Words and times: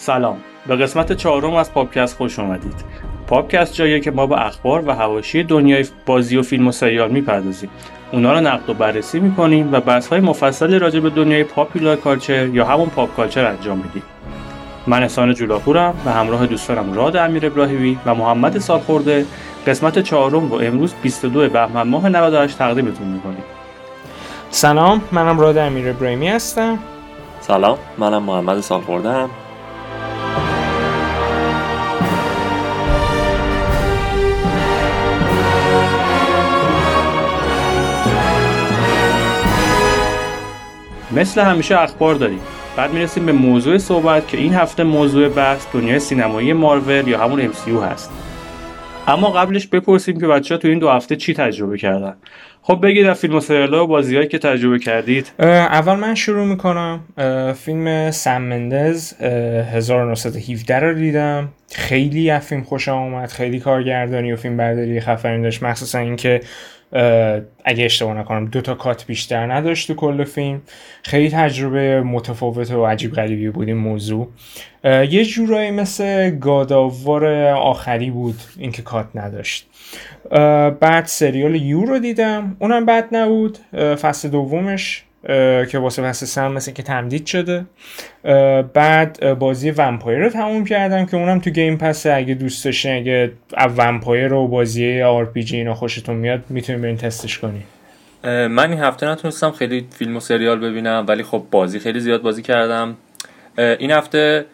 سلام. 0.00 0.36
به 0.66 0.76
قسمت 0.76 1.12
چهارم 1.12 1.54
از 1.54 1.72
پاپکست 1.72 2.16
خوش 2.16 2.38
اومدید. 2.38 2.74
پاپکست 3.26 3.74
جاییه 3.74 4.00
که 4.00 4.10
ما 4.10 4.26
به 4.26 4.46
اخبار 4.46 4.88
و 4.88 4.92
حواشی 4.92 5.42
دنیای 5.42 5.84
بازی 6.06 6.36
و 6.36 6.42
فیلم 6.42 6.68
و 6.68 6.72
سریال 6.72 7.10
می‌پردازیم. 7.10 7.70
اونا 8.12 8.32
رو 8.32 8.40
نقد 8.40 8.70
و 8.70 8.74
بررسی 8.74 9.20
می‌کنیم 9.20 9.72
و 9.72 9.80
بحث 9.80 10.08
های 10.08 10.20
مفصلی 10.20 10.78
راجع 10.78 11.00
به 11.00 11.10
دنیای 11.10 11.44
popular 11.44 11.96
culture 11.96 12.46
یا 12.46 12.64
همون 12.64 12.88
pop 12.88 13.16
culture 13.16 13.44
انجام 13.44 13.76
میدیم. 13.76 14.02
من 14.86 15.02
احسان 15.02 15.34
جولاپورم 15.34 15.94
و 16.06 16.12
همراه 16.12 16.46
دوستانم 16.46 16.92
راد 16.92 17.16
امیر 17.16 17.46
ابراهیمی 17.46 17.98
و 18.06 18.14
محمد 18.14 18.58
سالخورده 18.58 19.26
قسمت 19.66 19.98
چهارم 19.98 20.50
رو 20.50 20.54
امروز 20.54 20.94
22 21.02 21.48
بهمن 21.48 21.88
ماه 21.88 22.08
98 22.08 22.58
تقدیمتون 22.58 23.06
می‌کنیم. 23.06 23.44
سلام 24.50 25.02
منم 25.12 25.40
راد 25.40 25.58
امیر 25.58 25.88
ابراهیمی 25.88 26.28
هستم. 26.28 26.78
سلام 27.40 27.78
منم 27.98 28.22
محمد 28.22 28.60
سالخورده 28.60 29.28
مثل 41.12 41.40
همیشه 41.40 41.80
اخبار 41.80 42.14
داریم. 42.14 42.40
بعد 42.76 42.92
می‌رسیم 42.92 43.26
به 43.26 43.32
موضوع 43.32 43.78
صحبت 43.78 44.28
که 44.28 44.36
این 44.36 44.54
هفته 44.54 44.82
موضوع 44.82 45.28
بحث 45.28 45.66
دنیای 45.72 45.98
سینمایی 45.98 46.52
مارول 46.52 47.08
یا 47.08 47.18
همون 47.18 47.48
MCU 47.52 47.82
هست. 47.92 48.10
اما 49.08 49.30
قبلش 49.30 49.66
بپرسیم 49.66 50.20
که 50.20 50.26
بچه 50.26 50.54
ها 50.54 50.58
تو 50.58 50.68
این 50.68 50.78
دو 50.78 50.90
هفته 50.90 51.16
چی 51.16 51.34
تجربه 51.34 51.78
کردن. 51.78 52.16
خب 52.62 52.80
بگید 52.82 53.06
از 53.06 53.18
فیلم 53.18 53.34
و 53.34 53.40
سریال 53.40 53.74
و 53.74 53.86
بازیهایی 53.86 54.28
که 54.28 54.38
تجربه 54.38 54.78
کردید. 54.78 55.32
اول 55.38 55.94
من 55.94 56.14
شروع 56.14 56.46
می‌کنم. 56.46 57.00
فیلم 57.56 58.10
سم 58.10 58.42
مندز 58.42 59.14
1917 59.22 60.78
رو 60.80 60.94
دیدم. 60.94 61.48
خیلی 61.72 62.30
از 62.30 62.46
فیلم 62.46 62.62
خوشم 62.62 62.94
اومد 62.94 63.28
خیلی 63.28 63.60
کارگردانی 63.60 64.32
و 64.32 64.36
فیلم 64.36 64.56
برداری 64.56 65.00
خفنی 65.00 65.42
داشت. 65.42 65.62
مخصوصا 65.62 65.98
اینکه 65.98 66.40
اگه 67.64 67.84
اشتباه 67.84 68.14
نکنم 68.14 68.44
دو 68.44 68.60
تا 68.60 68.74
کات 68.74 69.06
بیشتر 69.06 69.52
نداشت 69.52 69.88
تو 69.88 69.94
کل 69.94 70.24
فیلم. 70.24 70.62
خیلی 71.02 71.30
تجربه 71.30 72.00
متفاوت 72.02 72.70
و 72.70 72.86
عجیب 72.86 73.12
غریبی 73.12 73.50
بود 73.50 73.68
این 73.68 73.76
موضوع. 73.76 74.28
یه 74.84 75.24
جورایی 75.24 75.70
مثل 75.70 76.30
گاداوار 76.30 77.26
آخری 77.48 78.10
بود 78.10 78.36
اینکه 78.58 78.82
کات 78.82 79.06
نداشت. 79.14 79.66
بعد 80.80 81.04
سریال 81.04 81.54
You 81.54 81.84
رو 81.84 81.98
دیدم 81.98 82.56
اونم 82.58 82.86
بد 82.86 83.08
نبود. 83.12 83.58
فصل 83.76 84.28
دومش 84.28 85.04
که 85.70 85.78
واسه 85.78 86.02
فصل 86.02 86.26
سم 86.26 86.52
مثل 86.52 86.72
که 86.72 86.82
تمدید 86.82 87.26
شده. 87.26 87.64
بعد 88.72 89.34
بازی 89.38 89.70
Vampyr 89.70 90.18
رو 90.18 90.28
تموم 90.28 90.64
کردم 90.64 91.06
که 91.06 91.16
اونم 91.16 91.40
تو 91.40 91.50
Game 91.50 91.76
Pass 91.76 92.05
ه 92.05 92.12
اگه 92.12 92.34
دوست 92.34 92.64
داشتین 92.64 92.96
اگه 92.96 93.32
Vampyr 93.76 94.32
و 94.32 94.48
بازی 94.48 95.02
RPG 95.02 95.56
اینا 95.56 95.74
خوشتون 95.74 96.16
میاد 96.16 96.44
می‌تونین 96.48 96.82
برین 96.82 96.96
تستش 96.96 97.38
کنین. 97.38 97.62
من 98.24 98.70
این 98.70 98.80
هفته 98.80 99.06
نتونستم 99.06 99.50
خیلی 99.50 99.86
فیلم 99.90 100.16
و 100.16 100.20
سریال 100.20 100.58
ببینم 100.58 101.04
ولی 101.08 101.22
خب 101.22 101.42
بازی 101.50 101.78
خیلی 101.78 102.00
زیاد 102.00 102.22
بازی 102.22 102.42
کردم. 102.42 102.96
این 103.58 103.90
هفته 103.90 104.44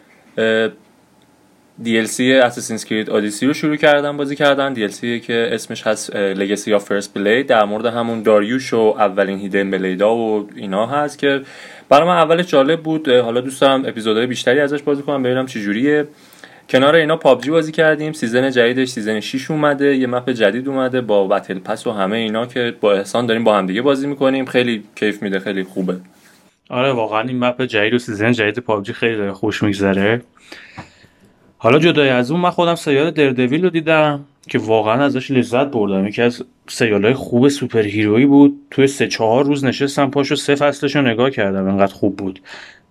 DLC 1.83 2.17
Assassin's 2.47 2.83
Creed 2.83 3.07
Odyssey 3.09 3.43
رو 3.43 3.53
شروع 3.53 3.75
کردم 3.75 4.17
بازی 4.17 4.35
کردن. 4.35 4.75
DLC 4.75 4.99
که 4.99 5.49
اسمش 5.51 5.87
هست 5.87 6.11
Legacy 6.11 6.79
of 6.79 6.81
First 6.81 7.07
Blade. 7.17 7.45
در 7.47 7.63
مورد 7.65 7.85
همون 7.85 8.23
داریوش 8.23 8.73
و 8.73 8.77
اولین 8.77 9.39
hidden 9.39 9.71
blade 9.71 10.08
ا 10.08 10.15
و 10.15 10.49
اینا 10.55 10.85
هست 10.85 11.19
که 11.19 11.41
برای 11.89 12.07
من 12.07 12.17
اولش 12.17 12.47
جالب 12.47 12.81
بود. 12.81 13.09
حالا 13.09 13.41
دوست 13.41 13.61
دارم 13.61 13.85
اپیزودهای 13.85 14.27
بیشتری 14.27 14.59
ازش 14.59 14.81
بازی 14.83 15.01
کنم 15.01 15.23
ببینم 15.23 15.45
چه 15.45 15.61
جوریه. 15.61 16.07
کنار 16.69 16.95
اینا 16.95 17.17
PUBG 17.17 17.51
بازی 17.51 17.71
کردیم. 17.71 18.13
season 18.13 18.51
جدیدش 18.51 18.87
season 18.87 19.19
6 19.19 19.51
اومده 19.51 19.95
یه 19.95 20.07
map 20.07 20.29
جدید 20.29 20.67
اومده 20.67 21.01
با 21.01 21.27
battle 21.27 21.59
pass 21.59 21.87
و 21.87 21.91
همه 21.91 22.17
اینا 22.17 22.45
که 22.45 22.73
با 22.81 22.93
احسان 22.93 23.25
داریم 23.25 23.43
با 23.43 23.57
همدیگه 23.57 23.81
بازی 23.81 24.07
می‌کنیم. 24.07 24.45
خیلی 24.45 24.83
کیف 24.95 25.21
میده 25.23 25.39
خیلی 25.39 25.63
خوبه. 25.63 25.95
آره 26.69 26.91
واقعا 26.91 27.21
این 27.21 27.39
مپ 27.39 27.61
جدید 27.61 27.93
و 27.93 27.97
season 27.99 28.31
جدید 28.31 28.59
PUBG 28.59 28.93
خیلی 28.93 29.31
خوش 29.31 29.63
میگذره. 29.63 30.21
حالا 31.57 31.79
جدای 31.79 32.09
از 32.09 32.31
اون 32.31 32.39
من 32.39 32.49
خودم 32.49 32.75
سریال 32.75 33.11
Daredevil 33.11 33.63
رو 33.63 33.69
دیدم 33.69 34.25
که 34.49 34.59
واقعا 34.59 35.05
ازش 35.05 35.31
لذت 35.31 35.67
بردم. 35.67 36.07
یکی 36.07 36.21
از 36.21 36.43
های 36.79 37.13
خوب 37.13 37.47
superhero 37.47 37.81
یی 37.81 38.25
بود. 38.25 38.59
توی 38.71 38.87
سه 38.87 39.07
چهار 39.07 39.45
روز 39.45 39.65
نشستم 39.65 40.09
پاش 40.09 40.28
و 40.28 40.35
سه 40.35 40.55
فصلش 40.55 40.95
رو 40.95 41.01
نگاه 41.01 41.29
کردم. 41.29 41.67
انقدر 41.67 41.93
خوب 41.93 42.15
بود. 42.15 42.41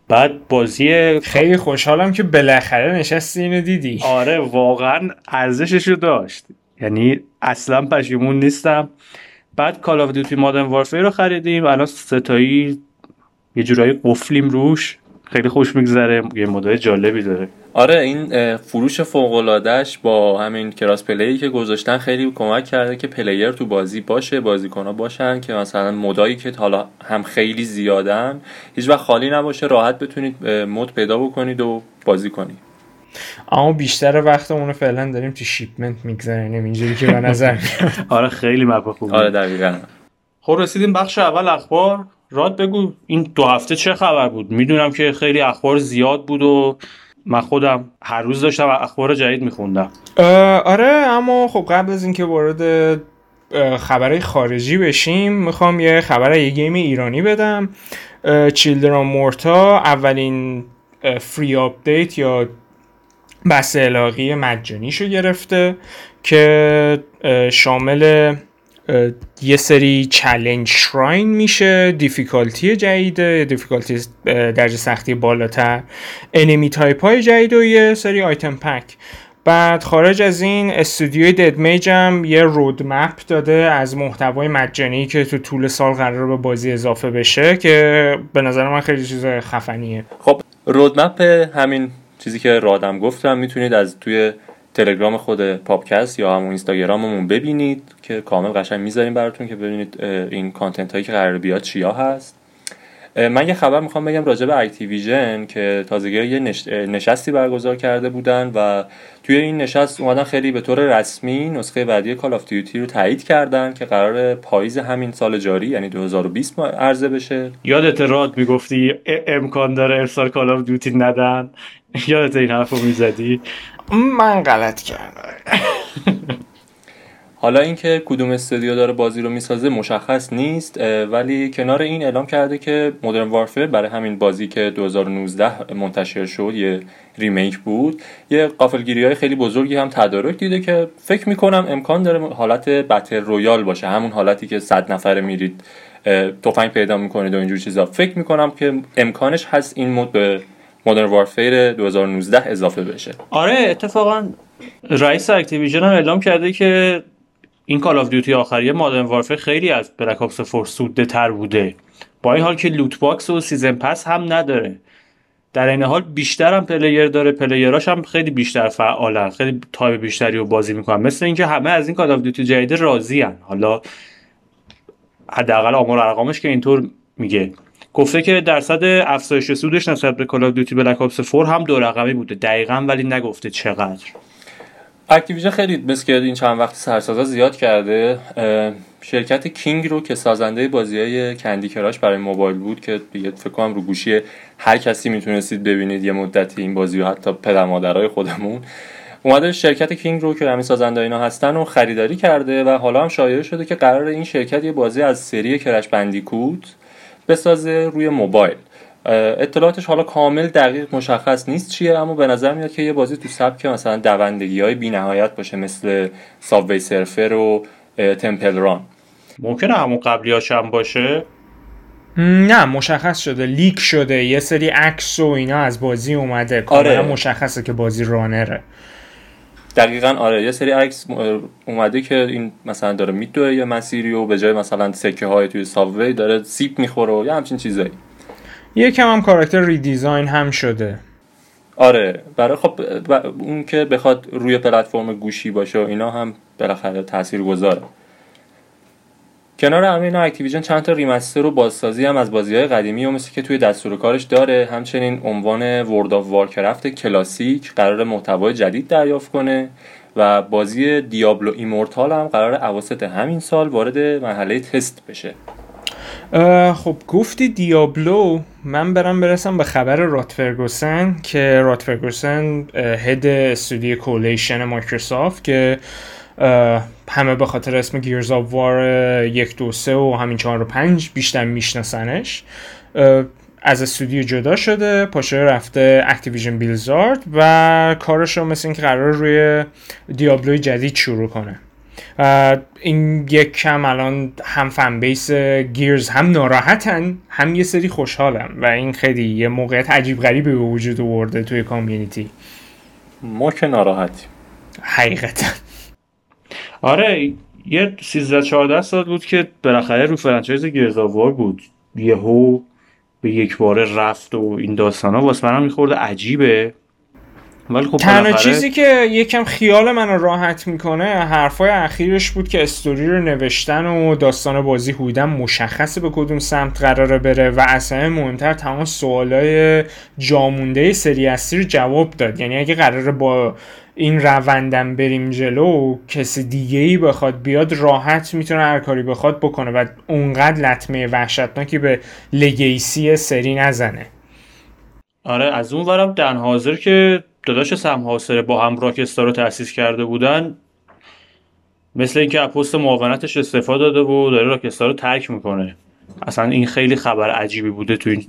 بعد 0.08 0.48
بازی 0.48 1.20
خیلی 1.20 1.56
خوشحالم 1.56 2.12
که 2.12 2.22
بالاخره 2.22 2.94
نشستی 2.94 3.42
اینو 3.42 3.60
دیدی. 3.60 4.00
آره 4.04 4.38
واقعا 4.38 5.10
ارزشش 5.28 5.88
رو 5.88 5.96
داشت. 5.96 6.46
یعنی 6.80 7.20
اصلا 7.42 7.86
پشیمون 7.86 8.40
نیستم. 8.40 8.88
بعد 9.56 9.80
Call 9.80 10.00
of 10.00 10.12
Duty 10.12 10.36
Modern 10.36 10.62
Warfare 10.62 11.00
رو 11.00 11.10
خریدیم. 11.10 11.66
الان 11.66 11.86
سه‌تایی 11.86 12.78
یه 13.56 13.62
جورایی 13.62 14.00
قفلیم 14.04 14.48
روش. 14.48 14.98
خیلی 15.24 15.48
خوش 15.48 15.76
میگذره. 15.76 16.22
یه 16.34 16.46
مدل 16.46 16.76
جالبی 16.76 17.22
داره. 17.22 17.48
آره 17.78 18.00
این 18.00 18.56
فروش 18.56 19.00
فوق 19.00 19.62
با 20.02 20.38
همین 20.38 20.72
cross-play 20.72 21.04
ی 21.04 21.38
که 21.38 21.48
گذاشتن 21.48 21.98
خیلی 21.98 22.32
کمک 22.34 22.64
کرده 22.64 22.96
که 22.96 23.06
player 23.06 23.52
تو 23.52 23.66
بازی 23.66 24.00
باشه 24.00 24.40
بازیکن‌ها 24.40 24.92
باشن 24.92 25.40
که 25.40 25.52
مثلا 25.52 25.92
mode 25.92 26.22
ایی 26.22 26.36
که 26.36 26.52
حالا 26.58 26.86
هم 27.04 27.22
خیلی 27.22 27.64
زیادن 27.64 28.40
هیچ 28.74 28.88
وقت 28.88 29.00
خالی 29.00 29.30
نباشه 29.30 29.66
راحت 29.66 29.98
بتونید 29.98 30.46
mode 30.48 30.92
پیدا 30.92 31.18
بکنید 31.18 31.60
و 31.60 31.82
بازی 32.04 32.30
کنید. 32.30 32.58
اما 33.52 33.72
بیشتر 33.72 34.22
وقتمون 34.24 34.66
رو 34.66 34.72
فعلا 34.72 35.12
داریم 35.12 35.30
تو 35.30 35.44
Shipment 35.44 36.04
میگذرنیم 36.04 36.64
اینجوری 36.64 36.94
که 36.94 37.06
به 37.06 37.20
نظر 37.20 37.56
آره 38.08 38.28
خیلی 38.28 38.64
map 38.64 38.90
خوبه 38.92 39.16
آره 39.16 39.30
دقیقاً. 39.30 39.74
خب 40.40 40.56
رسیدیم 40.58 40.92
بخش 40.92 41.18
اول 41.18 41.48
اخبار. 41.48 42.06
راد 42.30 42.56
بگو 42.56 42.92
این 43.06 43.32
دو 43.34 43.44
هفته 43.44 43.76
چه 43.76 43.94
خبر 43.94 44.28
بود؟ 44.28 44.50
می‌دونم 44.50 44.92
که 44.92 45.12
خیلی 45.12 45.40
اخبار 45.40 45.78
زیاد 45.78 46.26
بود 46.26 46.42
و 46.42 46.78
من 47.26 47.40
خودم 47.40 47.84
هر 48.02 48.22
روز 48.22 48.40
داشتم 48.40 48.68
اخبار 48.68 49.14
جدید 49.14 49.42
میخوندم. 49.42 49.90
آره 50.64 50.86
اما 50.86 51.48
خب 51.48 51.66
قبل 51.68 51.92
از 51.92 52.04
اینکه 52.04 52.24
وارد 52.24 53.00
خبرهای 53.76 54.20
خارجی 54.20 54.78
بشیم 54.78 55.32
می‌خوام 55.32 55.80
یه 55.80 56.00
خبر 56.00 56.36
یه 56.36 56.50
game 56.50 56.74
ایرانی 56.74 57.22
بدم. 57.22 57.68
Children 58.54 59.06
of 59.06 59.27
Morta 59.27 59.78
اولین 59.78 60.64
free 61.20 61.56
update 61.56 62.18
یا 62.18 62.48
بسته 63.50 63.76
الحاقی 63.76 64.34
مجانیشو 64.34 65.04
گرفته 65.04 65.76
که 66.22 67.04
شامل 67.52 68.34
یه 69.42 69.56
سری 69.56 70.06
challenge 70.06 70.68
shrine 70.68 71.28
میشه 71.28 71.92
difficulty 71.92 72.76
جدیده 72.76 73.44
difficulty 73.44 74.00
درجه 74.24 74.76
سختی 74.76 75.14
بالاتر 75.14 75.82
enemy 76.34 76.70
type 76.70 77.00
های 77.00 77.22
جدید 77.22 77.52
و 77.52 77.64
یه 77.64 77.94
سری 77.94 78.22
item 78.22 78.56
pack 78.56 78.96
بعد 79.44 79.82
خارج 79.82 80.22
از 80.22 80.40
این 80.40 80.70
استودیوی 80.70 81.32
Dead 81.32 81.60
Mage 81.60 81.88
هم 81.88 82.24
یه 82.24 82.42
roadmap 82.42 83.20
داده 83.28 83.52
از 83.52 83.96
محتوای 83.96 84.48
مجانی 84.48 85.06
که 85.06 85.24
تو 85.24 85.38
طول 85.38 85.68
سال 85.68 85.94
قراره 85.94 86.26
به 86.26 86.36
بازی 86.36 86.72
اضافه 86.72 87.10
بشه 87.10 87.56
که 87.56 88.18
به 88.32 88.42
نظر 88.42 88.68
من 88.68 88.80
خیلی 88.80 89.04
چیز 89.04 89.26
خفنیه. 89.26 90.04
خب 90.20 90.40
roadmap 90.66 91.20
همین 91.54 91.90
چیزی 92.18 92.38
که 92.38 92.58
رادم 92.58 92.98
گفتم 92.98 93.38
می‌تونید 93.38 93.74
از 93.74 94.00
توی 94.00 94.32
تلگرام 94.76 95.16
خود 95.16 95.56
پاپکست 95.56 96.18
یا 96.18 96.36
همون 96.36 96.48
اینستاگراممون 96.48 97.26
ببینید 97.26 97.82
که 98.02 98.20
کامل 98.20 98.48
قشنگ 98.48 98.80
می‌ذاریم 98.80 99.14
براتون 99.14 99.48
که 99.48 99.56
ببینید 99.56 100.04
این 100.04 100.52
content 100.52 100.92
هایی 100.92 101.04
که 101.04 101.12
قراره 101.12 101.38
بیاد 101.38 101.60
چیا 101.60 101.92
هست. 101.92 102.36
من 103.16 103.48
یه 103.48 103.54
خبر 103.54 103.80
می‌خوام 103.80 104.04
بگم 104.04 104.24
راجع 104.24 104.46
به 104.46 104.58
Activision 104.58 105.46
که 105.46 105.84
تازگی 105.88 106.24
یه 106.24 106.38
نشستی 106.86 107.32
برگزار 107.32 107.76
کرده 107.76 108.08
بودن 108.08 108.52
و 108.54 108.84
توی 109.22 109.36
این 109.36 109.56
نشست 109.56 110.00
اومدن 110.00 110.24
خیلی 110.24 110.52
به 110.52 110.60
طور 110.60 110.98
رسمی 110.98 111.50
نسخه 111.50 111.84
بعدی 111.84 112.14
Call 112.14 112.34
of 112.34 112.44
Duty 112.48 112.78
رو 112.80 112.86
تایید 112.86 113.24
کردن 113.24 113.74
که 113.74 113.84
قراره 113.84 114.34
پاییز 114.34 114.78
همین 114.78 115.12
سال 115.12 115.38
جاری 115.38 115.66
یعنی 115.66 115.88
2020 115.88 116.58
عرضه 116.58 117.08
بشه. 117.08 117.50
یادت 117.64 118.00
راد 118.00 118.36
می‌گفتی 118.36 118.94
امکان 119.26 119.74
داره 119.74 119.94
امسال 119.94 120.28
Call 120.28 120.50
of 120.50 120.62
Duty 120.62 120.90
ندن. 120.90 121.50
یادت 122.08 122.36
این 122.36 122.50
حرفو 122.50 122.76
می‌زدی. 122.76 123.40
من 123.92 124.42
غلط 124.42 124.82
کردم. 124.82 125.34
حالا 127.38 127.60
اینکه 127.60 128.02
کدوم 128.06 128.30
استودیو 128.30 128.74
داره 128.74 128.92
بازی 128.92 129.22
رو 129.22 129.30
می‌سازه 129.30 129.68
مشخص 129.68 130.32
نیست 130.32 130.80
ولی 131.10 131.50
کنار 131.50 131.82
این 131.82 132.02
اعلام 132.02 132.26
کرده 132.26 132.58
که 132.58 132.92
Modern 133.02 133.28
Warfare 133.28 133.66
برای 133.66 133.90
همین 133.90 134.18
بازی 134.18 134.48
که 134.48 134.70
2019 134.70 135.74
منتشر 135.74 136.26
شد 136.26 136.52
یه 136.54 136.80
remake 137.18 137.58
بود. 137.58 138.02
یه 138.30 138.46
غافلگیری 138.46 139.04
های 139.04 139.14
خیلی 139.14 139.34
بزرگی 139.36 139.76
هم 139.76 139.88
تدارک 139.88 140.36
دیده 140.38 140.60
که 140.60 140.88
فکر 140.96 141.28
می‌کنم 141.28 141.66
امکان 141.68 142.02
داره 142.02 142.28
حالت 142.34 142.68
battle 142.68 143.20
royale 143.20 143.64
باشه. 143.64 143.88
همون 143.88 144.10
حالتی 144.10 144.46
که 144.46 144.58
صد 144.58 144.92
نفره 144.92 145.20
میرید 145.20 145.60
تفنگ 146.42 146.70
پیدا 146.70 146.96
می‌کنید 146.96 147.34
و 147.34 147.38
اینجور 147.38 147.58
چیزا. 147.58 147.86
فکر 147.86 148.18
می‌کنم 148.18 148.50
که 148.50 148.74
امکانش 148.96 149.46
هست 149.50 149.72
این 149.78 149.90
mode 149.90 150.12
به 150.12 150.40
Modern 150.86 151.04
Warfare 151.04 151.72
2019 151.72 152.50
اضافه 152.50 152.82
بشه. 152.82 153.12
آره 153.30 153.56
اتفاقا 153.58 154.28
رئیس 154.90 155.30
Activision 155.30 155.78
هم 155.78 155.92
اعلام 155.92 156.20
کرده 156.20 156.52
که 156.52 157.02
این 157.64 157.80
Call 157.80 157.98
of 157.98 158.08
Duty 158.08 158.34
آخریه 158.34 158.72
Modern 158.72 159.04
Warfare 159.04 159.36
خیلی 159.36 159.70
از 159.70 159.90
Black 159.98 160.22
Ops 160.22 160.40
4 160.40 160.66
سودده 160.66 161.04
تر 161.04 161.30
بوده. 161.30 161.74
با 162.22 162.34
این 162.34 162.44
حال 162.44 162.54
که 162.54 162.68
loot 162.68 162.98
box 162.98 163.30
و 163.30 163.40
season 163.40 163.72
pass 163.72 164.06
هم 164.06 164.32
نداره. 164.32 164.76
در 165.52 165.68
این 165.68 165.82
حال 165.82 166.00
بیشتر 166.00 166.54
هم 166.54 166.66
player 166.66 167.08
داره 167.08 167.32
player 167.32 167.74
اش 167.74 167.88
هم 167.88 168.02
خیلی 168.02 168.30
بیشتر 168.30 168.68
فعالن 168.68 169.30
خیلی 169.30 169.60
تایم 169.72 170.00
بیشتری 170.00 170.36
رو 170.36 170.44
بازی 170.44 170.72
می‌کنن. 170.72 171.02
مثل 171.02 171.24
اینکه 171.24 171.46
همه 171.46 171.70
از 171.70 171.88
این 171.88 171.96
Call 171.96 172.10
of 172.10 172.20
Duty 172.20 172.44
جدید 172.44 172.72
راضی. 172.72 173.22
حالا 173.22 173.80
حداقل 175.32 175.74
آمار 175.74 175.98
ارقامش 175.98 176.40
که 176.40 176.48
اینطور 176.48 176.88
میگه. 177.16 177.52
گفته 177.96 178.22
که 178.22 178.40
درصد 178.40 178.84
افزایش 178.84 179.52
سودش 179.52 179.88
نسبت 179.88 180.16
به 180.16 180.24
Call 180.24 180.44
of 180.44 180.54
Duty 180.54 180.74
Black 180.74 181.02
Ops 181.02 181.20
4 181.20 181.46
هم 181.46 181.64
دو 181.64 181.80
رقمی 181.80 182.14
بوده. 182.14 182.34
دقیقا 182.34 182.84
ولی 182.88 183.04
نگفته 183.04 183.50
چقدر. 183.50 184.04
Activision 185.08 185.50
خیلی 185.50 185.76
مثل 185.76 186.12
این 186.12 186.34
چند 186.34 186.58
وقت 186.58 186.74
سر 186.74 186.94
و 186.94 187.04
صدا 187.04 187.24
زیاد 187.24 187.56
کرده. 187.56 188.18
شرکت 189.00 189.48
King 189.48 189.90
رو 189.90 190.00
که 190.00 190.14
سازنده 190.14 190.68
بازی 190.68 190.98
های 190.98 191.36
Candy 191.36 191.68
Crush 191.68 191.98
برای 191.98 192.16
موبایل 192.16 192.56
بود 192.56 192.80
که 192.80 193.00
دیگه 193.12 193.30
فکر 193.30 193.50
کنم 193.50 193.74
رو 193.74 193.80
گوشی 193.80 194.20
هر 194.58 194.78
کسی 194.78 195.08
می‌تونستید 195.08 195.62
ببینید 195.62 196.04
یه 196.04 196.12
مدتی 196.12 196.62
این 196.62 196.74
بازی 196.74 197.00
رو 197.00 197.06
حتی 197.06 197.32
پدر 197.32 197.64
مادرای 197.64 198.08
خودمون. 198.08 198.60
اومده 199.22 199.52
شرکت 199.52 199.92
King 199.92 200.22
رو 200.22 200.34
که 200.34 200.50
همین 200.50 200.62
سازنده 200.62 201.00
اینا 201.00 201.18
هستن 201.18 201.56
و 201.56 201.64
خریداری 201.64 202.16
کرده 202.16 202.64
و 202.64 202.68
حالا 202.78 203.02
هم 203.02 203.08
شایعه 203.08 203.42
شده 203.42 203.64
که 203.64 203.74
قراره 203.74 204.06
این 204.06 204.24
شرکت 204.24 204.64
یه 204.64 204.72
بازی 204.72 205.02
از 205.02 205.20
سری 205.20 205.58
Crash 205.58 205.88
Bandicoot 205.88 206.74
بسازه 207.28 207.90
روی 207.92 208.08
موبایل. 208.08 208.56
اطلاعاتش 209.38 209.86
حالا 209.86 210.02
کامل 210.02 210.46
دقیق 210.46 210.94
مشخص 210.94 211.48
نیست 211.48 211.70
چیه 211.70 211.98
اما 211.98 212.14
به 212.14 212.26
نظر 212.26 212.54
میاد 212.54 212.72
که 212.72 212.82
یه 212.82 212.92
بازی 212.92 213.16
تو 213.16 213.28
سبک 213.28 213.66
مثلا 213.66 213.96
دوندگی 213.96 214.60
های 214.60 214.74
بی 214.74 214.90
نهایت 214.90 215.36
باشه 215.36 215.56
مثل 215.56 216.08
Subway 216.40 216.78
Surfers 216.78 217.32
و 217.32 217.66
Temple 218.14 218.54
Run 218.56 218.80
ممکنه 219.38 219.74
همون 219.74 220.00
قبلی 220.00 220.40
هم 220.50 220.70
باشه؟ 220.70 221.24
نه 222.16 222.64
مشخص 222.64 223.18
شده 223.18 223.46
leak 223.46 223.78
شده 223.78 224.24
یه 224.24 224.40
سری 224.40 224.68
عکس 224.68 225.20
و 225.20 225.26
اینا 225.26 225.58
از 225.58 225.80
بازی 225.80 226.14
اومده 226.14 226.62
کاملا 226.62 226.90
آره. 226.90 227.02
مشخصه 227.02 227.62
که 227.62 227.72
بازی 227.72 228.04
runner 228.04 228.48
ه. 228.48 228.62
دقیقا 229.76 230.08
آره 230.08 230.42
یه 230.42 230.52
سری 230.52 230.70
عکس 230.70 231.06
اومده 231.66 232.00
که 232.00 232.14
این 232.14 232.52
مثلا 232.64 232.92
داره 232.92 233.12
میدوه 233.12 233.54
یه 233.54 233.64
مسیری 233.64 234.12
و 234.12 234.26
به 234.26 234.38
جای 234.38 234.52
مثلا 234.52 234.92
سکه 234.92 235.26
های 235.26 235.48
توی 235.48 235.64
Subway 235.64 236.12
داره 236.12 236.42
سیب 236.42 236.78
می‌خوره 236.78 237.12
و 237.12 237.24
یه 237.26 237.34
همچین 237.34 237.56
چیزایی. 237.56 237.90
یکم 238.74 239.12
هم 239.12 239.22
کاراکتر 239.22 239.60
redesign 239.60 240.28
هم 240.28 240.50
شده. 240.50 240.98
آره 241.76 242.22
برای 242.36 242.56
خب 242.56 242.80
اون 243.38 243.64
که 243.64 243.84
بخواد 243.84 244.26
روی 244.32 244.58
پلتفرم 244.58 245.14
گوشی 245.14 245.50
باشه 245.50 245.78
و 245.78 245.86
اینا 245.86 246.10
هم 246.10 246.34
بالاخره 246.58 247.02
تاثیر 247.02 247.42
گذاره 247.42 247.82
کنار 249.58 249.84
همه 249.84 250.02
اینا 250.02 250.22
Activision 250.22 250.60
چند 250.60 250.82
تا 250.82 250.92
remaster 250.92 251.46
و 251.46 251.50
بازسازی 251.50 252.06
هم 252.06 252.16
از 252.16 252.30
بازی 252.30 252.56
های 252.56 252.66
قدیمی 252.66 253.04
و 253.04 253.10
مثل 253.10 253.32
که 253.32 253.42
توی 253.42 253.58
دستور 253.58 253.96
کارش 253.96 254.22
داره. 254.22 254.68
همچنین 254.72 255.20
عنوان 255.24 255.82
World 255.82 256.14
of 256.14 256.26
Warcraft 256.26 256.86
Classic 256.86 257.72
قرار 257.72 258.04
محتوای 258.04 258.54
جدید 258.54 258.88
دریافت 258.88 259.30
کنه 259.30 259.68
و 260.16 260.42
بازی 260.42 261.00
Diablo 261.00 261.52
Immortal 261.56 262.12
هم 262.12 262.28
قرار 262.28 262.54
اواسط 262.54 263.02
همین 263.02 263.40
سال 263.40 263.68
وارد 263.68 263.98
مرحله 263.98 264.60
تست 264.60 265.02
بشه. 265.08 265.34
خب 266.74 266.96
گفتی 267.08 267.48
Diablo 267.48 268.40
من 268.64 268.94
برم 268.94 269.20
برسم 269.20 269.56
به 269.56 269.64
خبر 269.64 269.96
راد 269.96 270.32
فرگوسن 270.32 271.16
که 271.22 271.60
راد 271.60 271.82
فرگوسن 271.82 272.66
head 272.74 273.26
استودیو 273.26 273.98
Coalition 273.98 274.64
مایکروسافت 274.64 275.44
که 275.44 275.78
همه 277.08 277.34
به 277.34 277.46
خاطر 277.46 277.76
اسم 277.76 277.98
Gears 277.98 278.30
of 278.30 278.52
War 278.52 279.24
یک 279.24 279.56
دو 279.56 279.72
سه 279.72 279.94
و 279.94 280.16
همین 280.20 280.36
چهار 280.36 280.62
و 280.62 280.64
پنج 280.64 281.10
بیشتر 281.14 281.44
میشناسنش. 281.44 282.42
از 283.62 283.82
استودیو 283.82 284.22
جدا 284.22 284.56
شده 284.56 285.06
پاشه 285.06 285.36
رفته 285.36 286.04
Activision 286.06 286.58
Blizzard 286.58 287.22
و 287.32 287.96
کارش 287.98 288.36
رو 288.36 288.44
مثل 288.44 288.68
اینکه 288.68 288.82
قرار 288.82 289.12
روی 289.12 289.64
Diablo 290.16 290.52
ی 290.52 290.58
جدید 290.58 290.96
شروع 290.96 291.28
کنه. 291.28 291.58
این 292.80 293.28
یک 293.30 293.52
کم 293.52 293.84
الان 293.84 294.32
هم 294.44 294.70
فن 294.70 295.00
بیس 295.00 295.30
گیرز 295.72 296.08
هم 296.08 296.30
ناراحتن 296.30 297.18
هم 297.28 297.54
یه 297.54 297.62
سری 297.62 297.88
خوشحالن 297.88 298.48
و 298.60 298.66
این 298.66 298.92
خیلی 298.92 299.24
یه 299.24 299.48
موقعیت 299.48 299.90
عجیب 299.90 300.20
غریبی 300.20 300.50
به 300.50 300.56
وجود 300.56 301.00
آورده 301.00 301.42
توی 301.42 301.62
کامیونیتی 301.62 302.30
ما 303.22 303.50
که 303.50 303.66
ناراحتیم. 303.66 304.28
حقیقتا. 304.82 305.46
آره 306.86 307.32
یه 307.66 307.92
13 308.00 308.42
14 308.42 308.82
سال 308.82 309.04
بود 309.04 309.24
که 309.24 309.48
بالاخره 309.62 310.06
رو 310.06 310.16
فرانچایز 310.16 310.66
گیرزاوار 310.66 311.32
بود. 311.32 311.62
یهو 311.96 312.60
به 313.20 313.30
یک 313.30 313.56
باره 313.56 313.94
رفت 313.94 314.34
و 314.34 314.56
این 314.60 314.74
داستان 314.74 315.14
ها 315.14 315.20
واسه 315.20 315.46
منم 315.46 315.62
میخورده 315.62 315.94
عجیبه. 315.94 316.74
ولی 317.70 317.86
خب 317.86 317.96
تنها 317.96 318.32
چیزی 318.32 318.70
که 318.70 319.06
یکم 319.10 319.44
خیال 319.44 319.92
منو 319.92 320.18
راحت 320.18 320.66
می‌کنه 320.66 321.04
حرفای 321.04 321.70
اخیرش 321.70 322.30
بود 322.30 322.48
که 322.48 322.62
استوری 322.62 323.06
رو 323.06 323.22
نوشتن 323.22 323.86
و 323.86 324.14
داستان 324.14 324.62
بازی 324.62 324.92
هودن 324.92 325.24
مشخصه 325.24 326.00
به 326.00 326.10
کدوم 326.10 326.38
سمت 326.38 326.80
قراره 326.80 327.18
بره 327.18 327.50
و 327.50 327.64
اصلا 327.68 328.08
مهمتر 328.08 328.52
تمام 328.52 328.84
سوالای 328.84 329.84
جامونده 330.18 330.92
سری 330.92 331.26
اصلی 331.26 331.58
رو 331.58 331.64
جواب 331.64 332.10
داد. 332.10 332.40
یعنی 332.40 332.56
اگه 332.56 332.74
قراره 332.74 333.12
با 333.12 333.54
این 333.98 334.20
روندم 334.20 334.96
بریم 334.96 335.30
جلو 335.30 335.98
کسی 336.08 336.44
دیگه 336.44 336.78
ای 336.78 336.98
بخواد 336.98 337.42
بیاد 337.42 337.72
راحت 337.72 338.34
می‌تونه 338.34 338.60
هر 338.60 338.78
کاری 338.78 339.02
بخواد 339.02 339.40
بکنه 339.40 339.70
و 339.70 339.86
اونقدر 340.06 340.70
لطمه 340.70 341.06
وحشتناکی 341.06 341.78
به 341.78 342.00
لگیسی 342.32 343.16
سری 343.16 343.54
نزنه. 343.54 344.06
آره 345.24 345.44
از 345.44 345.72
اون 345.72 345.86
ورم 345.86 346.12
دن 346.12 346.36
حاضر 346.36 346.74
که 346.74 347.24
داداش 347.46 347.74
سم 347.74 348.04
حاصره 348.04 348.42
با 348.42 348.66
هم 348.66 348.76
راکستار 348.76 349.26
رو 349.26 349.32
تأسیس 349.32 349.72
کرده 349.72 350.04
بودن 350.04 350.56
مثل 351.96 352.20
اینکه 352.20 352.40
از 352.40 352.48
پست 352.48 352.74
معاونتش 352.74 353.36
استفاده 353.36 353.84
داده 353.84 354.00
و 354.00 354.30
داره 354.30 354.46
راکستار 354.46 354.88
رو 354.88 354.94
ترک 354.94 355.30
می‌کنه. 355.30 355.76
اصلا 356.26 356.44
این 356.44 356.66
خیلی 356.66 356.96
خبر 356.96 357.30
عجیبی 357.30 357.70
بوده 357.70 357.96
تو 357.96 358.10
این 358.10 358.24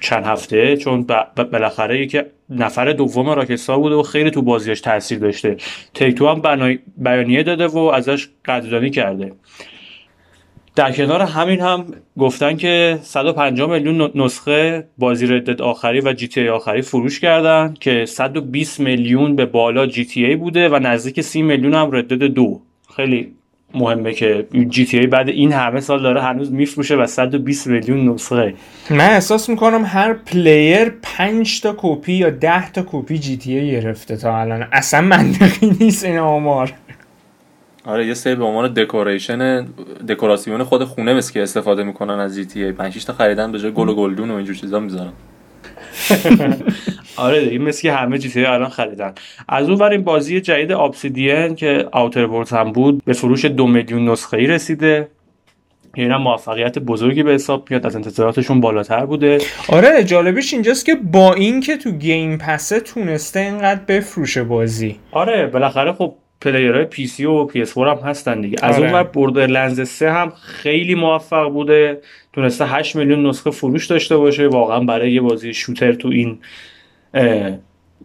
چند 0.00 0.24
هفته 0.24 0.76
چون 0.76 1.06
بالاخره 1.52 2.00
یکی 2.00 2.20
نفر 2.50 2.92
دوم 2.92 3.28
راکستار 3.30 3.78
بوده 3.78 3.94
و 3.94 4.02
خیلی 4.02 4.30
تو 4.30 4.42
بازیش 4.42 4.80
تاثیر 4.80 5.18
داشته. 5.18 5.56
تیتو 5.94 6.28
هم 6.28 6.78
بیانیه 6.96 7.42
داده 7.42 7.66
و 7.66 7.78
ازش 7.78 8.28
قدردانی 8.44 8.90
کرده. 8.90 9.32
در 10.76 10.92
کنار 10.92 11.22
همین 11.22 11.60
هم 11.60 11.86
گفتن 12.18 12.56
که 12.56 12.98
150 13.02 13.70
میلیون 13.70 14.10
نسخه 14.14 14.88
بازی 14.98 15.26
Red 15.26 15.41
Dead 15.41 15.60
آخری 15.60 16.00
و 16.00 16.12
GTA 16.12 16.48
آخری 16.48 16.82
فروش 16.82 17.20
کردن 17.20 17.74
که 17.80 18.04
120 18.06 18.80
میلیون 18.80 19.36
به 19.36 19.46
بالا 19.46 19.86
GTA 19.86 20.36
بوده 20.36 20.68
و 20.68 20.78
نزدیک 20.78 21.20
30 21.20 21.42
میلیون 21.42 21.74
هم 21.74 21.92
Red 21.92 22.01
Dead 22.01 22.12
دو. 22.12 22.62
خیلی 22.96 23.34
مهمه 23.74 24.12
که 24.12 24.46
GTA 24.68 25.06
بعد 25.06 25.28
این 25.28 25.52
همه 25.52 25.80
سال 25.80 26.02
داره 26.02 26.22
هنوز 26.22 26.52
میفروشه 26.52 26.96
و 26.96 27.06
120 27.06 27.66
میلیون 27.66 28.08
نسخه. 28.08 28.54
من 28.90 29.00
احساس 29.00 29.48
می‌کنم 29.48 29.84
هر 29.84 30.12
player 30.12 30.92
5 31.02 31.60
تا 31.60 31.74
کپی 31.78 32.12
یا 32.12 32.30
10 32.30 32.70
تا 32.70 32.84
کپی 32.86 33.18
GTA 33.18 33.70
گرفته 33.70 34.16
تا 34.16 34.40
الان. 34.40 34.66
اصلا 34.72 35.00
منطقی 35.00 35.76
نیست 35.80 36.04
این 36.04 36.18
آمار. 36.18 36.72
آره 37.84 38.06
یه 38.06 38.14
سری 38.14 38.34
به 38.34 38.44
عنوان 38.44 38.72
دکوریشن 38.72 39.66
دکوراسیون 40.08 40.62
خود 40.62 40.84
خونه 40.84 41.14
مثل 41.14 41.32
که 41.32 41.42
استفاده 41.42 41.82
می‌کنن 41.82 42.14
از 42.14 42.34
جی 42.34 42.44
تی 42.44 42.64
ای. 42.64 42.72
5 42.72 43.04
تا 43.04 43.12
خریدن 43.12 43.52
به 43.52 43.58
جای 43.58 43.72
گل 43.72 43.88
و 43.88 43.94
گلدون 43.94 44.30
و 44.30 44.34
اینجور 44.34 44.54
چیزا 44.54 44.80
می‌ذارن. 44.80 45.12
آره 47.16 47.38
این 47.38 47.62
مثل 47.62 47.82
که 47.82 47.92
همه 47.92 48.18
تی 48.18 48.44
الان 48.44 48.68
خریدن. 48.68 49.12
از 49.48 49.68
اون 49.68 49.82
این 49.82 50.02
بازی 50.02 50.40
جدید 50.40 50.72
آبسیدین 50.72 51.54
که 51.54 51.88
آوتر 51.92 52.26
هم 52.50 52.72
بود 52.72 53.04
به 53.04 53.12
فروش 53.12 53.44
دو 53.44 53.66
میلیون 53.66 54.08
نسخه 54.08 54.36
ای 54.36 54.46
رسیده. 54.46 55.08
این 55.94 56.10
هم 56.10 56.22
موفقیت 56.22 56.78
بزرگی 56.78 57.22
به 57.22 57.32
حساب 57.32 57.70
میاد 57.70 57.86
از 57.86 57.96
انتظاراتشون 57.96 58.60
بالاتر 58.60 59.06
بوده. 59.06 59.38
آره 59.68 60.04
جالبش 60.04 60.52
اینجاست 60.52 60.86
که 60.86 60.94
با 60.94 61.34
اینکه 61.34 61.76
تو 61.76 61.90
گیم 61.90 62.38
پسه 62.38 62.80
تونسته 62.80 63.40
اینقدر 63.40 63.80
بفروشه 63.88 64.44
بازی. 64.44 64.96
آره 65.12 65.46
بالاخره 65.46 65.92
خب 65.92 66.14
player 66.40 66.84
های 66.84 67.06
PC 67.06 67.24
و 67.24 67.44
PS 67.44 67.78
هم 67.78 67.98
هستن 68.04 68.40
دیگه. 68.40 68.56
از 68.62 68.78
آره. 68.78 69.06
Borderlands 69.16 69.80
3 69.80 70.12
هم 70.12 70.32
خیلی 70.42 70.94
موفق 70.94 71.48
بوده. 71.48 72.00
تونسته 72.32 72.66
8 72.66 72.96
میلیون 72.96 73.26
نسخه 73.26 73.50
فروش 73.50 73.86
داشته 73.86 74.16
باشه. 74.16 74.48
واقعا 74.48 74.80
برای 74.80 75.12
یه 75.12 75.20
بازی 75.20 75.54
shooter 75.54 75.92
تو 75.92 76.08
این 76.08 76.38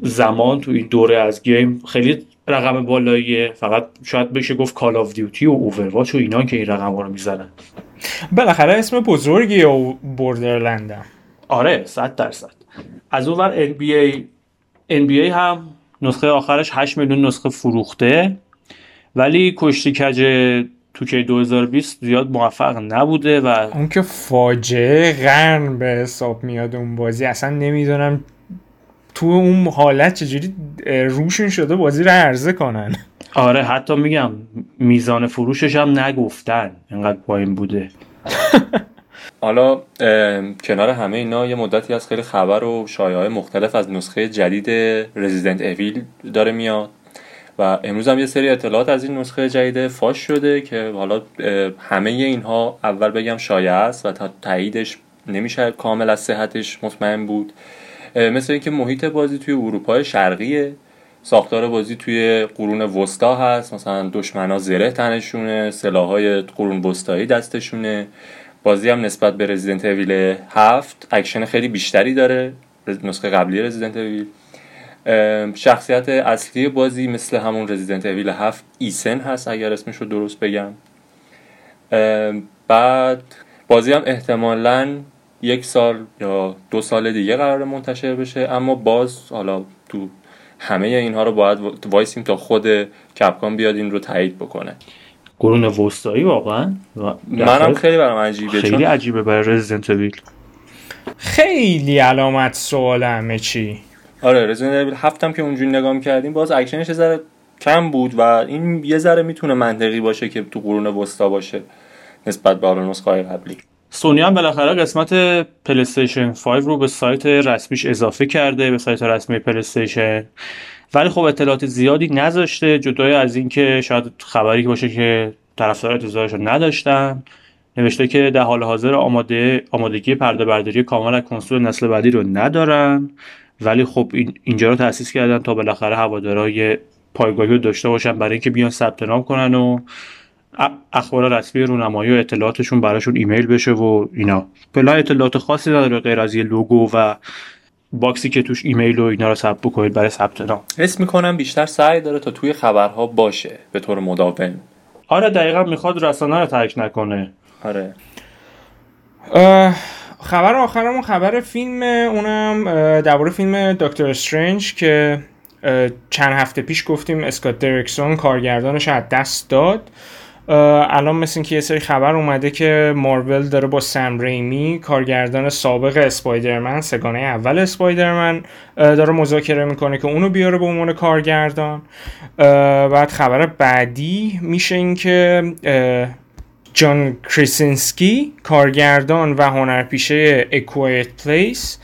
زمان 0.01 0.61
تو 0.61 0.71
این 0.71 0.87
دوره 0.87 1.17
از 1.17 1.43
game 1.43 1.81
خیلی 1.87 2.25
رقم 2.47 2.85
بالاییه. 2.85 3.51
فقط 3.55 3.85
شاید 4.03 4.33
بشه 4.33 4.55
گفت 4.55 4.73
Call 4.73 4.95
of 4.97 5.13
Duty 5.13 5.45
و 5.45 5.51
Overwatch 5.51 6.15
و 6.15 6.17
اینا 6.17 6.43
که 6.43 6.57
این 6.57 6.65
رقم 6.65 6.97
رو 6.97 7.09
می‌زنن. 7.09 7.47
بالاخره 8.31 8.73
اسم 8.73 8.99
بزرگی 8.99 9.63
و 9.63 9.93
Borderland 9.93 10.95
م 10.95 11.05
آره 11.47 11.81
صد 11.85 12.15
درصد. 12.15 12.51
از 13.11 13.27
اون 13.27 13.37
ور 13.39 13.67
NBA 13.67 14.17
NBA 14.91 15.31
هم 15.31 15.67
نسخه 16.01 16.27
آخرش 16.27 16.71
8 16.73 16.97
میلیون 16.97 17.25
نسخه 17.25 17.49
فروخته. 17.49 18.37
ولی 19.15 19.55
کشتی 19.57 19.91
کج 19.91 20.23
توکی 20.93 21.23
2020 21.23 22.05
زیاد 22.05 22.31
موفق 22.31 22.77
نبوده 22.77 23.41
و 23.41 23.47
اون 23.47 23.89
که 23.89 24.01
فاجعه 24.01 25.13
قرن 25.13 25.79
به 25.79 25.85
حساب 25.85 26.43
میاد 26.43 26.75
اون 26.75 26.95
بازی 26.95 27.25
اصلا 27.25 27.49
نمی‌دونم 27.49 28.23
تو 29.19 29.25
اون 29.25 29.67
حالت 29.67 30.13
چجوری 30.13 30.55
روشون 30.85 31.49
شده 31.49 31.75
بازی 31.75 32.03
رو 32.03 32.11
عرضه 32.11 32.53
کنن. 32.53 32.95
آره 33.35 33.63
حتی 33.63 33.95
میگم 33.95 34.31
میزان 34.79 35.27
فروشش 35.27 35.75
هم 35.75 35.99
نگفتن 35.99 36.71
انقدر 36.91 37.17
پایین 37.17 37.55
بوده. 37.55 37.89
حالا 39.41 39.81
کنار 40.63 40.89
همه 40.89 41.17
اینا 41.17 41.45
یه 41.45 41.55
مدتی 41.55 41.93
از 41.93 42.07
خیلی 42.07 42.21
خبر 42.21 42.63
و 42.63 42.87
شایعه 42.87 43.19
های 43.19 43.27
مختلف 43.27 43.75
از 43.75 43.89
نسخه 43.89 44.29
جدید 44.29 44.69
رزیدنت 45.15 45.61
اویل 45.61 46.03
داره 46.33 46.51
میاد. 46.51 46.89
و 47.59 47.79
امروز 47.83 48.07
هم 48.07 48.19
یه 48.19 48.25
سری 48.25 48.49
اطلاعات 48.49 48.89
از 48.89 49.03
این 49.03 49.17
نسخه 49.17 49.49
جدید 49.49 49.87
فاش 49.87 50.17
شده 50.17 50.61
که 50.61 50.91
حالا 50.95 51.21
همه 51.79 52.09
اینها 52.09 52.79
اول 52.83 53.11
بگم 53.11 53.37
شایعه 53.37 53.73
است 53.73 54.05
و 54.05 54.11
تا 54.11 54.29
تاییدش 54.41 54.97
نمیشه 55.27 55.71
کامل 55.71 56.09
از 56.09 56.19
صحتش 56.19 56.83
مطمئن 56.83 57.25
بود. 57.25 57.53
مثل 58.15 58.53
اینکه 58.53 58.71
محیط 58.71 59.05
بازی 59.05 59.37
توی 59.37 59.53
اروپای 59.53 60.03
شرقیه. 60.03 60.73
ساختار 61.23 61.67
بازی 61.67 61.95
توی 61.95 62.45
قرون 62.55 62.81
وسطا 62.81 63.35
هست. 63.35 63.73
مثلا 63.73 64.09
دشمنا 64.09 64.57
زره 64.59 64.91
تنشونه 64.91 65.71
سلاحهای 65.71 66.41
قرون 66.41 66.81
وسطایی 66.81 67.25
دستشونه. 67.25 68.07
بازی 68.63 68.89
هم 68.89 69.05
نسبت 69.05 69.37
به 69.37 69.45
Resident 69.45 69.85
Evil 69.85 70.35
هفت 70.49 71.07
اکشن 71.11 71.45
خیلی 71.45 71.67
بیشتری 71.67 72.13
داره. 72.13 72.53
نسخه 73.03 73.29
قبلی 73.29 73.61
Resident 73.61 73.97
Evil 73.97 74.25
شخصیت 75.55 76.09
اصلی 76.09 76.67
بازی 76.67 77.07
مثل 77.07 77.37
همون 77.37 77.67
Resident 77.67 78.05
Evil 78.05 78.29
هفت 78.29 78.63
ایثن 78.77 79.19
هست 79.19 79.47
اگر 79.47 79.73
اسمش 79.73 79.95
رو 79.95 80.05
درست 80.05 80.39
بگم. 80.39 80.71
بعد 82.67 83.23
بازی 83.67 83.93
هم 83.93 84.01
احتمالا 84.05 84.97
یک 85.41 85.65
سال 85.65 85.99
یا 86.21 86.55
دو 86.71 86.81
سال 86.81 87.11
دیگه 87.11 87.37
قرار 87.37 87.63
منتشر 87.63 88.15
بشه. 88.15 88.39
اما 88.39 88.75
باز 88.75 89.19
حالا 89.29 89.63
تو 89.89 90.07
همه 90.59 90.87
اینها 90.87 91.23
رو 91.23 91.31
باید 91.31 91.59
وایسیم 91.91 92.23
تا 92.23 92.35
خود 92.35 92.67
Capcom 93.19 93.57
بیاد 93.57 93.75
این 93.75 93.91
رو 93.91 93.99
تایید 93.99 94.35
بکنه. 94.35 94.75
قرون 95.39 95.63
وسطایی 95.63 96.23
واقعا؟ 96.23 96.73
منم 97.27 97.73
خیلی 97.73 97.97
برام 97.97 98.17
عجیبه 98.17 98.61
خیلی 98.61 98.83
عجیبه 98.83 99.23
برای 99.23 99.43
رزیدنت 99.43 99.89
اویل 99.89 100.21
خیلی 101.17 101.97
علامت 101.97 102.53
سوال 102.53 103.03
همه 103.03 103.39
چی. 103.39 103.79
آره 104.21 104.47
Resident 104.47 104.73
Evil 104.73 104.93
هفتم 104.97 105.33
که 105.33 105.41
اونجوری 105.41 105.69
نگاه 105.69 105.99
کردیم 105.99 106.33
باز 106.33 106.51
اکشنش 106.51 106.91
ذره 106.91 107.19
کم 107.61 107.91
بود 107.91 108.13
و 108.13 108.21
این 108.21 108.83
یه 108.83 108.97
ذره 108.97 109.23
می‌تونه 109.23 109.53
منطقی 109.53 109.99
باشه 109.99 110.29
که 110.29 110.43
تو 110.43 110.59
قرون 110.59 110.87
وسطا 110.87 111.29
باشه 111.29 111.61
نسبت 112.27 112.61
به 112.61 112.67
نسخه 112.67 113.23
قبلی. 113.23 113.57
سونی 113.89 114.21
هم 114.21 114.33
بالاخره 114.33 114.73
قسمت 114.73 115.13
PlayStation 115.65 116.33
5 116.33 116.63
رو 116.63 116.77
به 116.77 116.87
سایت 116.87 117.25
رسمیش 117.25 117.85
اضافه 117.85 118.25
کرده 118.25 118.71
به 118.71 118.77
سایت 118.77 119.03
رسمی 119.03 119.39
PlayStation. 119.39 120.25
ولی 120.93 121.09
خب 121.09 121.21
اطلاعات 121.21 121.65
زیادی 121.65 122.07
نذاشته 122.07 122.79
جدای 122.79 123.13
از 123.13 123.35
اینکه 123.35 123.81
شاید 123.81 124.11
خبری 124.17 124.61
باشه 124.61 124.89
که 124.89 125.33
طرفدار 125.55 125.91
انتظارش 125.91 126.33
رو 126.33 126.47
نداشتن. 126.49 127.23
نوشته 127.77 128.07
که 128.07 128.31
در 128.31 128.41
حال 128.41 128.63
حاضر 128.63 128.93
آماده 128.93 129.63
آمادگی 129.71 130.15
پرده 130.15 130.45
برداری 130.45 130.83
کامل 130.83 131.13
از 131.13 131.23
کنسول 131.23 131.61
نسل 131.61 131.87
بعدی 131.87 132.11
رو 132.11 132.23
ندارن. 132.23 133.09
ولی 133.61 133.85
خب 133.85 134.11
اینجا 134.43 134.69
رو 134.69 134.75
تاسیس 134.75 135.11
کردن 135.11 135.39
تا 135.39 135.53
بالاخره 135.53 135.95
هوادارهای 135.95 136.77
پایگاهی 137.13 137.49
رو 137.49 137.57
داشته 137.57 137.89
باشن 137.89 138.19
برای 138.19 138.31
اینکه 138.31 138.49
بیان 138.49 138.69
ثبت 138.69 139.03
نام 139.03 139.23
کنن 139.23 139.55
و 139.55 139.79
اخبار 140.93 141.37
رسمی 141.37 141.61
رونمایی 141.61 142.11
و 142.11 142.15
اطلاعاتشون 142.15 142.81
براشون 142.81 143.17
ایمیل 143.17 143.47
بشه 143.47 143.71
و 143.71 144.07
اینا. 144.13 144.45
پلا 144.73 144.93
اطلاعات 144.93 145.37
خاصی 145.37 145.69
نداره 145.69 145.99
غیر 145.99 146.19
از 146.19 146.35
یه 146.35 146.43
لوگو 146.43 146.89
و 146.93 147.15
باکسی 147.91 148.29
که 148.29 148.43
توش 148.43 148.65
ایمیل 148.65 148.99
و 148.99 149.03
اینا 149.03 149.29
رو 149.29 149.35
ثبت 149.35 149.57
بکنید 149.61 149.93
برای 149.93 150.09
ثبت 150.09 150.41
نام. 150.41 150.61
حس 150.77 150.99
می‌کنم 150.99 151.37
بیشتر 151.37 151.65
سعی 151.65 152.01
داره 152.01 152.19
تا 152.19 152.31
توی 152.31 152.53
خبرها 152.53 153.07
باشه 153.07 153.59
به 153.71 153.79
طور 153.79 153.99
مداوم. 153.99 154.59
آره 155.07 155.29
دقیقا 155.29 155.63
می‌خواد 155.63 156.05
رسانه 156.05 156.39
رو 156.39 156.45
ترک 156.45 156.73
نکنه. 156.77 157.31
آره. 157.63 157.95
خبر 160.21 160.55
آخرمون 160.55 161.01
خبر 161.01 161.39
فیلم 161.39 161.83
اونم 161.83 162.63
درباره 163.01 163.31
فیلم 163.31 163.73
دکتر 163.73 164.07
استرنج 164.07 164.75
که 164.75 165.19
چند 166.09 166.33
هفته 166.33 166.61
پیش 166.61 166.83
گفتیم 166.87 167.23
اسکات 167.23 167.59
درکسون 167.59 168.15
کارگردانش 168.15 168.87
از 168.87 169.03
دست 169.11 169.49
داد. 169.49 169.89
الان 170.49 171.15
مثل 171.15 171.41
که 171.41 171.55
یه 171.55 171.61
سری 171.61 171.79
خبر 171.79 172.15
اومده 172.15 172.51
که 172.51 172.93
مارول 172.95 173.49
داره 173.49 173.67
با 173.67 173.79
سم 173.79 174.19
ریمی 174.19 174.79
کارگردان 174.79 175.49
سابق 175.49 175.97
اسپایدرمن 175.97 176.81
سگانه 176.81 177.19
اول 177.19 177.59
اسپایدرمن 177.59 178.43
داره 178.75 179.13
مذاکره 179.13 179.65
می‌کنه 179.65 179.97
که 179.97 180.05
اونو 180.05 180.29
بیاره 180.29 180.57
به 180.57 180.65
عنوان 180.65 180.93
کارگردان. 180.93 181.81
بعد 182.37 183.09
خبر 183.09 183.45
بعدی 183.45 184.39
میشه 184.41 184.75
این 184.75 184.95
که 184.95 185.43
جان 186.73 187.17
کرازینسکی 187.35 188.33
کارگردان 188.43 189.33
و 189.33 189.41
هنرپیشه 189.41 190.47
A 190.51 190.61
Quiet 190.61 191.07
Place 191.23 191.79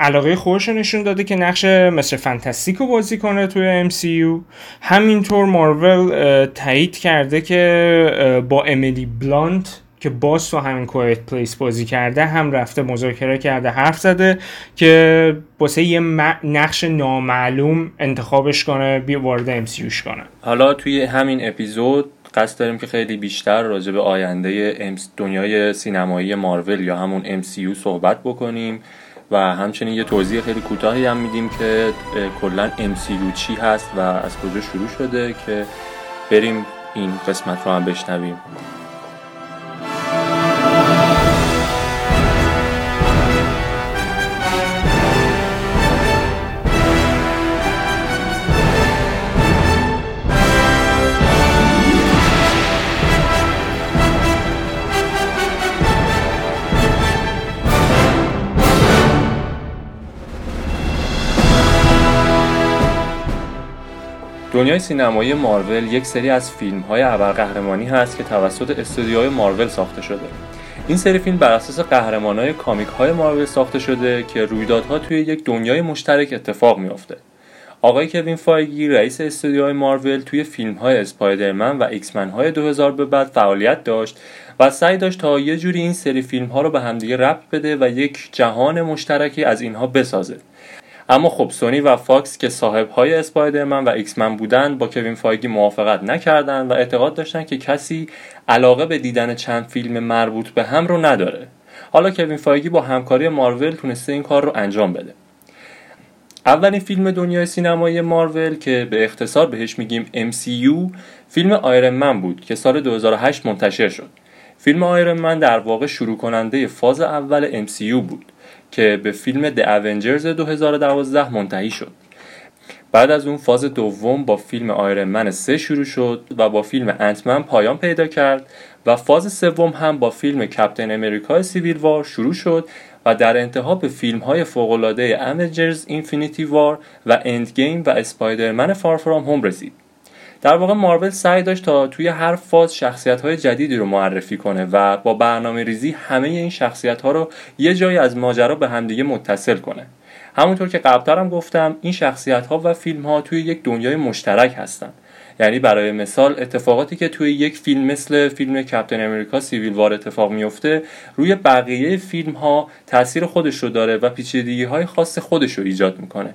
علاقه 0.00 0.36
خودش 0.36 0.68
نشون 0.68 1.02
داده 1.02 1.24
که 1.24 1.36
نقش 1.36 1.64
Mister 1.64 2.16
Fantastic 2.16 2.76
رو 2.76 2.86
بازی 2.86 3.18
کنه 3.18 3.46
توی 3.46 3.90
MCU 3.90 4.40
همینطور 4.80 5.44
مارول 5.44 6.46
تایید 6.46 6.98
کرده 6.98 7.40
که 7.40 8.44
با 8.48 8.64
امیلی 8.64 9.06
بلانت 9.06 9.80
که 10.00 10.10
باز 10.10 10.50
تو 10.50 10.58
همین 10.58 10.86
Quiet 10.86 11.20
Place 11.20 11.56
بازی 11.56 11.84
کرده 11.84 12.26
هم 12.26 12.52
رفته 12.52 12.82
مذاکره 12.82 13.38
کرده 13.38 13.70
حرف 13.70 13.98
زده 13.98 14.38
که 14.76 15.36
واسه 15.58 15.82
یه 15.82 16.00
نقش 16.44 16.84
نامعلوم 16.84 17.90
انتخابش 17.98 18.64
کنه 18.64 18.98
بی 18.98 19.14
وارد 19.14 19.66
MCUش 19.66 20.02
کنه. 20.02 20.22
حالا 20.40 20.74
توی 20.74 21.04
همین 21.04 21.48
اپیزود 21.48 22.12
قصد 22.34 22.58
داریم 22.58 22.78
که 22.78 22.86
خیلی 22.86 23.16
بیشتر 23.16 23.62
راجع 23.62 23.92
به 23.92 24.00
آینده 24.00 24.94
دنیای 25.16 25.72
سینمایی 25.72 26.34
مارول 26.34 26.80
یا 26.80 26.96
همون 26.96 27.42
MCU 27.42 27.74
صحبت 27.74 28.20
بکنیم. 28.24 28.80
و 29.30 29.36
همچنین 29.36 29.94
یه 29.94 30.04
توضیح 30.04 30.40
خیلی 30.40 30.60
کوتاهی 30.60 31.06
هم 31.06 31.16
میدیم 31.16 31.48
که 31.48 31.92
کلا 32.40 32.70
MCU 32.78 33.34
چی 33.34 33.54
هست 33.54 33.90
و 33.96 34.00
از 34.00 34.36
کجا 34.36 34.60
شروع 34.60 34.88
شده 34.88 35.34
که 35.46 35.66
بریم 36.30 36.66
این 36.94 37.12
قسمت 37.28 37.66
رو 37.66 37.72
هم 37.72 37.84
بشنویم. 37.84 38.36
دنیای 64.58 64.78
سینمایی 64.78 65.34
مارول 65.34 65.92
یک 65.92 66.06
سری 66.06 66.30
از 66.30 66.50
فیلم 66.50 66.80
های 66.80 67.02
ابرقهرمانی 67.02 67.84
هست 67.86 68.16
که 68.16 68.24
توسط 68.24 68.78
استودیوهای 68.78 69.28
مارول 69.28 69.68
ساخته 69.68 70.02
شده. 70.02 70.20
این 70.88 70.98
سری 70.98 71.18
فیلم 71.18 71.36
بر 71.36 71.52
اساس 71.52 71.80
قهرمان 71.80 72.38
های 72.38 72.52
comic 72.52 72.88
های 72.88 73.12
مارول 73.12 73.44
ساخته 73.44 73.78
شده 73.78 74.22
که 74.22 74.44
رویدادها 74.44 74.98
توی 74.98 75.20
یک 75.20 75.44
دنیای 75.44 75.80
مشترک 75.80 76.32
اتفاق 76.32 76.78
میافته. 76.78 77.16
آقای 77.82 78.08
کوین 78.08 78.36
فایگی 78.36 78.88
رئیس 78.88 79.20
استودیوهای 79.20 79.72
مارول 79.72 80.20
توی 80.20 80.44
فیلم 80.44 80.74
های 80.74 80.96
Spider-Man 80.96 81.78
و 81.78 81.82
X-Men 81.82 82.30
های 82.30 82.50
2000 82.50 82.92
به 82.92 83.04
بعد 83.04 83.26
فعالیت 83.26 83.84
داشت 83.84 84.20
و 84.60 84.70
سعی 84.70 84.96
داشت 84.96 85.20
تا 85.20 85.40
یه 85.40 85.56
جوری 85.56 85.80
این 85.80 85.92
سری 85.92 86.22
فیلم 86.22 86.46
ها 86.46 86.62
رو 86.62 86.70
به 86.70 86.80
همدیگه 86.80 87.16
ربط 87.16 87.50
بده 87.52 87.76
و 87.76 87.88
یک 87.88 88.28
جهان 88.32 88.82
مشترکی 88.82 89.44
از 89.44 89.60
اینها 89.60 89.86
بسازه. 89.86 90.36
اما 91.10 91.28
خب 91.28 91.50
سونی 91.50 91.80
و 91.80 91.96
فاکس 91.96 92.38
که 92.38 92.48
صاحب 92.48 92.90
های 92.90 93.14
Spider-Man 93.14 93.84
و 93.84 93.88
X-Men 93.88 94.36
بودن 94.36 94.78
با 94.78 94.86
کوین 94.86 95.14
فایگی 95.14 95.48
موافقت 95.48 96.02
نکردند 96.02 96.70
و 96.70 96.74
اعتقاد 96.74 97.14
داشتن 97.14 97.44
که 97.44 97.58
کسی 97.58 98.08
علاقه 98.48 98.86
به 98.86 98.98
دیدن 98.98 99.34
چند 99.34 99.66
فیلم 99.66 99.98
مربوط 99.98 100.48
به 100.48 100.62
هم 100.62 100.86
رو 100.86 101.06
نداره. 101.06 101.48
حالا 101.92 102.10
کوین 102.10 102.36
فایگی 102.36 102.68
با 102.68 102.80
همکاری 102.80 103.28
مارول 103.28 103.70
تونسته 103.70 104.12
این 104.12 104.22
کار 104.22 104.44
رو 104.44 104.52
انجام 104.54 104.92
بده. 104.92 105.14
اولین 106.46 106.80
فیلم 106.80 107.10
دنیای 107.10 107.46
سینمایی 107.46 108.00
مارول 108.00 108.58
که 108.58 108.88
به 108.90 109.04
اختصار 109.04 109.46
بهش 109.46 109.78
میگیم 109.78 110.06
MCU 110.14 110.96
فیلم 111.28 111.52
Iron 111.52 111.94
Man 111.94 112.20
بود 112.20 112.40
که 112.40 112.54
سال 112.54 112.80
2008 112.80 113.46
منتشر 113.46 113.88
شد. 113.88 114.08
فیلم 114.58 114.82
Iron 114.82 115.20
Man 115.20 115.38
در 115.38 115.58
واقع 115.58 115.86
شروع 115.86 116.16
کننده 116.16 116.66
فاز 116.66 117.00
اول 117.00 117.66
MCU 117.66 118.02
بود. 118.08 118.24
که 118.70 119.00
به 119.02 119.12
فیلم 119.12 119.54
The 119.54 119.62
Avengers 119.62 120.26
2012 120.26 121.34
منتهی 121.34 121.70
شد. 121.70 121.92
بعد 122.92 123.10
از 123.10 123.26
اون 123.26 123.36
فاز 123.36 123.64
دوم 123.64 124.24
با 124.24 124.36
فیلم 124.36 124.70
Iron 124.70 125.04
Man 125.04 125.30
3 125.30 125.58
شروع 125.58 125.84
شد 125.84 126.24
و 126.38 126.48
با 126.48 126.62
فیلم 126.62 126.96
Ant-Man 127.00 127.42
پایان 127.42 127.78
پیدا 127.78 128.06
کرد 128.06 128.46
و 128.86 128.96
فاز 128.96 129.32
سوم 129.32 129.70
هم 129.70 129.98
با 129.98 130.10
فیلم 130.10 130.46
Captain 130.46 130.90
America 130.90 131.42
Civil 131.42 131.76
War 131.76 132.04
شروع 132.04 132.32
شد 132.32 132.68
و 133.06 133.14
در 133.14 133.36
انتها 133.36 133.74
به 133.74 133.88
فیلم 133.88 134.18
های 134.18 134.44
فوقلاده 134.44 135.18
Avengers 135.20 135.84
Infinity 135.88 136.44
War 136.44 136.78
و 137.06 137.18
Endgame 137.24 137.82
و 137.86 137.90
Spider-Man 137.90 138.72
Far 138.72 138.96
From 138.96 139.24
Home 139.24 139.42
رسید. 139.42 139.72
در 140.42 140.56
واقع 140.56 140.74
مارول 140.74 141.10
سعی 141.10 141.42
داشت 141.42 141.64
تا 141.64 141.86
توی 141.86 142.08
هر 142.08 142.36
فاز 142.36 142.74
شخصیت 142.74 143.20
های 143.20 143.36
جدیدی 143.36 143.76
رو 143.76 143.84
معرفی 143.84 144.36
کنه 144.36 144.64
و 144.72 144.96
با 144.96 145.14
برنامه 145.14 145.64
ریزی 145.64 145.90
همه 145.90 146.28
این 146.28 146.50
شخصیت 146.50 147.02
ها 147.02 147.12
رو 147.12 147.30
یه 147.58 147.74
جایی 147.74 147.98
از 147.98 148.16
ماجرا 148.16 148.54
به 148.54 148.68
همدیگه 148.68 149.02
متصل 149.02 149.56
کنه. 149.56 149.86
همونطور 150.36 150.68
که 150.68 150.78
قبلتر 150.78 151.18
هم 151.18 151.28
گفتم 151.28 151.76
این 151.80 151.92
شخصیت 151.92 152.46
ها 152.46 152.60
و 152.64 152.74
فیلم 152.74 153.06
ها 153.06 153.20
توی 153.20 153.40
یک 153.40 153.62
دنیای 153.62 153.96
مشترک 153.96 154.54
هستن. 154.58 154.92
یعنی 155.40 155.58
برای 155.58 155.92
مثال 155.92 156.34
اتفاقاتی 156.38 156.96
که 156.96 157.08
توی 157.08 157.32
یک 157.32 157.56
فیلم 157.56 157.84
مثل 157.84 158.28
فیلم 158.28 158.62
کپتن 158.62 159.00
امریکا 159.00 159.40
سیویل 159.40 159.72
وار 159.72 159.92
اتفاق 159.92 160.30
میفته 160.32 160.82
روی 161.16 161.34
بقیه 161.34 161.96
فیلم 161.96 162.32
ها 162.32 162.70
تاثیر 162.86 163.26
خودش 163.26 163.56
رو 163.56 163.68
داره 163.68 163.96
و 163.96 164.08
پیچیدگی 164.08 164.64
های 164.64 164.86
خاص 164.86 165.18
خودش 165.18 165.52
رو 165.52 165.64
ایجاد 165.64 165.98
می‌کنه. 165.98 166.34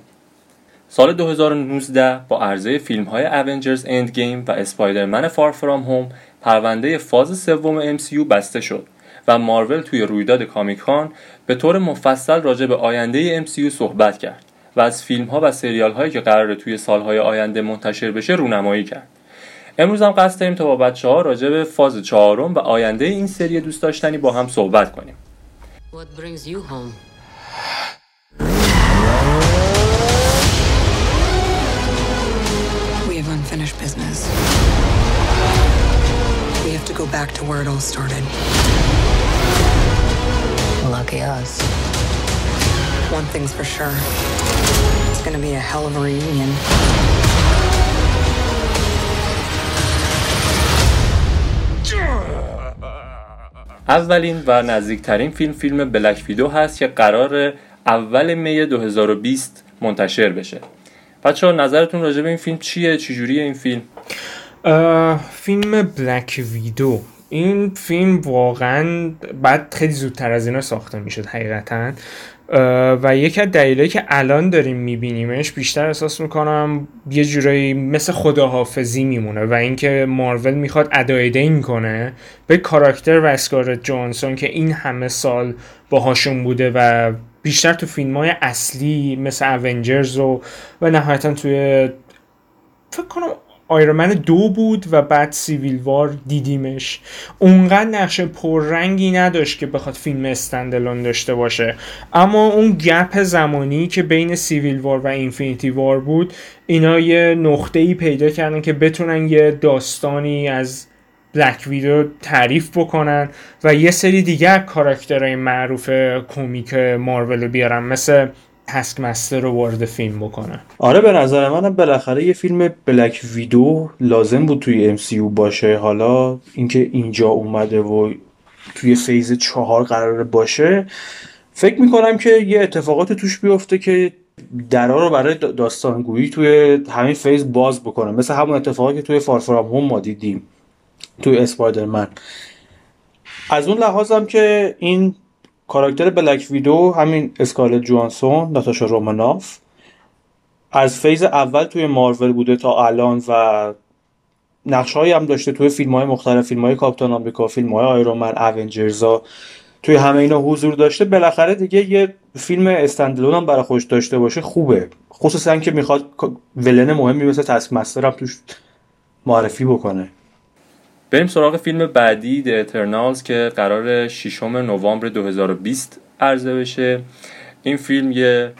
سال 0.88 1.12
2019 1.12 2.20
با 2.28 2.40
عرضه 2.40 2.78
فیلم 2.78 3.04
های 3.04 3.24
Avengers 3.24 3.80
Endgame 3.84 4.48
و 4.48 4.50
اسپایدرمن 4.50 5.28
فار 5.28 5.52
فرام 5.52 5.82
هوم 5.82 6.08
پرونده 6.42 6.98
فاز 6.98 7.38
سوم 7.38 7.98
MCU 7.98 8.24
بسته 8.30 8.60
شد 8.60 8.86
و 9.28 9.38
مارول 9.38 9.80
توی 9.80 10.02
رویداد 10.02 10.42
کامیکان 10.42 11.12
به 11.46 11.54
طور 11.54 11.78
مفصل 11.78 12.42
راجع 12.42 12.66
به 12.66 12.76
آینده 12.76 13.44
MCU 13.44 13.68
صحبت 13.68 14.18
کرد 14.18 14.44
و 14.76 14.80
از 14.80 15.02
فیلم 15.02 15.24
ها 15.24 15.40
و 15.42 15.52
سریال 15.52 15.92
هایی 15.92 16.10
که 16.10 16.20
قراره 16.20 16.54
توی 16.54 16.76
سالهای 16.76 17.18
آینده 17.18 17.62
منتشر 17.62 18.10
بشه 18.10 18.32
رونمایی 18.32 18.84
کرد 18.84 19.08
امروز 19.78 20.02
هم 20.02 20.10
قصد 20.10 20.40
داریم 20.40 20.54
تا 20.54 20.64
با 20.64 20.76
بچه 20.76 21.08
ها 21.08 21.22
راجع 21.22 21.48
به 21.48 21.64
فاز 21.64 22.02
چهارم 22.02 22.54
و 22.54 22.58
آینده 22.58 23.04
این 23.04 23.26
سری 23.26 23.60
دوست 23.60 23.82
داشتنی 23.82 24.18
با 24.18 24.32
هم 24.32 24.48
صحبت 24.48 24.92
کنیم 24.92 25.14
What 25.92 26.18
home? 26.70 27.13
Unfinished 33.54 33.78
business. 33.78 34.26
We 36.64 36.72
have 36.72 36.84
to 36.86 36.92
go 36.92 37.06
back 37.06 37.30
to 37.34 37.44
where 37.44 37.62
it 37.62 37.68
all 37.68 37.78
started. 37.78 38.24
Lucky 40.90 41.20
us. 41.20 41.60
One 43.12 43.24
thing's 43.26 43.52
for 43.52 43.62
sure. 43.62 43.94
It's 45.10 45.22
gonna 45.22 45.38
be 45.38 45.52
a 45.52 45.64
hell 45.70 45.86
of 45.86 45.96
a 45.96 46.00
reunion. 46.00 46.50
اولین 53.88 54.42
و 54.46 54.62
نزدیکترین 54.62 55.30
فیلم 55.30 55.52
فیلم 55.52 55.90
بلک 55.90 56.24
ویدو 56.28 56.48
هست 56.48 56.78
که 56.78 56.86
قرار 56.86 57.52
اول 57.86 58.34
می 58.34 58.66
2020 58.66 59.64
منتشر 59.80 60.28
بشه 60.28 60.60
بچه 61.24 61.52
نظرتون 61.52 62.02
راجع 62.02 62.22
به 62.22 62.28
این 62.28 62.36
فیلم 62.36 62.58
چیه؟ 62.58 62.96
چجوریه 62.96 63.42
این 63.42 63.54
فیلم؟ 63.54 63.82
فیلم 65.32 65.82
بلک 65.82 66.40
ویدو 66.52 67.00
این 67.28 67.70
فیلم 67.74 68.20
واقعا 68.20 69.10
بعد 69.42 69.74
خیلی 69.74 69.92
زودتر 69.92 70.32
از 70.32 70.46
اینا 70.46 70.60
ساخته 70.60 70.98
می‌شد 70.98 71.26
حقیقتا 71.26 71.92
و 73.02 73.16
یکی 73.16 73.40
از 73.40 73.50
دلایلی 73.50 73.88
که 73.88 74.04
الان 74.08 74.50
داریم 74.50 74.76
میبینیمش 74.76 75.52
بیشتر 75.52 75.86
احساس 75.86 76.20
می‌کنم 76.20 76.88
یه 77.10 77.24
جورایی 77.24 77.74
مثل 77.74 78.12
خداحافظی 78.12 79.04
میمونه 79.04 79.44
و 79.44 79.54
اینکه 79.54 80.06
مارول 80.08 80.54
می‌خواد 80.54 80.88
ادای 80.92 81.30
دین 81.30 81.62
کنه 81.62 82.12
به 82.46 82.56
کاراکتر 82.56 83.20
و 83.20 83.24
اسکارت 83.24 83.84
جانسون 83.84 84.34
که 84.34 84.46
این 84.46 84.72
همه 84.72 85.08
سال 85.08 85.54
باهاشون 85.90 86.44
بوده 86.44 86.72
و 86.74 87.12
بیشتر 87.44 87.72
تو 87.72 87.86
فیلم 87.86 88.16
های 88.16 88.32
اصلی 88.42 89.16
مثل 89.16 89.44
Avengers 89.44 90.18
و 90.18 90.40
و 90.80 90.90
نهایتا 90.90 91.34
توی 91.34 91.88
فکر 92.90 93.06
کنم 93.08 93.26
Iron 93.68 93.91
Man 93.91 94.08
دو 94.08 94.48
بود 94.48 94.86
و 94.90 95.02
بعد 95.02 95.32
Civil 95.32 95.80
War 95.82 96.16
دیدیمش. 96.26 97.00
اونقدر 97.38 97.90
نقش 97.90 98.20
پررنگی 98.20 99.10
نداشت 99.10 99.58
که 99.58 99.66
بخواد 99.66 99.94
فیلم 99.94 100.24
standalone 100.24 101.02
داشته 101.02 101.34
باشه. 101.34 101.74
اما 102.12 102.46
اون 102.46 102.72
gap 102.72 103.22
زمانی 103.22 103.86
که 103.86 104.02
بین 104.02 104.34
Civil 104.34 104.80
War 104.80 104.98
و 104.98 105.06
Infinity 105.06 105.70
War 105.70 106.00
بود 106.00 106.32
اینا 106.66 107.00
یه 107.00 107.34
نقطه 107.34 107.78
ای 107.78 107.94
پیدا 107.94 108.30
کردن 108.30 108.60
که 108.60 108.72
بتونن 108.72 109.28
یه 109.28 109.50
داستانی 109.50 110.48
از 110.48 110.86
Black 111.34 111.64
Widow 111.66 112.04
تعریف 112.22 112.78
بکنن 112.78 113.28
و 113.64 113.74
یه 113.74 113.90
سری 113.90 114.22
دیگر 114.22 114.58
کاراکترهای 114.58 115.36
معروف 115.36 115.90
comic 116.28 116.74
مارول 116.74 117.48
بیارن 117.48 117.82
مثل 117.82 118.26
Taskmaster 118.66 119.40
رو 119.40 119.52
وارد 119.52 119.84
فیلم 119.84 120.18
بکنن. 120.18 120.60
آره 120.78 121.00
به 121.00 121.12
نظر 121.12 121.48
منم 121.48 121.74
بالاخره 121.74 122.24
یه 122.24 122.32
فیلم 122.32 122.70
Black 122.84 123.20
Widow 123.34 123.90
لازم 124.00 124.46
بود 124.46 124.58
توی 124.58 124.88
MCU 124.88 125.28
باشه. 125.34 125.76
حالا 125.76 126.38
اینکه 126.54 126.90
اینجا 126.92 127.28
اومده 127.28 127.80
و 127.80 128.12
توی 128.74 128.94
phase 128.94 129.38
چهار 129.38 129.84
قرار 129.84 130.24
باشه 130.24 130.86
فکر 131.52 131.80
می‌کنم 131.80 132.18
که 132.18 132.30
یه 132.30 132.60
اتفاقات 132.60 133.12
توش 133.12 133.38
بیفته 133.38 133.78
که 133.78 134.12
درا 134.70 135.04
رو 135.04 135.10
برای 135.10 135.34
داستانگویی 135.34 136.28
توی 136.28 136.78
همین 136.90 137.14
phase 137.14 137.52
باز 137.52 137.80
بکنه. 137.80 138.10
مثل 138.10 138.34
همون 138.34 138.56
اتفاقی 138.56 138.94
که 138.94 139.02
توی 139.02 139.18
Far 139.18 139.43
From 139.43 139.76
Home 139.76 139.84
ما 139.84 140.00
دیدیم. 140.00 140.42
توی 141.22 141.38
اسپایدرمن. 141.38 142.08
از 143.50 143.68
اون 143.68 143.78
لحاظم 143.78 144.26
که 144.26 144.76
این 144.78 145.14
کاراکتر 145.68 146.10
بلک 146.10 146.46
ویدو 146.50 146.92
همین 146.92 147.34
اسکارلت 147.40 147.82
جوانسون 147.82 148.52
ناتاشا 148.52 148.86
روماناف 148.86 149.58
از 150.72 151.00
فیز 151.00 151.22
اول 151.22 151.64
توی 151.64 151.86
مارول 151.86 152.32
بوده 152.32 152.56
تا 152.56 152.86
الان 152.86 153.22
و 153.28 153.74
نقش 154.66 154.96
هم 154.96 155.26
داشته 155.26 155.52
توی 155.52 155.68
فیلم 155.68 155.94
های 155.94 156.04
مختلف 156.04 156.46
فیلم 156.46 156.64
های 156.64 156.76
کاپتان 156.76 157.12
آمریکا 157.12 157.46
فیلم 157.46 157.72
های 157.72 157.86
آیرومن 157.86 158.32
اونجرزا 158.38 159.22
توی 159.82 159.96
همه 159.96 160.18
اینا 160.18 160.40
حضور 160.40 160.74
داشته. 160.74 161.04
بالاخره 161.04 161.54
دیگه 161.54 161.90
یه 161.90 162.14
فیلم 162.36 162.66
استندلون 162.66 163.34
هم 163.34 163.46
برای 163.46 163.62
خوش 163.62 163.84
داشته 163.84 164.18
باشه 164.18 164.40
خوبه. 164.40 164.88
خصوصا 165.12 165.56
که 165.56 165.70
می‌خواد 165.70 166.04
ولن 166.56 166.92
مهمی 166.92 167.24
مثل 167.24 167.42
Taskmaster 167.42 168.06
هم 168.06 168.10
توش 168.10 168.38
معرفی 169.26 169.64
بکنه. 169.64 170.08
بریم 171.14 171.26
سراغ 171.26 171.56
فیلم 171.56 171.86
بعدی 171.86 172.42
The 172.42 172.48
Eternals 172.48 173.22
که 173.22 173.52
قرار 173.56 174.08
6 174.08 174.42
نوامبر 174.42 175.08
2020 175.08 176.00
عرضه 176.20 176.54
بشه. 176.54 177.00
این 177.62 177.76
فیلم 177.76 178.12
یه 178.12 178.52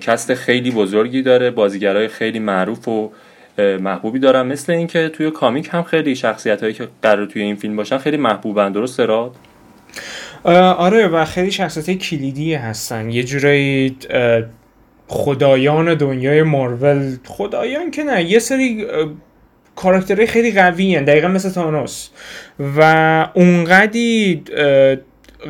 cast 0.00 0.34
خیلی 0.34 0.70
بزرگی 0.70 1.22
داره 1.22 1.50
بازیگرای 1.50 2.08
خیلی 2.08 2.38
معروف 2.38 2.88
و 2.88 3.12
محبوبی 3.58 4.18
دارن. 4.18 4.46
مثل 4.46 4.72
اینکه 4.72 5.08
توی 5.08 5.30
comic 5.30 5.68
هم 5.72 5.82
خیلی 5.82 6.14
شخصیت 6.14 6.62
هایی 6.62 6.74
که 6.74 6.88
قرار 7.02 7.26
توی 7.26 7.42
این 7.42 7.56
فیلم 7.56 7.76
باشن 7.76 7.98
خیلی 7.98 8.16
محبوبن. 8.16 8.72
درست 8.72 9.00
راد 9.00 9.36
آره 10.44 11.08
و 11.08 11.24
خیلی 11.24 11.50
شخصیت 11.50 11.98
کلیدی 11.98 12.54
هستن. 12.54 13.10
یه 13.10 13.22
جورایی 13.22 13.96
خدایان 15.08 15.94
دنیای 15.94 16.42
مارول. 16.42 17.16
خدایان 17.24 17.90
که 17.90 18.02
نه 18.04 18.24
یه 18.24 18.38
سری 18.38 18.86
کاراکترهای 19.82 20.26
خیلی 20.26 20.52
قوی 20.52 20.96
هن. 20.96 21.04
دقیقا 21.04 21.28
مثل 21.28 21.50
تانوس 21.50 22.08
و 22.76 23.28
اونقدی 23.34 24.42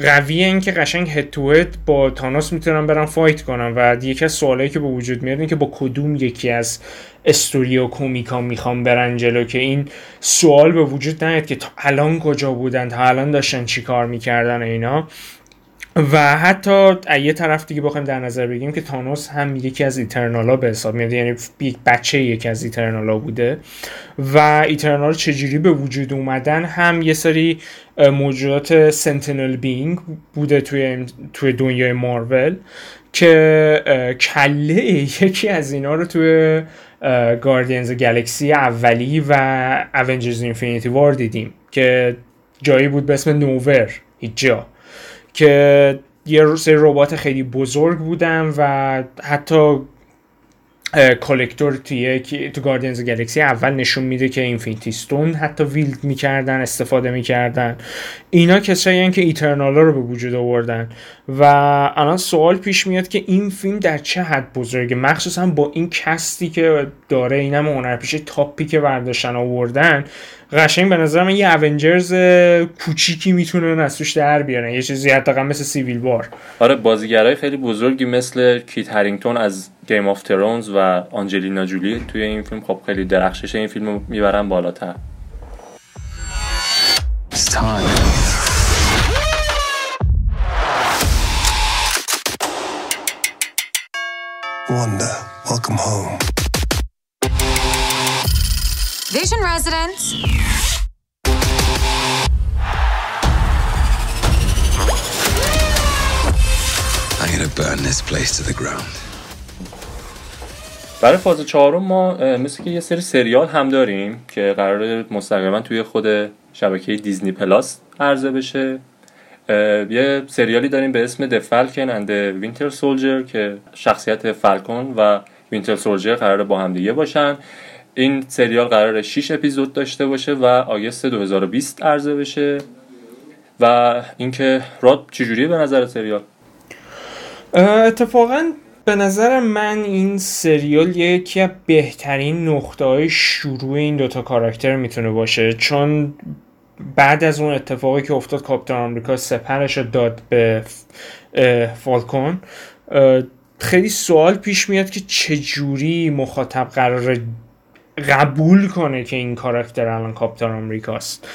قوی 0.03 0.45
این 0.45 0.61
که 0.61 0.73
قشنگ 0.73 1.31
تو 1.31 1.64
با 1.87 2.11
تانوس 2.11 2.53
می‌تونن 2.53 2.87
برن 2.87 3.05
فایت 3.05 3.43
کنن 3.43 3.73
و 3.77 4.05
یکی 4.05 4.25
از 4.25 4.33
سوالایی 4.33 4.69
که 4.69 4.79
به 4.79 4.87
وجود 4.87 5.23
میاد 5.23 5.47
که 5.47 5.57
با 5.57 5.71
کدوم 5.73 6.16
یکی 6.16 6.51
از 6.51 6.81
استوری 7.25 7.79
و 7.79 7.87
کومیکا 7.87 8.40
می‌خوام 8.40 8.83
برن 8.85 9.16
جلو 9.16 9.45
که 9.45 9.59
این 9.59 9.88
سوال 10.21 10.73
به 10.73 10.83
وجود 10.83 11.25
نیاد 11.25 11.47
که 11.47 11.57
تا 11.57 11.69
الان 11.79 12.19
کجا 12.19 12.53
بودن 12.53 12.88
تا 12.88 12.97
الان 12.97 13.31
داشتن 13.31 13.64
چی 13.64 13.83
کار 13.83 14.07
می‌کردن 14.07 14.62
اینا 14.62 15.09
و 16.13 16.37
حتی 16.37 16.95
یه 17.21 17.33
طرف 17.33 17.67
دیگه 17.67 17.81
بخوایم 17.81 18.05
در 18.05 18.21
نظر 18.21 18.47
بگیریم 18.47 18.73
که 18.73 18.81
تانوس 18.81 19.29
هم 19.29 19.57
یکی 19.57 19.85
از 19.85 19.99
ایترنالا 19.99 20.57
به 20.57 20.69
حساب 20.69 20.95
میاد 20.95 21.13
یعنی 21.13 21.37
یک 21.61 21.77
بچه 21.87 22.23
یکی 22.23 22.49
از 22.49 22.65
ایترنالا 22.65 23.19
بوده 23.19 23.59
و 24.19 24.39
ایترنال 24.69 25.15
چجوری 25.15 25.59
به 25.59 25.71
وجود 25.71 26.13
اومدن 26.13 26.65
هم 26.65 27.03
یه 27.03 27.13
سری 27.13 27.59
موجودات 27.99 28.91
سنتینل 28.91 29.57
بینگ 29.57 29.99
بوده 30.35 30.61
توی 30.61 31.07
توی 31.33 31.53
دنیای 31.53 31.93
مارول 31.93 32.57
که 33.13 34.17
کله 34.21 34.85
یکی 35.23 35.49
از 35.49 35.73
اینا 35.73 35.95
رو 35.95 36.05
توی 36.05 36.63
گاردینز 37.41 37.93
گلکسی 37.93 38.53
اولی 38.53 39.25
و 39.29 39.35
اونجرز 39.95 40.43
اینفینیتی 40.43 40.89
وار 40.89 41.13
دیدیم 41.13 41.55
که 41.71 42.17
جایی 42.63 42.89
بود 42.89 43.07
به 43.07 43.15
اسم 43.15 43.39
Knowhere 43.38 43.90
هیچ 44.19 44.33
جا. 44.35 44.67
که 45.33 45.99
یه 46.27 46.57
سری 46.57 46.75
ربات 46.79 47.16
خیلی 47.16 47.43
بزرگ 47.43 47.99
بودن 47.99 48.55
و 48.57 49.03
حتی 49.23 49.79
Collector 51.21 51.77
توی 51.77 52.19
تو 52.21 52.61
Guardians 52.61 53.05
Galaxy 53.05 53.40
اول 53.40 53.71
نشون 53.71 54.05
میده 54.05 54.29
که 54.29 54.40
Infinity 54.40 54.93
Stone 54.93 55.35
حتی 55.35 55.64
wield 55.64 56.05
می‌کردن 56.05 56.61
استفاده 56.61 57.11
می‌کردن. 57.11 57.77
اینا 58.31 58.61
کسایی 58.61 59.11
که 59.11 59.23
Eternal 59.23 59.75
ا 59.75 59.83
رو 59.83 59.93
به 59.93 60.01
وجود 60.01 60.35
آوردن. 60.35 60.88
و 61.29 61.45
الان 61.97 62.16
سوال 62.16 62.57
پیش 62.57 62.87
میاد 62.87 63.09
که 63.09 63.25
این 63.27 63.51
فیلم 63.51 63.79
در 63.79 63.99
چه 63.99 64.23
حد 64.23 64.53
بزرگه؟ 64.53 64.97
مخصوصا 64.97 65.47
با 65.47 65.71
این 65.75 65.90
cast 65.90 66.37
ی 66.37 66.49
که 66.49 66.87
داره 67.09 67.37
اینم 67.37 67.69
هنرپیشه 67.69 68.19
top 68.19 68.53
ی 68.53 68.64
که 68.64 68.81
برداشتن 68.81 69.37
آوردن 69.37 70.05
قشنگ 70.53 70.89
به 70.89 70.97
نظر 70.97 71.23
من 71.23 71.37
یه 71.37 71.55
Avengers 71.55 72.14
کوچیکی 72.85 73.33
می‌تونه 73.33 73.83
از 73.83 73.99
توش 73.99 74.13
در 74.13 74.43
بیارن 74.43 74.71
یه 74.71 74.83
چیزی 74.83 75.11
حتی 75.11 75.33
مثل 75.33 75.65
Civil 75.64 75.99
War 75.99 76.29
آره 76.59 76.77
بازیگرای 76.77 77.35
خیلی 77.35 77.57
بزرگی 77.57 78.05
مثل 78.05 78.59
کیت 78.59 78.93
هرینگتون 78.93 79.37
از 79.37 79.69
Game 79.88 80.09
of 80.09 80.23
Thrones 80.23 80.69
و 80.69 80.79
آنجلینا 81.11 81.67
جولی 81.67 82.01
توی 82.09 82.23
این 82.23 82.43
فیلم. 82.43 82.61
خب 82.61 82.81
خیلی 82.87 83.05
درخشش 83.05 83.55
این 83.55 83.67
فیلم 83.67 83.87
رو 83.87 84.03
می‌برن 84.09 84.49
بالاتر. 84.49 84.95
Wanda, 94.71 95.11
welcome 95.49 95.79
home. 95.87 96.50
Vision 99.18 99.40
residents. 99.42 100.03
I'm 107.20 107.31
gonna 107.35 107.49
burn 107.61 107.79
this 107.88 108.01
place 108.11 108.31
to 108.37 108.42
the 108.44 108.55
ground. 108.55 108.90
برای 111.03 111.16
فاز 111.16 111.46
چهارم 111.46 111.83
ما 111.83 112.14
مثل 112.37 112.64
که 112.64 112.70
یه 112.70 112.81
سری 112.81 113.01
سریال 113.01 113.49
هم 113.49 113.68
داریم 113.68 114.25
که 114.29 114.55
قرار 114.57 115.05
مستقیما 115.11 115.61
توی 115.61 115.83
خود 115.83 116.07
شبکه 116.53 116.96
دیزنی 116.96 117.33
پلاس 117.33 117.81
عرضه 118.01 118.31
بشه 118.31 118.79
یه 119.90 120.23
سریالی 120.27 120.68
داریم 120.68 120.92
به 120.92 121.05
اسم 121.05 121.29
The 121.29 121.42
Falcon 121.42 121.88
and 121.90 122.07
the 122.07 122.44
Winter 122.44 122.75
Soldier 122.81 123.33
که 123.33 123.59
شخصیت 123.75 124.33
فالکون 124.33 124.94
و 124.96 125.20
وینتر 125.53 125.77
سولجر 125.77 126.14
قرار 126.14 126.44
با 126.44 126.61
هم 126.61 126.73
دیگه 126.73 126.92
باشن 126.92 127.37
این 128.01 128.25
سریال 128.29 128.69
قرار 128.69 129.03
6 129.03 129.31
اپیزود 129.31 129.73
داشته 129.73 130.07
باشه 130.07 130.35
و 130.35 130.45
آگست 130.45 131.07
2020 131.07 131.83
عرضه 131.83 132.15
بشه. 132.15 132.59
و 133.61 133.95
اینکه 134.17 134.63
راد 134.81 135.07
چجوریه 135.11 135.49
به 135.49 135.57
نظر 135.57 135.87
سریال؟ 135.87 136.23
اتفاقا 137.55 138.53
به 138.85 138.97
نظر 138.97 139.41
من 139.41 139.79
این 139.79 140.19
سریال 140.19 140.97
یکی 140.97 141.41
از 141.41 141.51
بهترین 141.67 142.49
نقطه 142.49 142.85
های 142.85 143.09
شروع 143.11 143.73
این 143.73 143.97
دوتا 143.97 144.23
کاراکتر 144.23 144.77
می‌تونه 144.77 145.11
باشه. 145.11 145.53
چون 145.53 146.15
بعد 146.97 147.25
از 147.25 147.41
اون 147.41 147.55
اتفاقی 147.55 148.03
که 148.03 148.15
افتاد 148.15 148.43
کاپیتان 148.43 148.77
آمریکا 148.77 149.17
سپرش 149.17 149.79
رو 149.79 149.85
داد 149.85 150.23
به 150.29 150.63
فالکون. 151.85 152.41
خیلی 153.59 153.89
سوال 153.89 154.35
پیش 154.35 154.69
میاد 154.69 154.91
که 154.91 155.01
چجوری 155.07 156.11
مخاطب 156.11 156.69
قرار 156.75 157.17
قبول 158.01 158.69
کنه 158.69 159.05
که 159.05 159.17
این 159.17 159.35
کاراکتر 159.35 159.89
الان 159.89 160.13
کاپیتان 160.13 160.51
آمریکاست. 160.51 161.29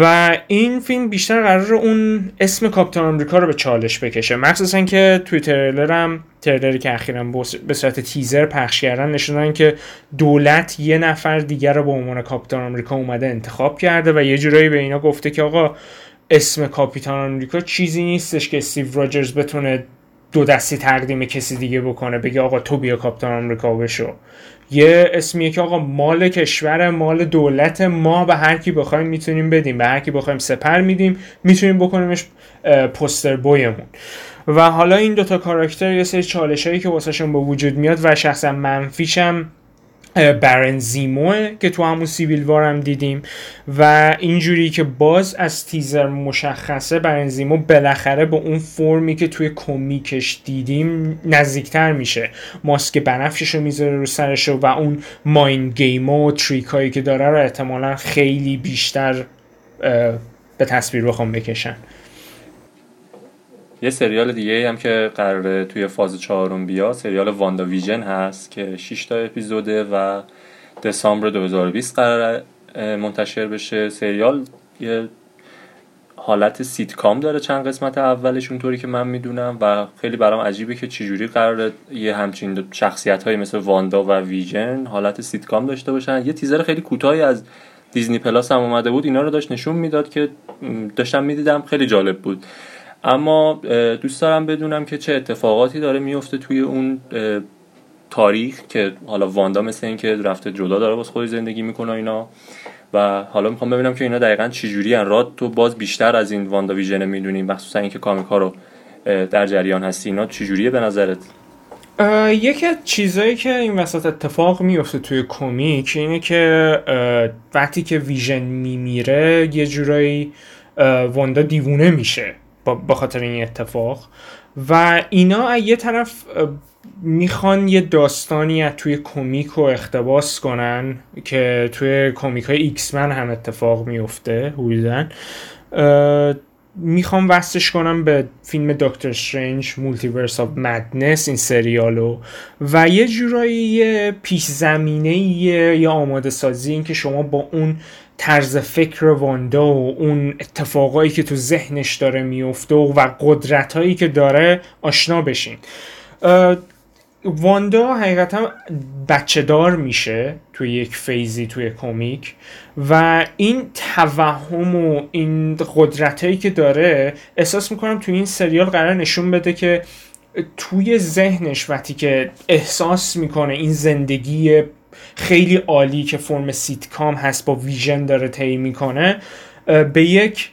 و 0.00 0.36
این 0.46 0.80
فیلم 0.80 1.08
بیشتر 1.08 1.42
قرار 1.42 1.74
اون 1.74 2.30
اسم 2.40 2.68
کاپیتان 2.68 3.04
آمریکا 3.04 3.38
رو 3.38 3.46
به 3.46 3.54
چالش 3.54 3.98
بکشه. 3.98 4.36
مخصوصا 4.36 4.82
که 4.82 5.22
توی 5.24 5.40
تریلر 5.40 6.18
تریلری 6.40 6.78
که 6.78 6.94
اخیرا 6.94 7.24
به 7.66 7.74
صورت 7.74 8.00
تیزر 8.00 8.46
پخش 8.46 8.80
کردن 8.80 9.10
نشوندن 9.10 9.52
که 9.52 9.74
دولت 10.18 10.80
یه 10.80 10.98
نفر 10.98 11.38
دیگر 11.38 11.72
رو 11.72 11.84
به 11.84 11.90
عنوان 11.90 12.22
کاپیتان 12.22 12.62
آمریکا 12.62 12.96
اومده 12.96 13.26
انتخاب 13.26 13.78
کرده 13.78 14.12
و 14.12 14.22
یه 14.22 14.38
جورایی 14.38 14.68
به 14.68 14.78
اینا 14.78 14.98
گفته 14.98 15.30
که 15.30 15.42
آقا 15.42 15.76
اسم 16.30 16.66
کاپیتان 16.66 17.32
آمریکا 17.32 17.60
چیزی 17.60 18.02
نیستش 18.02 18.48
که 18.48 18.58
استیو 18.58 18.86
راجرز 18.94 19.34
بتونه 19.34 19.84
دو 20.32 20.44
دستی 20.44 20.76
تقدیم 20.78 21.24
کسی 21.24 21.56
دیگه 21.56 21.80
بکنه 21.80 22.18
بگه 22.18 22.40
آقا 22.40 22.60
تو 22.60 22.76
بیا 22.76 22.96
کاپیتان 22.96 23.44
آمریکا 23.44 23.74
بشو. 23.74 24.12
یه 24.70 25.10
اسمیه 25.14 25.50
که 25.50 25.60
آقا 25.60 25.78
مال 25.78 26.28
کشور 26.28 26.90
مال 26.90 27.24
دولت 27.24 27.80
ما 27.80 28.24
به 28.24 28.36
هر 28.36 28.58
کی 28.58 28.72
بخوایم 28.72 29.06
می‌تونیم 29.06 29.50
بدیم 29.50 29.78
به 29.78 29.86
هر 29.86 30.00
کی 30.00 30.10
بخوایم 30.10 30.38
سپر 30.38 30.80
میدیم 30.80 31.16
می‌تونیم 31.44 31.78
بکنیمش 31.78 32.24
پوستر 32.94 33.36
بویمون. 33.36 33.86
و 34.46 34.70
حالا 34.70 34.96
این 34.96 35.14
دوتا 35.14 35.38
کاراکتر 35.38 35.92
یه 35.92 36.04
سری 36.04 36.22
چالش 36.22 36.66
هایی 36.66 36.78
که 36.78 36.88
واسهشون 36.88 37.32
به 37.32 37.38
وجود 37.38 37.76
میاد 37.76 37.98
و 38.02 38.14
شخصا 38.14 38.52
منفیشم 38.52 39.48
برنزیموه 40.18 41.50
که 41.60 41.70
تو 41.70 41.84
همون 41.84 42.06
سیویل 42.06 42.44
وارم 42.44 42.80
دیدیم. 42.80 43.22
و 43.78 44.16
اینجوری 44.18 44.70
که 44.70 44.82
باز 44.82 45.34
از 45.34 45.66
تیزر 45.66 46.06
مشخصه 46.06 46.98
برنزیمو 46.98 47.56
بالاخره 47.56 48.26
به 48.26 48.36
اون 48.36 48.58
فرمی 48.58 49.14
که 49.14 49.28
توی 49.28 49.50
کمیکش 49.56 50.40
دیدیم 50.44 51.20
نزدیکتر 51.24 51.92
میشه. 51.92 52.30
ماسک 52.64 52.98
بنفشش 52.98 53.54
رو 53.54 53.60
می‌ذاره 53.60 53.96
رو 53.96 54.06
سرش 54.06 54.48
و 54.48 54.66
اون 54.66 55.02
ماین 55.24 55.70
گیم 55.70 56.08
و 56.08 56.32
تریک 56.32 56.64
هایی 56.64 56.90
که 56.90 57.02
داره 57.02 57.26
رو 57.26 57.42
احتمالا 57.42 57.96
خیلی 57.96 58.56
بیشتر 58.56 59.24
به 60.58 60.64
تصویر 60.64 61.04
بخوام 61.04 61.32
بکشن. 61.32 61.76
یه 63.82 63.90
سریال 63.90 64.32
دیگه 64.32 64.68
هم 64.68 64.76
که 64.76 65.10
قراره 65.14 65.64
توی 65.64 65.86
فاز 65.86 66.20
چهارم 66.20 66.66
بیا 66.66 66.92
سریال 66.92 67.28
واندا 67.28 67.64
ویژن 67.64 68.02
هست 68.02 68.50
که 68.50 68.76
6 68.76 69.06
تا 69.06 69.16
اپیزوده 69.16 69.84
و 69.84 70.22
دسامبر 70.82 71.30
2020 71.30 71.96
قرار 71.96 72.42
منتشر 72.76 73.46
بشه. 73.46 73.88
سریال 73.88 74.44
یه 74.80 75.08
حالت 76.16 76.62
سیتکام 76.62 77.20
داره 77.20 77.40
چند 77.40 77.66
قسمت 77.66 77.98
اولش 77.98 78.50
اونطوری 78.50 78.78
که 78.78 78.86
من 78.86 79.08
می‌دونم 79.08 79.58
و 79.60 79.86
خیلی 80.00 80.16
برام 80.16 80.40
عجیبه 80.40 80.74
که 80.74 80.86
چجوری 80.86 81.26
قراره 81.26 81.72
یه 81.92 82.16
همچین 82.16 82.64
شخصیت 82.70 83.22
های 83.22 83.36
مثل 83.36 83.58
واندا 83.58 84.04
و 84.04 84.12
ویژن 84.12 84.86
حالت 84.86 85.20
سیتکام 85.20 85.66
داشته 85.66 85.92
باشن. 85.92 86.26
یه 86.26 86.32
تیزر 86.32 86.62
خیلی 86.62 86.80
کوتاهی 86.80 87.22
از 87.22 87.44
Disney 87.92 88.18
Plus 88.18 88.52
هم 88.52 88.58
اومده 88.58 88.90
بود 88.90 89.04
اینا 89.04 89.22
رو 89.22 89.30
داشت 89.30 89.52
نشون 89.52 89.76
می‌داد 89.76 90.08
که 90.08 90.28
داشتم 90.96 91.24
می‌دیدم 91.24 91.62
خیلی 91.62 91.86
جالب 91.86 92.18
بود. 92.18 92.44
اما 93.04 93.60
دوست 94.02 94.20
دارم 94.20 94.46
بدونم 94.46 94.84
که 94.84 94.98
چه 94.98 95.14
اتفاقاتی 95.14 95.80
داره 95.80 95.98
میفته 95.98 96.38
توی 96.38 96.60
اون 96.60 97.00
تاریخ 98.10 98.60
که 98.68 98.92
حالا 99.06 99.28
واندا 99.28 99.62
مثل 99.62 99.86
این 99.86 99.96
که 99.96 100.16
رفته 100.16 100.52
جدا 100.52 100.78
داره 100.78 100.94
باز 100.94 101.08
خودی 101.08 101.26
زندگی 101.26 101.62
می‌کنه 101.62 101.92
اینا. 101.92 102.28
و 102.94 103.22
حالا 103.22 103.50
می‌خوام 103.50 103.70
ببینم 103.70 103.94
که 103.94 104.04
اینا 104.04 104.18
دقیقا 104.18 104.48
چجوری 104.48 104.94
ان 104.94 105.06
راد 105.06 105.32
تو 105.36 105.48
باز 105.48 105.76
بیشتر 105.76 106.16
از 106.16 106.32
این 106.32 106.46
واندا 106.46 106.74
ویژن 106.74 107.04
می‌دونیم 107.04 107.46
مخصوصا 107.46 107.78
اینکه 107.78 107.98
کامیکا 107.98 108.38
رو 108.38 108.54
در 109.04 109.46
جریان 109.46 109.84
هستی. 109.84 110.10
اینا 110.10 110.26
چجوریه 110.26 110.70
به 110.70 110.80
نظرت؟ 110.80 111.18
یکی 112.28 112.66
از 112.66 112.76
چیزایی 112.84 113.36
که 113.36 113.56
این 113.56 113.78
وسط 113.78 114.06
اتفاق 114.06 114.60
میفته 114.62 114.98
توی 114.98 115.24
کمیک 115.28 115.92
اینه 115.96 116.20
که 116.20 116.82
وقتی 117.54 117.82
که 117.82 117.98
ویژن 117.98 118.42
میمیره 118.42 119.48
یه 119.52 119.66
جورایی 119.66 120.32
واندا 121.12 121.42
دیوونه 121.42 121.90
میشه. 121.90 122.34
با 122.74 122.94
خاطر 122.94 123.18
این 123.18 123.42
اتفاق. 123.42 124.08
و 124.68 125.02
اینا 125.10 125.56
یه 125.56 125.76
طرف 125.76 126.24
می‌خوان 127.02 127.68
یه 127.68 127.80
داستانی 127.80 128.62
از 128.62 128.72
توی 128.76 128.96
کمیک 128.96 129.46
رو 129.46 129.62
اقتباس 129.62 130.40
کنن 130.40 130.98
که 131.24 131.70
توی 131.72 132.12
کمیک 132.12 132.44
های 132.44 132.56
X-Men 132.56 133.12
هم 133.12 133.30
اتفاق 133.30 133.86
میفته 133.86 134.54
حدودا 134.58 135.08
می‌خوان 136.76 137.28
وصلش 137.28 137.70
کنم 137.70 138.04
به 138.04 138.24
فیلم 138.42 138.72
دکتر 138.72 139.08
استرنج 139.08 139.74
Multiverse 139.78 140.40
of 140.40 140.48
Madness 140.56 141.28
این 141.28 141.36
سریالو. 141.36 142.18
و 142.60 142.88
یه 142.88 143.08
جورایی 143.08 143.56
یه 143.56 144.14
پیش 144.22 144.44
زمینه 144.44 145.16
یه 145.16 145.88
آماده 145.88 146.30
سازی 146.30 146.72
این 146.72 146.84
که 146.84 146.94
شما 146.94 147.22
با 147.22 147.48
اون 147.52 147.76
طرز 148.18 148.56
فکر 148.56 149.06
واندا 149.06 149.66
و 149.66 149.94
اون 149.98 150.30
اتفاقایی 150.40 151.10
که 151.10 151.22
تو 151.22 151.36
ذهنش 151.36 151.96
داره 151.96 152.22
میفته 152.22 152.74
و 152.74 153.10
قدرتهایی 153.20 153.94
که 153.94 154.08
داره 154.08 154.60
آشنا 154.82 155.22
بشین. 155.22 155.56
واندا 157.24 157.94
حقیقتا 157.94 158.52
بچه 159.08 159.42
دار 159.42 159.76
میشه 159.76 160.34
توی 160.52 160.72
یک 160.72 160.96
phase 160.96 161.38
ی 161.38 161.46
توی 161.46 161.70
کمیک 161.70 162.34
و 162.90 163.26
این 163.36 163.62
توهم 163.74 164.76
و 164.76 165.02
این 165.10 165.56
قدرت 165.74 166.40
که 166.40 166.50
داره 166.50 167.14
احساس 167.36 167.72
می‌کنم 167.72 167.98
توی 167.98 168.14
این 168.14 168.24
سریال 168.24 168.66
قرار 168.66 168.94
نشون 168.94 169.30
بده 169.30 169.52
که 169.52 169.82
توی 170.56 170.98
ذهنش 170.98 171.70
وقتی 171.70 171.94
که 171.94 172.30
احساس 172.48 173.16
می‌کنه 173.16 173.54
این 173.54 173.72
زندگی 173.72 174.62
خیلی 175.16 175.56
عالی 175.56 176.02
که 176.02 176.16
فرم 176.16 176.52
سیتکام 176.52 177.14
هست 177.14 177.44
با 177.44 177.54
ویژن 177.54 178.06
داره 178.06 178.28
طی 178.28 178.56
می‌کنه 178.56 179.18
به 179.66 180.04
یک 180.04 180.50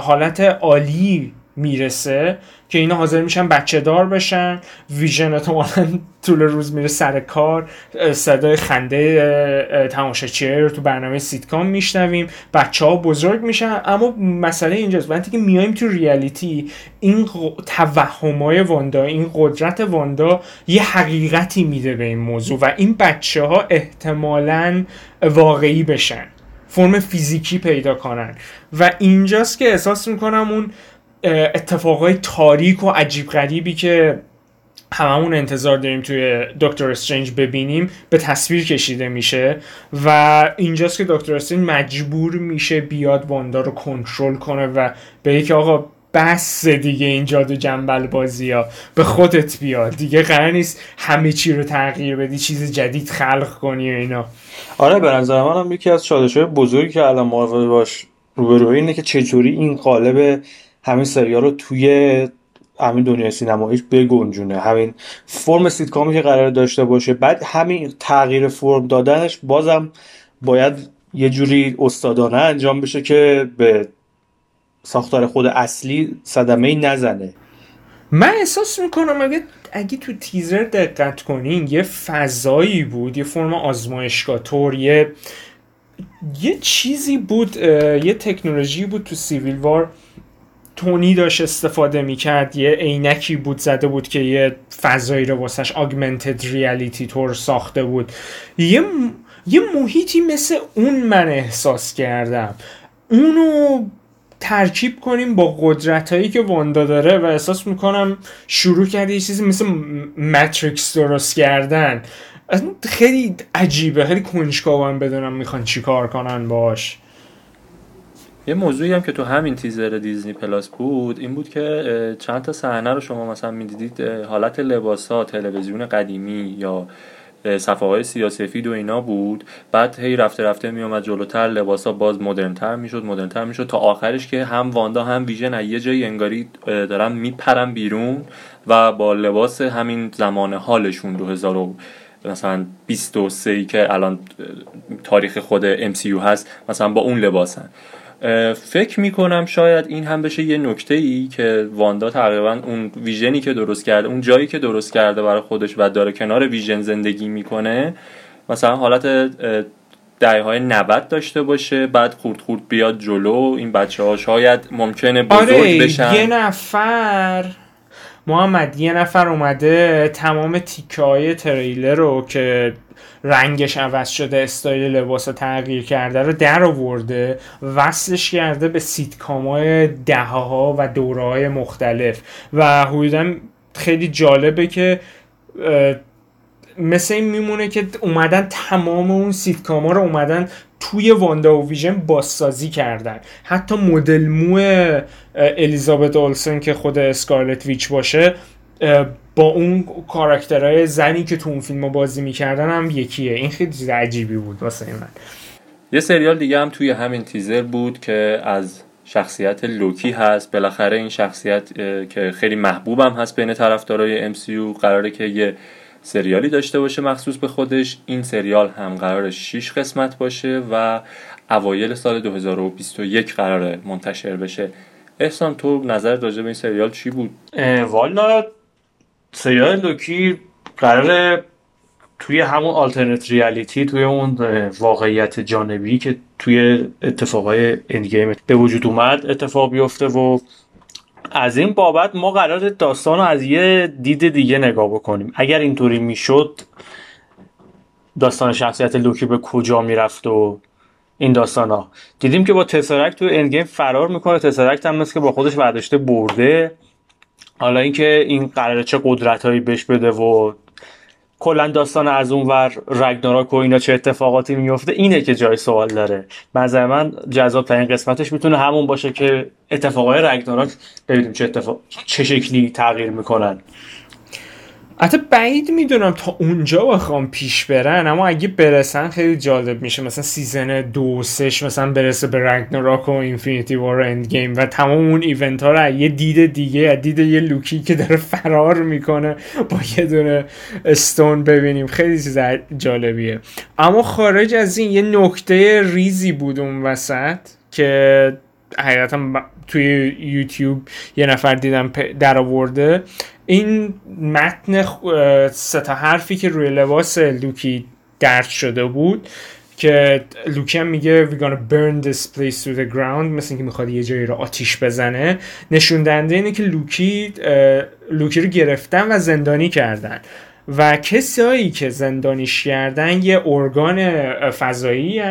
حالت 0.00 0.40
عالی 0.40 1.32
می‌رسه 1.56 2.38
که 2.68 2.78
اینا 2.78 2.94
حاضر 2.94 3.22
میشن 3.22 3.48
بچه 3.48 3.80
دار 3.80 4.06
بشن. 4.06 4.60
ویژن 4.90 5.34
احتمالا 5.34 5.98
طول 6.26 6.42
روز 6.42 6.74
میره 6.74 6.88
سر 6.88 7.20
کار. 7.20 7.70
صدای 8.12 8.56
خنده 8.56 9.88
تماشاچی 9.92 10.54
رو 10.54 10.68
تو 10.68 10.82
برنامه 10.82 11.18
سیتکام 11.18 11.66
میشنویم. 11.66 12.26
بچه 12.54 12.84
ها 12.84 12.96
بزرگ 12.96 13.42
میشن. 13.42 13.80
اما 13.84 14.10
مسئله 14.16 14.76
اینجاست. 14.76 15.10
وقتی 15.10 15.30
که 15.30 15.38
میایم 15.38 15.72
تو 15.72 15.88
reality 15.88 16.70
این 17.00 17.28
توهمای 17.66 18.60
واندا 18.60 19.02
این 19.02 19.30
قدرت 19.34 19.80
واندا 19.80 20.40
یه 20.66 20.82
حقیقتی 20.82 21.64
میده 21.64 21.94
به 21.94 22.04
این 22.04 22.18
موضوع 22.18 22.58
و 22.58 22.72
این 22.76 22.94
بچه 22.94 23.42
ها 23.42 23.64
احتمالا 23.70 24.84
واقعی 25.22 25.82
بشن. 25.82 26.24
فرم 26.68 27.00
فیزیکی 27.00 27.58
پیدا 27.58 27.94
کنن. 27.94 28.34
و 28.78 28.90
اینجاست 28.98 29.58
که 29.58 29.68
احساس 29.68 30.08
می‌کنم 30.08 30.50
اون 30.50 30.70
اتفاقای 31.26 32.14
تاریک 32.14 32.84
و 32.84 32.90
عجیب 32.90 33.26
غریبی 33.26 33.74
که 33.74 34.20
هممون 34.92 35.34
انتظار 35.34 35.78
داریم 35.78 36.02
توی 36.02 36.44
دکتر 36.60 36.90
استرنج 36.90 37.30
ببینیم 37.30 37.90
به 38.10 38.18
تصویر 38.18 38.64
کشیده 38.64 39.08
میشه 39.08 39.56
و 40.04 40.54
اینجاست 40.56 40.98
که 40.98 41.04
دکتر 41.04 41.34
استرنج 41.34 41.70
مجبور 41.70 42.34
میشه 42.34 42.80
بیاد 42.80 43.24
واندا 43.28 43.60
رو 43.60 43.72
کنترل 43.72 44.34
کنه 44.34 44.66
و 44.66 44.90
به 45.22 45.42
که 45.42 45.54
آقا 45.54 45.84
بس 46.14 46.68
دیگه 46.68 47.06
این 47.06 47.24
جادو 47.24 47.54
جنبل 47.54 48.06
بازی 48.06 48.50
ها. 48.50 48.64
به 48.94 49.04
خودت 49.04 49.58
بیاد 49.60 49.96
دیگه 49.96 50.22
قرار 50.22 50.50
نیست 50.50 50.80
همه 50.98 51.32
چی 51.32 51.52
رو 51.52 51.62
تغییر 51.62 52.16
بدی 52.16 52.38
چیز 52.38 52.72
جدید 52.72 53.08
خلق 53.08 53.58
کنی 53.58 53.94
و 53.94 53.96
اینا. 53.96 54.24
آره 54.78 55.00
به 55.00 55.10
نظر 55.10 55.42
من 55.42 55.60
هم 55.60 55.72
یکی 55.72 55.90
از 55.90 56.04
چالش 56.04 56.36
بزرگی 56.36 56.92
که 56.92 57.02
الان 57.02 57.26
مارول 57.26 57.68
باش 57.68 58.06
روبروی 58.36 58.80
اینه 58.80 58.94
که 58.94 59.02
چجوری 59.02 59.50
این 59.50 59.76
قالب 59.76 60.42
همین 60.86 61.04
سریال 61.04 61.42
رو 61.42 61.50
توی 61.50 62.28
همین 62.80 63.04
دنیای 63.04 63.30
سینماییش 63.30 63.82
بگنجونه. 63.82 64.58
همین 64.60 64.94
فرم 65.26 65.68
سیتکامی 65.68 66.14
که 66.14 66.22
قرار 66.22 66.50
داشته 66.50 66.84
باشه 66.84 67.14
بعد 67.14 67.42
همین 67.44 67.92
تغییر 68.00 68.48
فرم 68.48 68.86
دادنش 68.86 69.38
بازم 69.42 69.92
باید 70.42 70.74
یه 71.14 71.30
جوری 71.30 71.76
استادانه 71.78 72.36
انجام 72.36 72.80
بشه 72.80 73.02
که 73.02 73.50
به 73.56 73.88
ساختار 74.82 75.26
خود 75.26 75.46
اصلی 75.46 76.20
صدمه 76.22 76.68
ای 76.68 76.74
نزنه. 76.74 77.34
من 78.10 78.32
احساس 78.38 78.78
می‌کنم 78.78 79.22
اگه 79.22 79.42
اگه 79.72 79.98
تو 79.98 80.12
تیزر 80.12 80.62
دقت 80.62 81.22
کنین 81.22 81.68
یه 81.70 81.82
فضایی 81.82 82.84
بود 82.84 83.16
یه 83.16 83.24
فرم 83.24 83.54
آزمایشگاه 83.54 84.38
طور 84.38 84.74
یه 84.74 85.12
یه 86.42 86.58
چیزی 86.60 87.18
بود 87.18 87.56
یه 87.56 88.14
تکنولوژی 88.14 88.86
بود 88.86 89.04
تو 89.04 89.14
سیویل 89.14 89.56
وار 89.56 89.90
تونی 90.76 91.14
داشت 91.14 91.40
استفاده 91.40 92.02
می‌کرد 92.02 92.56
یه 92.56 92.70
عینکی 92.70 93.36
بود 93.36 93.58
زده 93.58 93.86
بود 93.86 94.08
که 94.08 94.20
یه 94.20 94.56
فضایی 94.80 95.24
رو 95.24 95.36
واسش 95.36 95.72
آگمنتد 95.72 96.42
ریالیتی 96.42 97.06
طور 97.06 97.34
ساخته 97.34 97.84
بود. 97.84 98.12
یه, 98.58 98.82
یه 99.46 99.60
محیطی 99.74 100.20
مثل 100.20 100.54
اون 100.74 101.00
من 101.00 101.28
احساس 101.28 101.94
کردم. 101.94 102.54
اونو 103.10 103.84
ترکیب 104.40 105.00
کنیم 105.00 105.34
با 105.34 105.56
قدرت 105.60 106.12
هایی 106.12 106.28
که 106.28 106.42
واندا 106.42 106.84
داره 106.84 107.18
و 107.18 107.24
احساس 107.24 107.66
می‌کنم 107.66 108.18
شروع 108.46 108.86
کرده 108.86 109.12
یه 109.12 109.20
چیزی 109.20 109.44
مثل 109.44 109.66
ماتریکس 110.16 110.98
درست 110.98 111.36
کردن. 111.36 112.02
خیلی 112.88 113.34
عجیبه 113.54 114.04
خیلی 114.04 114.20
کنجکاوم 114.20 114.98
بدونم 114.98 115.32
می‌خوان 115.32 115.64
چیکار 115.64 116.08
کنن 116.08 116.48
باش. 116.48 116.98
یه 118.48 118.54
موضوعی 118.54 118.92
هم 118.92 119.02
که 119.02 119.12
تو 119.12 119.24
همین 119.24 119.54
تیزر 119.54 119.88
دیزنی 119.88 120.32
پلاس 120.32 120.68
بود 120.68 121.18
این 121.18 121.34
بود 121.34 121.48
که 121.48 122.16
چند 122.18 122.42
تا 122.42 122.52
صحنه 122.52 122.94
رو 122.94 123.00
شما 123.00 123.30
مثلا 123.30 123.50
می‌دیدید 123.50 124.00
حالت 124.00 124.58
لباس 124.60 125.06
تلویزیون 125.06 125.86
قدیمی 125.86 126.56
یا 126.58 126.86
صفحه 127.58 127.88
های 127.88 128.02
سیاسفید 128.02 128.66
و 128.66 128.72
اینا 128.72 129.00
بود. 129.00 129.44
بعد 129.72 129.98
هی 129.98 130.16
رفته 130.16 130.42
رفته 130.42 130.70
میومد 130.70 131.02
جلوتر 131.02 131.48
لباس 131.48 131.86
ها 131.86 131.92
باز 131.92 132.22
مدرنتر 132.22 132.76
می‌شد 132.76 133.04
مدرنتر 133.04 133.44
می‌شد 133.44 133.66
تا 133.66 133.78
آخرش 133.78 134.26
که 134.26 134.44
هم 134.44 134.70
واندا 134.70 135.04
هم 135.04 135.26
ویژن 135.26 135.54
از 135.54 135.64
یه 135.64 135.80
جایی 135.80 136.04
انگاری 136.04 136.48
دارن 136.66 137.12
میپرن 137.12 137.72
بیرون 137.72 138.24
و 138.66 138.92
با 138.92 139.14
لباس 139.14 139.60
همین 139.60 140.10
زمان 140.14 140.54
حالشون 140.54 141.12
2000 141.12 141.68
مثلا 142.24 142.64
23 142.86 143.50
ای 143.50 143.64
که 143.64 143.92
الان 143.94 144.18
تاریخ 145.04 145.38
خود 145.38 145.92
MCU 145.94 146.06
هست 146.06 146.50
مثلا 146.68 146.88
با 146.88 147.00
اون 147.00 147.18
لباسن. 147.18 147.68
فکر 148.54 149.00
می‌کنم 149.00 149.46
شاید 149.46 149.86
این 149.86 150.04
هم 150.04 150.22
بشه 150.22 150.42
یه 150.42 150.58
نکته 150.58 150.94
ای 150.94 151.28
که 151.28 151.68
واندا 151.72 152.10
تقریبا 152.10 152.52
اون 152.52 152.90
ویژنی 152.96 153.40
که 153.40 153.54
درست 153.54 153.84
کرده 153.84 154.08
اون 154.08 154.20
جایی 154.20 154.46
که 154.46 154.58
درست 154.58 154.92
کرده 154.92 155.22
برای 155.22 155.40
خودش 155.40 155.74
و 155.78 155.88
داره 155.88 156.12
کنار 156.12 156.48
ویژن 156.48 156.82
زندگی 156.82 157.28
می‌کنه 157.28 157.94
مثلا 158.48 158.76
حالت 158.76 159.06
دهه 160.20 160.42
های 160.42 160.60
90 160.60 161.08
داشته 161.08 161.42
باشه 161.42 161.86
بعد 161.86 162.14
خورد 162.14 162.40
خورد 162.40 162.68
بیاد 162.68 162.98
جلو 162.98 163.54
این 163.58 163.72
بچه 163.72 164.02
ها 164.02 164.16
شاید 164.16 164.68
ممکنه 164.70 165.22
بزرگ 165.22 165.50
آره، 165.50 165.78
بشن. 165.78 166.14
یه 166.14 166.26
نفر 166.26 167.44
محمد 168.26 168.80
یه 168.80 168.92
نفر 168.92 169.28
اومده 169.28 170.08
تمام 170.14 170.58
تیکه 170.58 171.02
های 171.02 171.34
تریلر 171.34 171.94
رو 171.94 172.24
که 172.28 172.74
رنگش 173.26 173.76
عوض 173.76 174.08
شده 174.08 174.36
استایل 174.36 174.96
لباس 174.96 175.24
تغییر 175.24 175.84
کرده 175.84 176.22
رو 176.22 176.32
در 176.32 176.64
آورده. 176.64 177.38
وصلش 177.62 178.30
کرده 178.30 178.68
به 178.68 178.78
سیتکام 178.78 179.48
های 179.48 179.86
دهه 179.86 180.26
ها 180.26 180.74
و 180.78 180.88
دوره 180.88 181.22
های 181.22 181.48
مختلف. 181.48 182.20
و 182.52 182.84
حدودا 182.84 183.34
خیلی 183.74 184.08
جالبه 184.08 184.66
که 184.66 185.00
مثل 186.78 187.14
این 187.14 187.24
میمونه 187.24 187.68
که 187.68 187.86
اومدن 188.00 188.46
تمام 188.50 189.10
اون 189.10 189.32
سیتکام 189.32 189.86
رو 189.86 190.00
اومدن 190.00 190.48
توی 190.80 191.10
واندا 191.10 191.58
و 191.58 191.68
ویژن 191.68 191.94
بازسازی 191.94 192.70
کردن. 192.70 193.20
حتی 193.44 193.76
مدل 193.76 194.26
مو 194.26 194.58
الیزابت 195.34 196.16
اولسن 196.16 196.60
که 196.60 196.74
خود 196.74 196.98
اسکارلت 196.98 197.66
ویچ 197.66 197.88
باشه 197.88 198.34
با 199.36 199.44
اون 199.44 199.88
کاراکترهای 200.08 200.86
زنی 200.86 201.24
که 201.24 201.36
تو 201.36 201.50
اون 201.50 201.60
فیلم 201.60 201.88
بازی 201.88 202.22
می‌کردن 202.22 202.70
هم 202.70 202.90
یکیه. 202.90 203.32
این 203.32 203.50
خیلی 203.50 203.72
چیز 203.72 203.88
عجیبی 203.88 204.36
بود 204.36 204.62
واسه 204.62 204.92
من. 204.92 205.08
یه 205.92 206.00
سریال 206.00 206.38
دیگه 206.38 206.58
هم 206.58 206.70
توی 206.70 206.90
همین 206.90 207.22
تیزر 207.22 207.62
بود 207.62 208.00
که 208.00 208.40
از 208.44 208.82
شخصیت 209.04 209.64
لوکی 209.64 210.10
هست. 210.10 210.52
بالاخره 210.52 210.96
این 210.96 211.08
شخصیت 211.08 211.74
که 212.10 212.32
خیلی 212.34 212.54
محبوبم 212.54 213.12
هست 213.12 213.36
بین 213.36 213.54
طرفدارای 213.54 214.34
MCU 214.34 214.80
قراره 214.80 215.10
که 215.10 215.24
یه 215.24 215.56
سریالی 216.02 216.48
داشته 216.48 216.80
باشه 216.80 217.02
مخصوص 217.02 217.36
به 217.36 217.48
خودش. 217.48 217.98
این 218.06 218.22
سریال 218.22 218.68
هم 218.68 218.94
قرار 218.94 219.30
6 219.30 219.72
قسمت 219.72 220.18
باشه 220.18 220.62
و 220.70 221.00
اوایل 221.50 221.94
سال 221.94 222.20
2021 222.20 223.34
قرار 223.34 223.78
منتشر 223.84 224.36
بشه. 224.36 224.70
احسان 225.20 225.54
تو 225.54 225.82
نظر 225.84 226.16
راجع 226.16 226.42
به 226.42 226.44
این 226.44 226.54
سریال 226.54 226.90
چی 226.90 227.10
بود؟ 227.10 227.30
والا 227.88 228.44
سریال 229.38 229.80
لوکی 229.80 230.40
قراره 230.76 231.44
توی 232.18 232.40
همون 232.40 232.74
آلترنت 232.74 233.30
ریالیتی 233.30 233.86
توی 233.86 234.02
اون 234.02 234.36
واقعیت 234.78 235.40
جانبی 235.40 235.98
که 235.98 236.16
توی 236.38 236.88
اتفاقای 237.02 237.76
اندگیم 237.90 238.32
به 238.46 238.54
وجود 238.54 238.86
اومد 238.86 239.30
اتفاق 239.30 239.70
بیفته 239.70 240.06
و 240.06 240.38
از 241.30 241.56
این 241.56 241.72
بابت 241.72 242.14
ما 242.14 242.30
قرار 242.30 242.68
داستان 242.68 243.18
رو 243.18 243.24
از 243.24 243.42
یه 243.42 243.86
دید 244.02 244.28
دیگه 244.28 244.58
نگاه 244.58 244.88
بکنیم. 244.88 245.32
اگر 245.34 245.58
اینطوری 245.58 245.98
می‌شد 245.98 246.60
داستان 248.20 248.52
شخصیت 248.52 248.96
لوکی 248.96 249.26
به 249.26 249.38
کجا 249.38 249.82
می‌رفت 249.82 250.26
و 250.26 250.60
این 251.18 251.32
داستان 251.32 251.70
ها 251.70 251.90
دیدیم 252.18 252.44
که 252.44 252.52
با 252.52 252.64
تسرکت 252.64 253.16
تو 253.16 253.28
اندگیم 253.30 253.64
فرار 253.64 254.08
می‌کنه. 254.08 254.38
تسرکت 254.38 254.86
هم 254.86 254.96
مثل 254.96 255.14
که 255.14 255.20
با 255.20 255.32
خودش 255.32 255.54
برداشته 255.54 255.98
برده. 255.98 256.72
حالا 257.58 257.80
اینکه 257.80 258.24
این 258.28 258.46
قراره 258.46 258.84
چه 258.84 259.00
قدرت 259.04 259.46
هایی 259.46 259.60
بهش 259.60 259.84
بده 259.84 260.10
و 260.10 260.52
کلا 261.38 261.68
داستان 261.68 262.08
از 262.08 262.32
اون 262.32 262.46
ور 262.46 262.72
رگناراک 262.88 263.52
و 263.52 263.56
اینا 263.56 263.78
چه 263.78 263.92
اتفاقاتی 263.92 264.54
میفته 264.54 264.92
اینه 264.92 265.20
که 265.20 265.34
جای 265.34 265.56
سوال 265.56 265.88
داره. 265.88 266.24
نظر 266.54 266.86
من 266.86 267.12
جذاب 267.30 267.64
ترین 267.64 267.88
قسمتش 267.88 268.32
می‌تونه 268.32 268.58
همون 268.58 268.86
باشه 268.86 269.12
که 269.12 269.50
اتفاقای 269.70 270.22
رگناراک 270.22 270.68
ببینیم 271.08 271.32
چه 271.32 271.44
اتفاق 271.44 271.80
چه 272.06 272.24
شکلی 272.24 272.70
تغییر 272.70 273.10
می‌کنن. 273.10 273.58
حتی 275.00 275.18
بعید 275.30 275.70
می‌دونم 275.70 276.10
تا 276.10 276.36
اونجا 276.40 276.84
بخوان 276.84 277.30
پیش 277.30 277.64
برن 277.64 278.06
اما 278.06 278.26
اگه 278.26 278.48
برسن 278.48 279.08
خیلی 279.08 279.36
جالب 279.36 279.82
میشه. 279.82 280.02
مثلا 280.02 280.22
season 280.22 280.80
دو 280.80 281.22
سه‌ش 281.22 281.62
مثلا 281.62 281.92
برسه 281.92 282.26
به 282.26 282.38
Ragnarok 282.38 283.08
و 283.08 283.12
Infinity 283.12 283.76
War 283.76 284.02
Endgame 284.02 284.54
و 284.56 284.66
تمام 284.66 285.08
اون 285.08 285.22
event 285.22 285.62
ها 285.62 285.72
رو 285.72 285.94
یه 285.94 286.08
دید 286.08 286.52
دیگه 286.52 286.98
دید 287.02 287.18
یه 287.18 287.40
لوکی 287.40 287.80
که 287.80 287.94
داره 287.94 288.16
فرار 288.16 288.82
می‌کنه 288.82 289.36
با 289.70 289.80
یه 289.96 290.06
دونه 290.06 290.44
stone 290.84 291.44
ببینیم. 291.44 291.86
خیلی 291.86 292.22
چیز 292.22 292.38
جالبیه. 292.78 293.40
اما 293.78 294.02
خارج 294.02 294.54
از 294.54 294.78
این 294.78 294.90
یه 294.90 295.02
نکته 295.02 295.82
ریزی 295.94 296.32
بود 296.32 296.60
اون 296.60 296.82
وسط 296.82 297.38
که 297.70 298.38
حقیقتا 298.78 299.18
توی 299.66 300.16
یوتیوب 300.20 300.88
یه 301.16 301.26
نفر 301.26 301.54
دیدم 301.54 301.92
در 302.20 302.38
آورده 302.38 303.02
این 303.46 303.94
متن 304.20 304.84
سه 305.52 305.80
تا 305.80 305.94
حرفی 305.94 306.36
که 306.36 306.48
روی 306.48 306.68
لباس 306.70 307.18
لوکی 307.18 307.84
درج 308.20 308.48
شده 308.48 308.84
بود 308.84 309.28
که 309.76 310.24
لوکی 310.46 310.78
هم 310.78 310.86
میگه 310.86 311.26
we 311.30 311.34
gonna 311.34 311.72
burn 311.72 312.06
this 312.06 312.26
place 312.36 312.64
to 312.64 312.76
the 312.78 312.94
ground 312.94 313.26
مثل 313.30 313.48
اینکه 313.48 313.64
می‌خواد 313.64 313.88
یه 313.88 314.02
جایی 314.02 314.26
رو 314.26 314.34
آتیش 314.34 314.82
بزنه. 314.82 315.38
نشون 315.70 316.02
دهنده 316.02 316.34
اینه 316.34 316.52
که 316.52 316.62
لوکی 316.62 317.32
لوکی 318.10 318.40
رو 318.40 318.48
گرفتن 318.48 319.12
و 319.12 319.18
زندانی 319.18 319.68
کردن. 319.68 320.20
و 320.68 320.96
کسایی 320.96 321.70
که 321.70 321.90
زندانیش 321.90 322.64
کردن 322.64 323.22
یه 323.22 323.42
ارگان 323.46 324.32
فضایی 324.50 325.22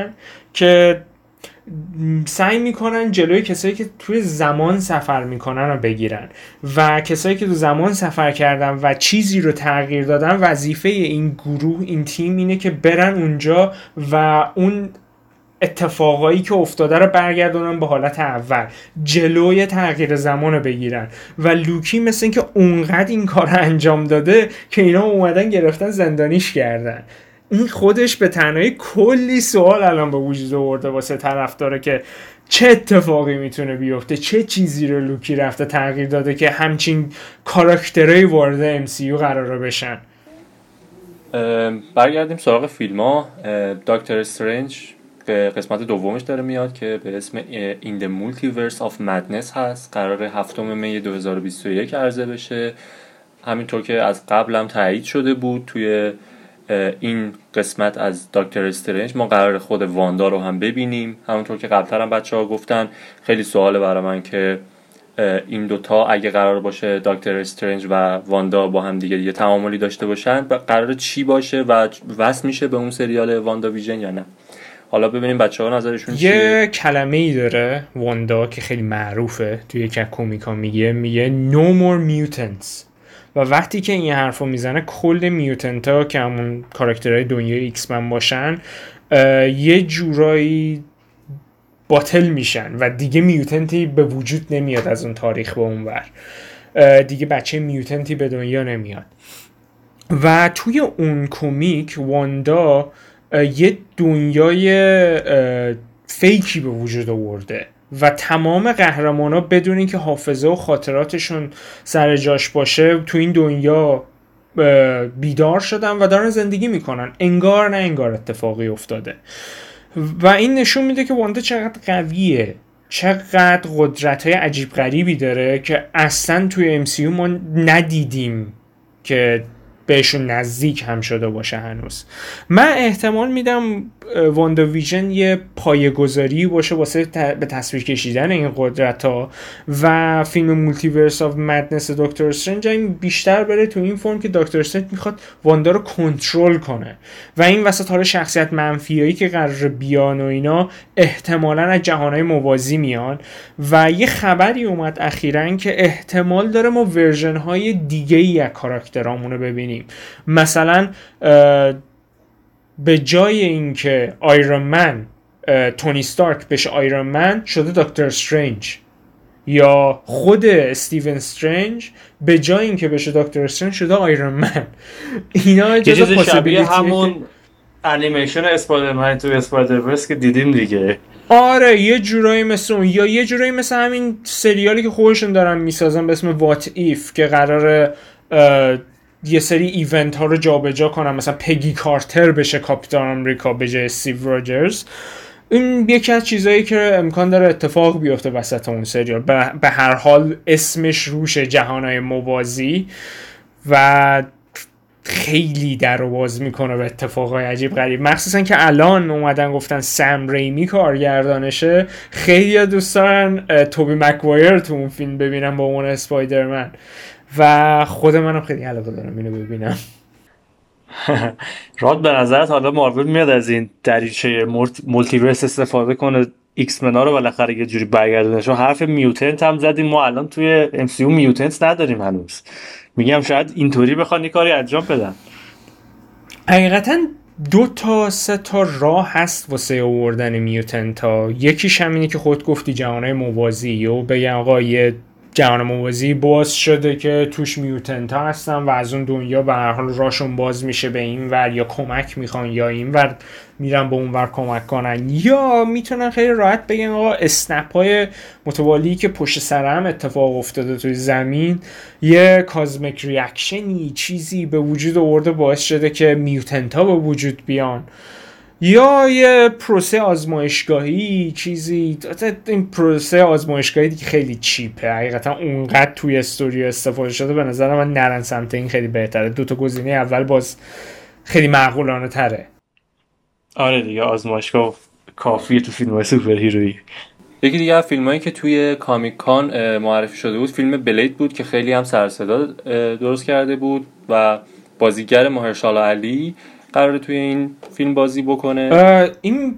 که 0.54 1.02
سعی 2.26 2.60
می‌کنن 2.60 3.12
جلوی 3.12 3.42
کسایی 3.42 3.74
که 3.74 3.86
توی 4.00 4.22
زمان 4.22 4.80
سفر 4.80 5.24
می‌کنن 5.24 5.70
رو 5.70 5.78
بگیرن. 5.78 6.30
و 6.76 7.02
کسایی 7.02 7.36
که 7.36 7.46
تو 7.46 7.54
زمان 7.54 7.94
سفر 7.94 8.32
کردن 8.32 8.80
و 8.82 8.94
چیزی 8.94 9.42
رو 9.42 9.52
تغییر 9.52 10.06
دادن 10.06 10.36
وظیفه 10.36 10.90
این 10.90 11.38
گروه 11.46 11.82
این 11.82 12.06
تیم 12.06 12.38
اینه 12.38 12.56
که 12.56 12.70
برن 12.70 13.14
اونجا 13.14 13.74
و 14.12 14.46
اون 14.56 14.90
اتفاقایی 15.62 16.42
که 16.42 16.54
افتاده 16.54 16.98
رو 16.98 17.08
برگردونن 17.08 17.80
به 17.80 17.86
حالت 17.86 18.20
اول. 18.20 18.66
جلوی 19.04 19.66
تغییر 19.66 20.16
زمان 20.16 20.54
رو 20.54 20.60
بگیرن. 20.60 21.08
و 21.40 21.48
لوکی 21.48 22.00
مثل 22.00 22.26
اینکه 22.26 22.44
اونقدر 22.54 23.10
این 23.10 23.26
کار 23.26 23.50
انجام 23.50 24.04
داده 24.04 24.50
که 24.70 24.82
اینا 24.82 25.04
اومدن 25.04 25.50
گرفتن 25.50 25.92
زندانیش 25.92 26.54
کردن. 26.54 27.04
این 27.50 27.68
خودش 27.68 28.16
به 28.16 28.28
تنهایی 28.28 28.76
کلی 28.80 29.42
سوال 29.42 29.84
الان 29.84 30.12
به 30.12 30.18
وجود 30.18 30.54
آورده 30.54 30.90
واسه 30.90 31.18
طرف 31.18 31.58
داره 31.58 31.80
که 31.80 32.04
چه 32.50 32.68
اتفاقی 32.68 33.38
می‌تونه 33.38 33.76
بیفته 33.76 34.18
چه 34.18 34.44
چیزی 34.44 34.88
رو 34.88 35.00
لوکی 35.00 35.36
رفته 35.36 35.66
تغییر 35.66 36.08
داده 36.08 36.36
که 36.36 36.50
همچین 36.50 37.12
کاراکترهایی 37.46 38.26
وارد 38.26 38.86
MCU 38.86 39.14
قرار 39.14 39.60
بشن؟ 39.60 39.98
برگردیم 41.96 42.38
سراغ 42.38 42.66
فیلم 42.66 43.00
ها 43.00 43.30
دکتر 43.88 44.18
استرنج 44.18 44.88
قسمت 45.28 45.82
دومش 45.82 46.22
داره 46.22 46.42
میاد 46.42 46.74
که 46.74 47.00
به 47.04 47.18
اسم 47.18 47.40
In 47.82 48.02
the 48.02 48.08
Multiverse 48.08 48.78
of 48.78 48.92
Madness 48.92 49.58
هست. 49.58 49.94
قرار 49.94 50.24
هفتم 50.24 50.78
می 50.78 51.00
2021 51.00 51.94
عرضه 51.94 52.26
بشه. 52.26 52.74
همینطور 53.46 53.82
که 53.82 53.94
از 53.94 54.26
قبلم 54.26 54.68
تایید 54.68 55.04
شده 55.04 55.34
بود 55.34 55.64
توی 55.68 56.14
این 57.00 57.34
قسمت 57.54 57.98
از 57.98 58.28
دکتر 58.34 58.66
استرنج. 58.66 59.16
ما 59.16 59.28
قرار 59.28 59.58
خود 59.58 59.82
واندا 59.82 60.28
رو 60.28 60.40
هم 60.40 60.60
ببینیم. 60.60 61.18
همونطور 61.28 61.58
که 61.58 61.68
قبلتر 61.68 62.02
هم 62.02 62.10
بچه 62.10 62.36
ها 62.36 62.46
گفتن 62.46 62.88
خیلی 63.24 63.44
سواله 63.44 63.80
برای 63.80 64.04
من 64.04 64.22
که 64.22 64.60
این 65.48 65.68
دوتا 65.68 66.06
اگه 66.06 66.32
قرار 66.32 66.60
باشه 66.60 67.00
دکتر 67.00 67.36
استرنج 67.36 67.88
و 67.90 68.16
واندا 68.16 68.68
با 68.68 68.82
هم 68.82 69.00
دیگه 69.00 69.18
یه 69.18 69.32
تعاملی 69.32 69.78
داشته 69.78 70.06
باشن 70.06 70.42
قرار 70.42 70.94
چی 70.94 71.24
باشه 71.24 71.62
و 71.62 71.88
وصل 72.18 72.48
میشه 72.48 72.68
به 72.68 72.78
اون 72.78 72.92
سریال 72.92 73.38
واندا 73.38 73.72
ویژن 73.72 74.00
یا 74.00 74.12
نه. 74.12 74.26
حالا 74.92 75.10
ببینیم 75.10 75.38
بچه 75.38 75.64
ها 75.64 75.78
نظرشون 75.78 76.16
یه 76.20 76.68
کلمه 76.74 77.18
ای 77.18 77.34
داره 77.34 77.84
واندا 77.96 78.48
که 78.48 78.62
خیلی 78.62 78.82
معروفه. 78.82 79.60
توی 79.70 79.82
یک 79.82 80.00
کومیکا 80.00 80.54
میگه 80.54 80.92
میگه 80.92 81.52
no 81.52 81.66
more 81.82 82.30
mutants. 82.32 82.95
و 83.36 83.40
وقتی 83.40 83.82
که 83.82 83.94
این 83.94 84.14
حرف 84.14 84.38
رو 84.38 84.46
می‌زنه 84.46 84.82
کل 84.82 85.30
mutant 85.30 85.88
ها 85.88 86.04
که 86.04 86.20
همون 86.20 86.66
کاراکترهای 86.74 87.24
دنیای 87.24 87.60
X-Men 87.60 88.10
باشن 88.10 88.62
یه 89.56 89.82
جورایی 89.82 90.84
باطل 91.88 92.28
میشن 92.28 92.76
و 92.76 92.90
دیگه 92.90 93.22
mutant 93.22 93.77
ی 93.77 93.86
به 93.86 94.04
وجود 94.04 94.48
نمیاد 94.52 94.88
از 94.88 95.06
اون 95.06 95.14
تاریخ 95.14 95.54
به 95.54 95.62
اون 95.62 95.84
ور 95.84 96.06
دیگه 97.02 97.26
بچه 97.26 97.60
mutant 97.60 98.08
ی 98.08 98.16
به 98.16 98.30
دنیا 98.30 98.64
نمیاد. 98.64 99.06
و 100.24 100.50
توی 100.56 100.80
اون 100.80 101.28
کمیک 101.28 101.96
واندا 101.98 102.92
یه 103.34 103.78
دنیای 103.98 104.70
fake 106.08 106.49
ی 106.49 106.60
به 106.60 106.70
وجود 106.70 107.10
آورده. 107.10 107.68
و 108.02 108.10
تمام 108.10 108.72
قهرمان 108.72 109.34
ها 109.34 109.42
بدون 109.42 109.78
اینکه 109.78 109.98
حافظه 109.98 110.48
و 110.48 110.56
خاطراتشون 110.56 111.50
سر 111.84 112.16
جاش 112.16 112.50
باشه 112.50 113.00
تو 113.06 113.18
این 113.18 113.32
دنیا 113.32 114.04
بیدار 115.18 115.60
شدن 115.60 115.92
و 115.92 116.08
دارن 116.08 116.30
زندگی 116.30 116.68
می‌کنن. 116.68 117.14
انگار 117.20 117.70
نه 117.70 117.78
انگار 117.78 118.14
اتفاقی 118.14 118.68
افتاده. 118.68 119.16
و 119.96 120.28
این 120.28 120.54
نشون 120.54 120.86
میده 120.86 121.04
که 121.04 121.14
واندا 121.14 121.42
چقدر 121.42 121.80
قویه. 121.86 122.56
چقدر 122.90 123.70
قدرت 123.78 124.24
های 124.28 124.34
عجیب 124.34 124.70
غریبی 124.70 125.16
داره 125.16 125.60
که 125.60 125.86
اصلا 125.94 126.48
توی 126.48 126.86
MCU 126.86 127.00
ما 127.00 127.28
ندیدیم 127.56 128.54
که 129.04 129.44
بهشون 129.86 130.32
نزدیک 130.32 130.84
هم 130.88 131.02
شده 131.02 131.28
باشه 131.28 131.58
هنوز. 131.58 132.06
من 132.50 132.74
احتمال 132.78 133.32
میدم 133.32 133.84
واندا 134.28 134.66
ویژن 134.66 135.12
یه 135.12 135.40
پایگذاری 135.56 136.48
باشه 136.48 136.76
واسه 136.76 137.06
به 137.40 137.46
تصویر 137.46 137.84
کشیدن 137.84 138.32
این 138.32 138.52
قدرت 138.56 139.06
ها 139.06 139.32
و 139.82 140.24
فیلم 140.24 140.52
Multiverse 140.52 141.22
of 141.22 141.36
Madness 141.36 141.92
دکتر 141.92 142.28
استرنج 142.28 142.68
این 142.68 142.94
بیشتر 142.94 143.44
بره 143.44 143.68
تو 143.68 143.80
این 143.80 143.96
فرم 143.96 144.20
که 144.20 144.28
دکتر 144.28 144.60
استرنج 144.60 144.86
می‌خواد 144.92 145.22
واندا 145.44 145.72
رو 145.72 145.80
کنترل 145.80 146.58
کنه. 146.58 146.98
و 147.38 147.44
این 147.44 147.64
وسط 147.64 147.92
حالا 147.92 148.04
شخصیت 148.04 148.54
منفیایی 148.54 149.14
که 149.14 149.28
قرار 149.28 149.68
بیان 149.68 150.22
و 150.22 150.26
اینا 150.26 150.70
احتمالا 150.98 151.62
از 151.62 151.82
جهانهای 151.82 152.22
موازی 152.22 152.78
میان. 152.78 153.20
و 153.72 153.92
یه 153.92 154.08
خبری 154.08 154.64
اومد 154.64 154.98
اخیرا 155.02 155.56
که 155.56 155.84
احتمال 155.86 156.52
داره 156.52 156.70
ما 156.70 156.86
version 156.86 157.38
های 157.38 157.74
دیگه 157.74 158.18
ای 158.18 158.40
از 158.40 158.52
کاراکترامون 158.52 159.38
ببینیم. 159.38 159.75
مثلا 160.28 160.90
به 162.80 162.98
جای 163.04 163.40
اینکه 163.40 164.14
آیرون 164.20 164.62
من 164.62 165.06
تونی 165.78 166.04
ستارک 166.04 166.48
بشه 166.48 166.70
آیرون 166.70 167.06
من 167.06 167.46
شده 167.46 167.84
دکتر 167.84 168.06
استرنج 168.06 168.78
یا 169.48 170.02
خود 170.06 170.46
استیون 170.46 171.16
استرنج 171.16 171.92
به 172.22 172.40
جای 172.40 172.66
اینکه 172.66 172.88
بشه 172.88 173.12
دکتر 173.12 173.44
استرنج 173.44 173.74
شده 173.74 173.94
آیرون 173.94 174.34
من 174.34 174.68
اینا 175.32 175.80
جزء 175.80 176.24
شبیه 176.24 176.66
همون 176.66 177.16
انیمیشن 177.84 178.46
اسپایدرمن 178.46 179.18
تو 179.18 179.28
Spider-Verse 179.28 180.08
که 180.08 180.16
دیدیم 180.16 180.52
دیگه. 180.52 180.98
آره 181.30 181.82
یه 181.82 182.00
جورایی 182.00 182.44
مثل 182.44 182.74
اون 182.74 182.86
یا 182.86 183.06
یه 183.06 183.26
جورایی 183.26 183.52
مثل 183.52 183.76
همین 183.76 184.18
سریالی 184.24 184.84
که 184.84 184.90
خودشون 184.90 185.34
دارن 185.34 185.58
می‌سازن 185.58 186.08
به 186.08 186.14
اسم 186.14 186.38
What 186.38 186.72
If 186.74 187.14
که 187.14 187.28
قرار 187.28 187.94
یه 189.26 189.40
سری 189.40 189.68
ایونت 189.68 190.16
ها 190.16 190.26
رو 190.26 190.38
جابجا 190.38 190.90
کنم 190.90 191.16
مثلا 191.16 191.36
پگی 191.40 191.74
کارتر 191.74 192.32
بشه 192.32 192.60
کاپیتان 192.60 193.18
آمریکا 193.18 193.54
به 193.54 193.68
جای 193.68 193.86
استیو 193.86 194.30
راجرز 194.30 194.84
این 195.50 195.90
یکی 195.90 196.12
از 196.12 196.26
چیزهایی 196.26 196.64
که 196.64 196.96
امکان 196.96 197.30
داره 197.30 197.48
اتفاق 197.48 198.02
بیفته 198.02 198.30
وسط 198.30 198.70
اون 198.70 198.84
سریال 198.84 199.20
به 199.62 199.70
هر 199.70 199.96
حال 199.96 200.36
اسمش 200.48 201.04
روش 201.04 201.38
جهانهای 201.38 202.00
موازی 202.00 202.88
و 203.70 204.24
خیلی 205.04 205.76
در 205.76 206.02
و 206.02 206.10
باز 206.10 206.42
می‌کنه 206.42 206.78
به 206.78 206.86
اتفاقای 206.86 207.46
عجیب 207.46 207.76
غریب. 207.76 208.02
مخصوصا 208.02 208.42
که 208.42 208.56
الان 208.68 209.12
اومدن 209.12 209.52
گفتن 209.52 209.80
سم 209.80 210.30
ریمی 210.30 210.66
کارگردانشه. 210.66 211.88
خیلی 212.10 212.66
دوست 212.66 212.96
دارن 212.96 213.46
توبی 213.66 213.96
مکوایر 213.96 214.60
تو 214.60 214.74
اون 214.74 214.90
فیلم 214.90 215.18
ببینن 215.18 215.58
با 215.58 215.64
عنوان 215.66 215.86
اسپایدرمن. 215.86 216.72
و 217.38 217.86
خود 217.86 218.16
منم 218.16 218.42
خیلی 218.42 218.64
علاقه 218.64 218.92
دارم 218.92 219.18
اینو 219.18 219.32
ببینم. 219.32 219.78
راد 221.80 222.02
به 222.02 222.12
نظرت 222.12 222.52
حالا 222.52 222.72
مارول 222.72 223.08
میاد 223.08 223.30
از 223.30 223.50
این 223.50 223.70
دریچه 223.84 224.46
multiverse 224.88 225.44
استفاده 225.44 225.96
کنه 225.96 226.28
X-Men 226.54 226.84
ا 226.84 227.04
رو 227.04 227.12
بالاخره 227.12 227.58
یه 227.58 227.66
جوری 227.66 227.86
برگردونه 227.86 228.42
چون 228.42 228.56
حرف 228.56 228.82
mutant 228.82 229.44
هم 229.44 229.60
زدیم 229.60 229.86
ما 229.86 230.06
الان 230.06 230.28
توی 230.28 230.70
MCU 230.74 231.06
mutant 231.06 231.64
نداریم 231.64 232.02
هنوز. 232.02 232.42
میگم 232.98 233.22
شاید 233.22 233.54
اینطوری 233.56 233.96
بخوان 233.96 234.24
یه 234.24 234.30
کاری 234.30 234.52
انجام 234.52 234.86
بدن. 234.86 235.16
حقیقتا 236.50 236.98
دو 237.52 237.68
تا 237.68 238.10
سه 238.10 238.38
تا 238.38 238.64
راه 238.80 239.10
هست 239.12 239.50
واسه 239.50 239.84
آوردن 239.84 240.40
mutant 240.40 241.00
ها. 241.00 241.32
یکیش 241.40 241.82
همینه 241.82 242.08
که 242.08 242.18
خود 242.18 242.44
گفتی 242.44 242.74
جهانهای 242.74 243.14
موازی 243.14 243.86
و 243.86 244.02
بگن 244.02 244.32
آقا 244.32 244.62
یه 244.62 244.96
جهان 245.36 245.62
موازی 245.62 246.14
باز 246.14 246.56
شده 246.56 246.96
که 246.96 247.28
توش 247.32 247.58
میوتنت 247.58 248.14
ها 248.14 248.28
هستن 248.28 248.56
و 248.56 248.70
از 248.70 248.94
اون 248.94 249.04
دنیا 249.04 249.42
به 249.42 249.54
هر 249.54 249.72
حال 249.72 249.94
راشون 249.94 250.36
باز 250.36 250.66
میشه 250.66 250.90
به 250.90 251.00
این 251.00 251.30
ور 251.30 251.52
یا 251.52 251.64
کمک 251.64 252.18
می‌خوان 252.18 252.52
یا 252.52 252.68
این 252.68 252.92
ور 252.92 253.16
میرن 253.60 253.90
به 253.90 253.96
اون 253.96 254.12
ور 254.12 254.30
کمک 254.34 254.68
کنن. 254.68 255.10
یا 255.10 255.66
می‌تونن 255.66 256.10
خیلی 256.10 256.34
راحت 256.34 256.68
بگن 256.68 256.88
آقا 256.88 257.14
اسنپ 257.14 257.74
های 257.74 258.08
متوالی 258.46 258.96
که 258.96 259.08
پشت 259.08 259.40
سر 259.40 259.78
هم 259.78 259.86
اتفاق 259.86 260.38
افتاده 260.38 260.78
توی 260.78 260.94
زمین 260.94 261.60
یه 262.02 262.44
کازمک 262.48 263.06
ریاکشنی 263.06 263.90
چیزی 263.90 264.46
به 264.46 264.60
وجود 264.60 264.98
آورده 264.98 265.32
باعث 265.32 265.62
شده 265.62 265.90
که 265.90 266.16
میوتنت 266.16 266.76
ها 266.76 266.84
به 266.84 266.94
وجود 266.94 267.42
بیان. 267.46 267.84
یا 268.62 269.10
یه 269.10 269.50
پروسه 269.50 270.02
آزمایشگاهی 270.02 271.32
چیزی. 271.32 271.98
این 272.48 272.70
پروسه 272.70 273.24
آزمایشگاهی 273.24 273.90
دیگه 273.90 274.06
خیلی 274.06 274.36
cheap 274.36 274.76
ه. 274.76 274.92
حقیقتا 274.92 275.38
اونقدر 275.38 275.92
توی 275.96 276.18
استوریو 276.18 276.66
استفاده 276.66 277.10
شده 277.14 277.34
به 277.34 277.44
نظر 277.44 277.76
من 277.76 277.94
نرن 277.94 278.22
سمت 278.22 278.54
این 278.54 278.70
خیلی 278.70 278.88
بهتره. 278.88 279.30
دو 279.30 279.46
تا 279.46 279.56
گزینه 279.56 279.92
اول 279.92 280.24
باز 280.24 280.58
خیلی 281.24 281.48
معقولانه 281.48 282.08
تره. 282.08 282.48
آره 283.56 283.82
دیگه 283.82 284.02
آزمایشگاه 284.02 284.76
کافیه 285.16 285.60
تو 285.60 285.72
فیلم 285.72 285.92
های 285.92 286.04
superhero 286.04 286.32
یی 286.32 286.80
یکی 287.42 287.58
دیگه 287.58 287.82
فیلم 287.82 288.08
هایی 288.08 288.20
که 288.20 288.32
توی 288.32 288.76
Comic 288.76 289.18
Con 289.18 289.78
معرفی 289.78 290.18
شده 290.18 290.40
بود 290.40 290.50
فیلم 290.50 290.84
بلید 290.84 291.18
بود 291.18 291.34
که 291.34 291.44
خیلی 291.44 291.74
هم 291.74 291.84
سرصدا 291.84 292.46
درست 292.96 293.26
کرده 293.26 293.56
بود 293.56 293.86
و 294.10 294.40
بازیگر 294.80 295.30
مهرشالا 295.30 295.86
علی 295.86 296.36
قراره 296.76 297.00
توی 297.00 297.16
این 297.16 297.56
فیلم 297.72 297.94
بازی 297.94 298.22
بکنه؟ 298.22 299.12
این 299.22 299.56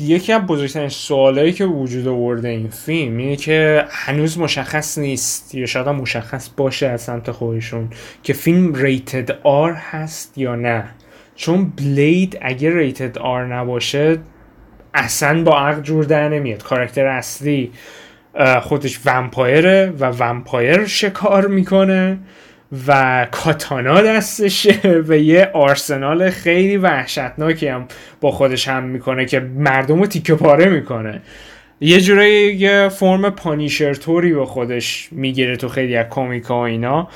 یکی 0.00 0.32
از 0.32 0.42
بزرگترین 0.42 0.88
سوالایی 0.88 1.52
که 1.52 1.64
وجود 1.64 2.08
آورده 2.08 2.48
این 2.48 2.68
فیلم 2.68 3.16
اینه 3.16 3.36
که 3.36 3.84
هنوز 3.90 4.38
مشخص 4.38 4.98
نیست 4.98 5.54
یا 5.54 5.66
شاید 5.66 5.88
مشخص 5.88 6.50
باشه 6.56 6.86
از 6.86 7.00
سمت 7.00 7.30
خودشون 7.30 7.88
که 8.22 8.32
فیلم 8.32 8.74
rated 8.74 9.38
R 9.42 9.72
هست 9.72 10.38
یا 10.38 10.54
نه. 10.54 10.84
چون 11.36 11.72
بلید 11.76 12.38
اگه 12.42 12.76
rated 12.76 13.18
R 13.18 13.46
نباشه 13.46 14.18
اصلا 14.94 15.42
با 15.42 15.58
عقل 15.58 15.80
جور 15.82 16.04
در 16.04 16.28
نمیاد. 16.28 16.62
کاراکتر 16.62 17.06
اصلی 17.06 17.72
خودش 18.62 19.00
vampire 19.06 19.81
ه 19.81 19.92
و 20.00 20.04
vampire 20.18 20.86
شکار 20.86 21.46
می‌کنه. 21.46 22.18
و 22.88 23.26
کاتانا 23.30 24.00
دستشه 24.02 24.74
و 25.08 25.16
یه 25.16 25.50
آرسنال 25.54 26.30
خیلی 26.30 26.76
وحشتناکی 26.76 27.68
هم 27.68 27.88
با 28.20 28.30
خودش 28.30 28.68
حمل 28.68 28.84
می‌کنه 28.84 29.24
که 29.24 29.40
مردم 29.40 30.00
رو 30.00 30.06
تیکه 30.06 30.34
پاره 30.34 30.68
می‌کنه. 30.68 31.22
یه 31.80 32.00
جورایی 32.00 32.54
یه 32.54 32.88
فرم 32.88 33.30
پانیشر 33.30 33.94
طوری 33.94 34.34
با 34.34 34.46
خودش 34.46 35.08
می‌گیره 35.12 35.56
تو 35.56 35.68
خیلی 35.68 35.96
از 35.96 36.06
comic 36.10 36.57
ا 36.57 36.66
اینا. 36.66 37.08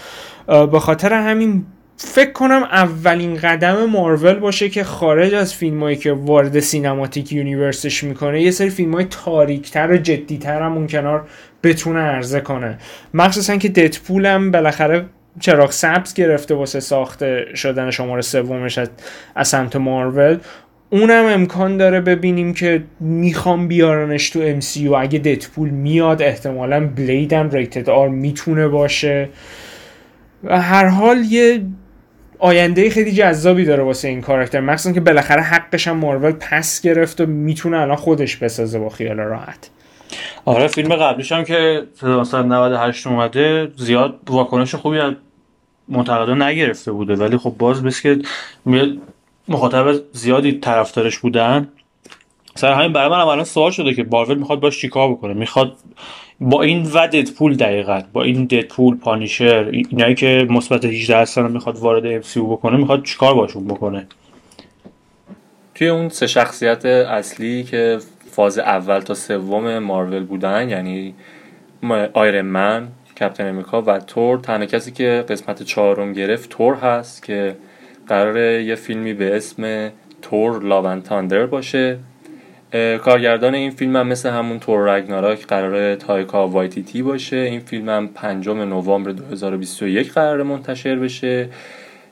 به 0.46 0.80
خاطر 0.80 1.12
همین 1.12 1.66
فکر 1.96 2.32
کنم 2.32 2.62
اولین 2.62 3.36
قدم 3.36 3.84
مارول 3.84 4.34
باشه 4.34 4.68
که 4.68 4.84
خارج 4.84 5.34
از 5.34 5.54
فیلمایی 5.54 5.96
که 5.96 6.12
وارد 6.12 6.60
Cinematic 6.60 7.32
Universe 7.32 7.90
ش 7.90 8.04
می‌کنه 8.04 8.42
یه 8.42 8.50
سری 8.50 8.70
فیلم 8.70 8.94
های 8.94 9.04
تاریکتر 9.04 9.90
و 9.90 9.96
جدیتر 9.96 10.62
هم 10.62 10.72
اون 10.72 10.86
کنار 10.86 11.28
بتونه 11.62 12.00
عرضه 12.00 12.40
کنه. 12.40 12.78
مخصوصا 13.14 13.56
که 13.56 13.68
ددپول 13.68 14.26
هم 14.26 14.50
بالاخره 14.50 15.04
چراغ 15.40 15.70
سبز 15.70 16.14
گرفته 16.14 16.54
واسه 16.54 16.80
ساخته 16.80 17.46
شدن 17.54 17.90
شماره 17.90 18.22
سومش 18.22 18.78
از 19.34 19.48
سمت 19.48 19.76
مارول. 19.76 20.38
اونم 20.90 21.24
امکان 21.24 21.76
داره 21.76 22.00
ببینیم 22.00 22.54
که 22.54 22.82
می‌خوام 23.00 23.68
بیارنش 23.68 24.30
تو 24.30 24.60
MCU 24.60 24.92
اگه 24.98 25.18
ددپول 25.18 25.70
میاد 25.70 26.22
احتمالا 26.22 26.86
بلید 26.86 27.32
هم 27.32 27.50
ریتد 27.50 27.90
آر 27.90 28.08
می‌تونه 28.08 28.68
باشه. 28.68 29.28
و 30.44 30.60
هر 30.60 30.86
حال 30.86 31.24
یه 31.30 31.62
آینده 32.38 32.90
خیلی 32.90 33.12
جذابی 33.12 33.64
داره 33.64 33.82
واسه 33.82 34.08
این 34.08 34.20
کاراکتر. 34.20 34.60
مخصوصا 34.60 34.92
که 34.92 35.00
بالاخره 35.00 35.42
حقش 35.42 35.88
هم 35.88 35.96
مارول 35.96 36.32
پس 36.32 36.80
گرفت 36.80 37.20
و 37.20 37.26
می‌تونه 37.26 37.76
الان 37.78 37.96
خودش 37.96 38.36
بسازه 38.36 38.78
با 38.78 38.88
خیال 38.88 39.16
راحت. 39.16 39.70
آره 40.44 40.66
فیلم 40.66 40.94
قبلیش 40.94 41.32
هم 41.32 41.44
که 41.44 41.86
1998 42.02 43.06
اومده 43.06 43.72
زیاد 43.76 44.14
واکنش 44.26 44.74
خوبی 44.74 44.98
از 44.98 45.14
منتقدا 45.88 46.34
نگرفته 46.34 46.92
بوده. 46.92 47.14
ولی 47.16 47.36
خب 47.36 47.54
باز 47.58 47.82
بس 47.82 48.00
که 48.00 48.18
مخاطب 49.48 49.94
زیادی 50.12 50.52
طرفدارش 50.52 51.18
بودن. 51.18 51.68
سر 52.54 52.72
همین 52.72 52.92
برای 52.92 53.10
من 53.10 53.16
الان 53.16 53.44
سوال 53.44 53.70
شده 53.70 53.94
که 53.94 54.06
مارول 54.10 54.38
می‌خواد 54.38 54.60
باش 54.60 54.80
چیکار 54.80 55.10
بکنه؟ 55.10 55.34
می‌خواد 55.34 55.76
با 56.40 56.62
این 56.62 56.82
و 56.94 57.06
ددپول 57.06 57.56
دقیقا 57.56 58.02
با 58.12 58.22
این 58.22 58.44
ددپول 58.44 58.96
پانیشر 58.96 59.68
اینایی 59.90 60.14
که 60.14 60.46
مثبت 60.50 60.84
18 60.84 61.16
هستن 61.16 61.50
می‌خواد 61.52 61.78
وارد 61.78 62.06
ام 62.06 62.46
بکنه 62.46 62.76
می‌خواد 62.76 63.02
چیکار 63.04 63.34
باشون 63.34 63.64
بکنه؟ 63.64 64.06
توی 65.74 65.88
اون 65.88 66.08
سه 66.08 66.26
شخصیت 66.26 66.86
اصلی 66.86 67.64
که 67.64 67.98
فاز 68.32 68.58
اول 68.58 69.00
تا 69.00 69.14
سوم 69.14 69.78
مارول 69.78 70.24
بودن 70.24 70.68
یعنی 70.68 71.14
آیرن 72.12 72.44
من 72.44 72.88
کپتن 73.20 73.48
امریکا 73.48 73.82
و 73.82 73.98
تور. 73.98 74.38
تنها 74.38 74.66
کسی 74.66 74.90
که 74.90 75.24
قسمت 75.28 75.62
چهارم 75.62 76.12
گرفت 76.12 76.50
تور 76.50 76.74
هست 76.74 77.22
که 77.22 77.56
قرار 78.08 78.38
یه 78.38 78.74
فیلمی 78.74 79.12
به 79.12 79.36
اسم 79.36 79.90
Thor 80.22 80.62
Love 80.62 81.02
and 81.02 81.16
Thunder 81.16 81.46
باشه. 81.46 81.98
کارگردان 83.04 83.54
این 83.54 83.70
فیلم 83.70 83.96
هم 83.96 84.06
مثل 84.06 84.30
همون 84.30 84.58
تور 84.58 84.96
رگناراک 84.96 85.46
قرار 85.46 85.94
تایکا 85.94 86.48
وایتیتی 86.48 87.02
باشه. 87.02 87.36
این 87.36 87.60
فیلم 87.60 87.88
هم 87.88 88.08
پنجم 88.08 88.60
نوامبر 88.60 89.10
2021 89.10 90.12
قرار 90.12 90.42
منتشر 90.42 90.96
بشه. 90.96 91.48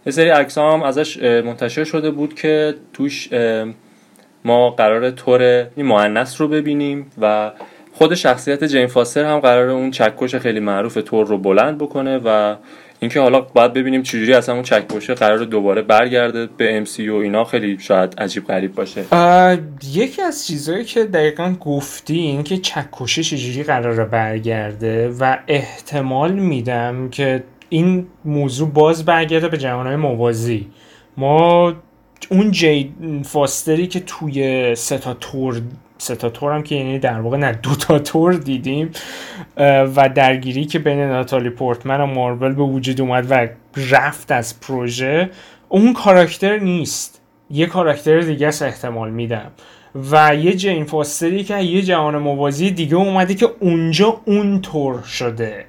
یه 0.07 0.13
سری 0.13 0.29
عکس 0.29 0.59
هم 0.59 0.83
ازش 0.83 1.23
منتشر 1.23 1.85
شده 1.85 2.11
بود 2.11 2.35
که 2.35 2.75
توش 2.93 3.29
ما 4.45 4.71
قرار 4.71 5.13
این 5.77 5.87
معنس 5.87 6.41
رو 6.41 6.49
ببینیم 6.49 7.11
و 7.21 7.53
خود 7.93 8.15
شخصیت 8.15 8.65
جین 8.65 8.87
فاستر 8.87 9.25
هم 9.25 9.41
قرار 9.41 9.69
اون 9.69 9.91
چکش 9.91 10.35
خیلی 10.35 10.61
معروف 10.61 10.95
تور 10.95 11.27
رو 11.27 11.39
بلند 11.39 11.79
بکنه 11.79 12.21
و 12.25 12.57
اینکه 13.01 13.21
حالا 13.21 13.41
باید 13.41 13.73
ببینیم 13.73 14.03
چجوری 14.03 14.35
اصلا 14.35 14.55
اون 14.55 14.65
چکشه 14.65 15.15
قرار 15.15 15.39
دوباره 15.39 15.83
برگرده 15.83 16.49
به 16.57 16.77
ام 16.77 16.85
سی 16.85 17.09
و 17.09 17.15
اینا 17.15 17.45
خیلی 17.45 17.79
شاید 17.79 18.15
عجیب 18.19 18.47
غریب 18.47 18.75
باشه. 18.75 19.05
یکی 19.93 20.23
از 20.23 20.47
چیزهایی 20.47 20.85
که 20.85 21.05
دقیقا 21.05 21.55
گفتی 21.61 22.15
این 22.15 22.43
که 22.43 22.59
چکشه 22.59 23.23
چجوری 23.23 23.63
قرار 23.63 24.05
برگرده 24.05 25.09
و 25.21 25.39
احتمال 25.49 26.33
میدم 26.33 27.09
که 27.09 27.45
این 27.69 28.07
موضوع 28.25 28.69
باز 28.69 29.05
برگرده 29.05 29.49
به 29.49 29.59
جوانهای 29.59 29.97
موازی. 29.97 30.67
ما 31.17 31.73
اون 32.29 32.51
جی 32.51 32.95
فاستری 33.25 33.87
که 33.87 34.01
توی 34.01 34.75
ستا 34.75 35.15
تور 35.15 35.63
ستا 35.99 36.29
تور 36.29 36.53
هم 36.53 36.63
که 36.63 36.75
یعنی 36.75 36.99
در 36.99 37.21
واقع 37.21 37.37
نه 37.37 37.53
دوتا 37.53 37.99
تور 37.99 38.33
دیدیم 38.33 38.91
و 39.97 40.09
درگیری 40.15 40.65
که 40.65 40.79
بین 40.79 40.99
ناتالی 40.99 41.51
پورتمن 41.51 42.01
و 42.01 42.07
مارول 42.07 42.53
به 42.55 42.63
وجود 42.63 43.01
اومد 43.01 43.27
و 43.31 43.49
رفت 43.91 44.33
از 44.33 44.61
پروژه 44.61 45.31
اون 45.69 45.93
کاراکتر 45.93 46.59
نیست. 46.59 47.21
یه 47.51 47.67
کاراکتر 47.67 48.21
دیگه 48.21 48.49
است 48.49 48.63
احتمال 48.63 49.11
میدم. 49.11 49.51
و 50.11 50.35
یه 50.35 50.55
جین 50.55 50.85
فاستری 50.85 51.45
که 51.45 51.59
یه 51.59 51.83
جهان 51.83 52.19
موازی 52.19 52.71
دیگه 52.71 52.97
اومده 52.97 53.35
که 53.35 53.49
اونجا 53.61 54.21
اون 54.25 54.61
تور 54.61 55.03
شده. 55.03 55.65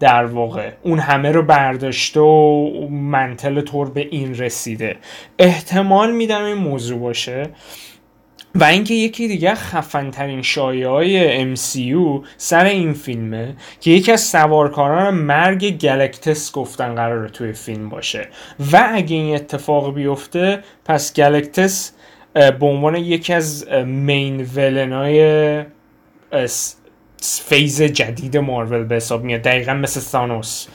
در 0.00 0.24
واقع. 0.24 0.70
اون 0.82 0.98
همه 0.98 1.32
رو 1.32 1.42
برداشته 1.42 2.20
و 2.20 2.88
منتل 2.90 3.60
تور 3.60 3.90
به 3.90 4.08
این 4.10 4.34
رسیده. 4.34 4.96
احتمال 5.38 6.12
میدم 6.12 6.44
این 6.44 6.56
موضوع 6.56 6.98
باشه. 6.98 7.50
و 8.54 8.64
اینکه 8.64 8.94
یکی 8.94 9.28
دیگه 9.28 9.54
خفن 9.54 10.10
ترین 10.10 10.42
های 10.84 11.54
MCU 11.56 12.26
سر 12.36 12.64
این 12.64 12.92
فیلمه 12.92 13.56
که 13.80 13.90
یکی 13.90 14.12
از 14.12 14.20
سوارکاران 14.20 15.14
مرگ 15.14 15.78
گلکتس 15.78 16.52
گفتن 16.52 16.94
قراره 16.94 17.28
توی 17.28 17.52
فیلم 17.52 17.88
باشه. 17.88 18.28
و 18.72 18.88
اگه 18.92 19.16
این 19.16 19.34
اتفاق 19.34 19.94
بیفته 19.94 20.58
پس 20.84 21.14
گلکتس 21.14 21.92
به 22.34 22.66
عنوان 22.66 22.96
یکی 22.96 23.32
از 23.32 23.68
مین 23.84 24.46
ولنای 24.54 25.64
phase 27.22 27.82
جدید 27.82 28.36
مارول 28.36 28.84
به 28.84 28.94
حساب 28.94 29.24
میاد. 29.24 29.40
دقیقا 29.40 29.74
مثل 29.74 30.00
تانوس. 30.00 30.66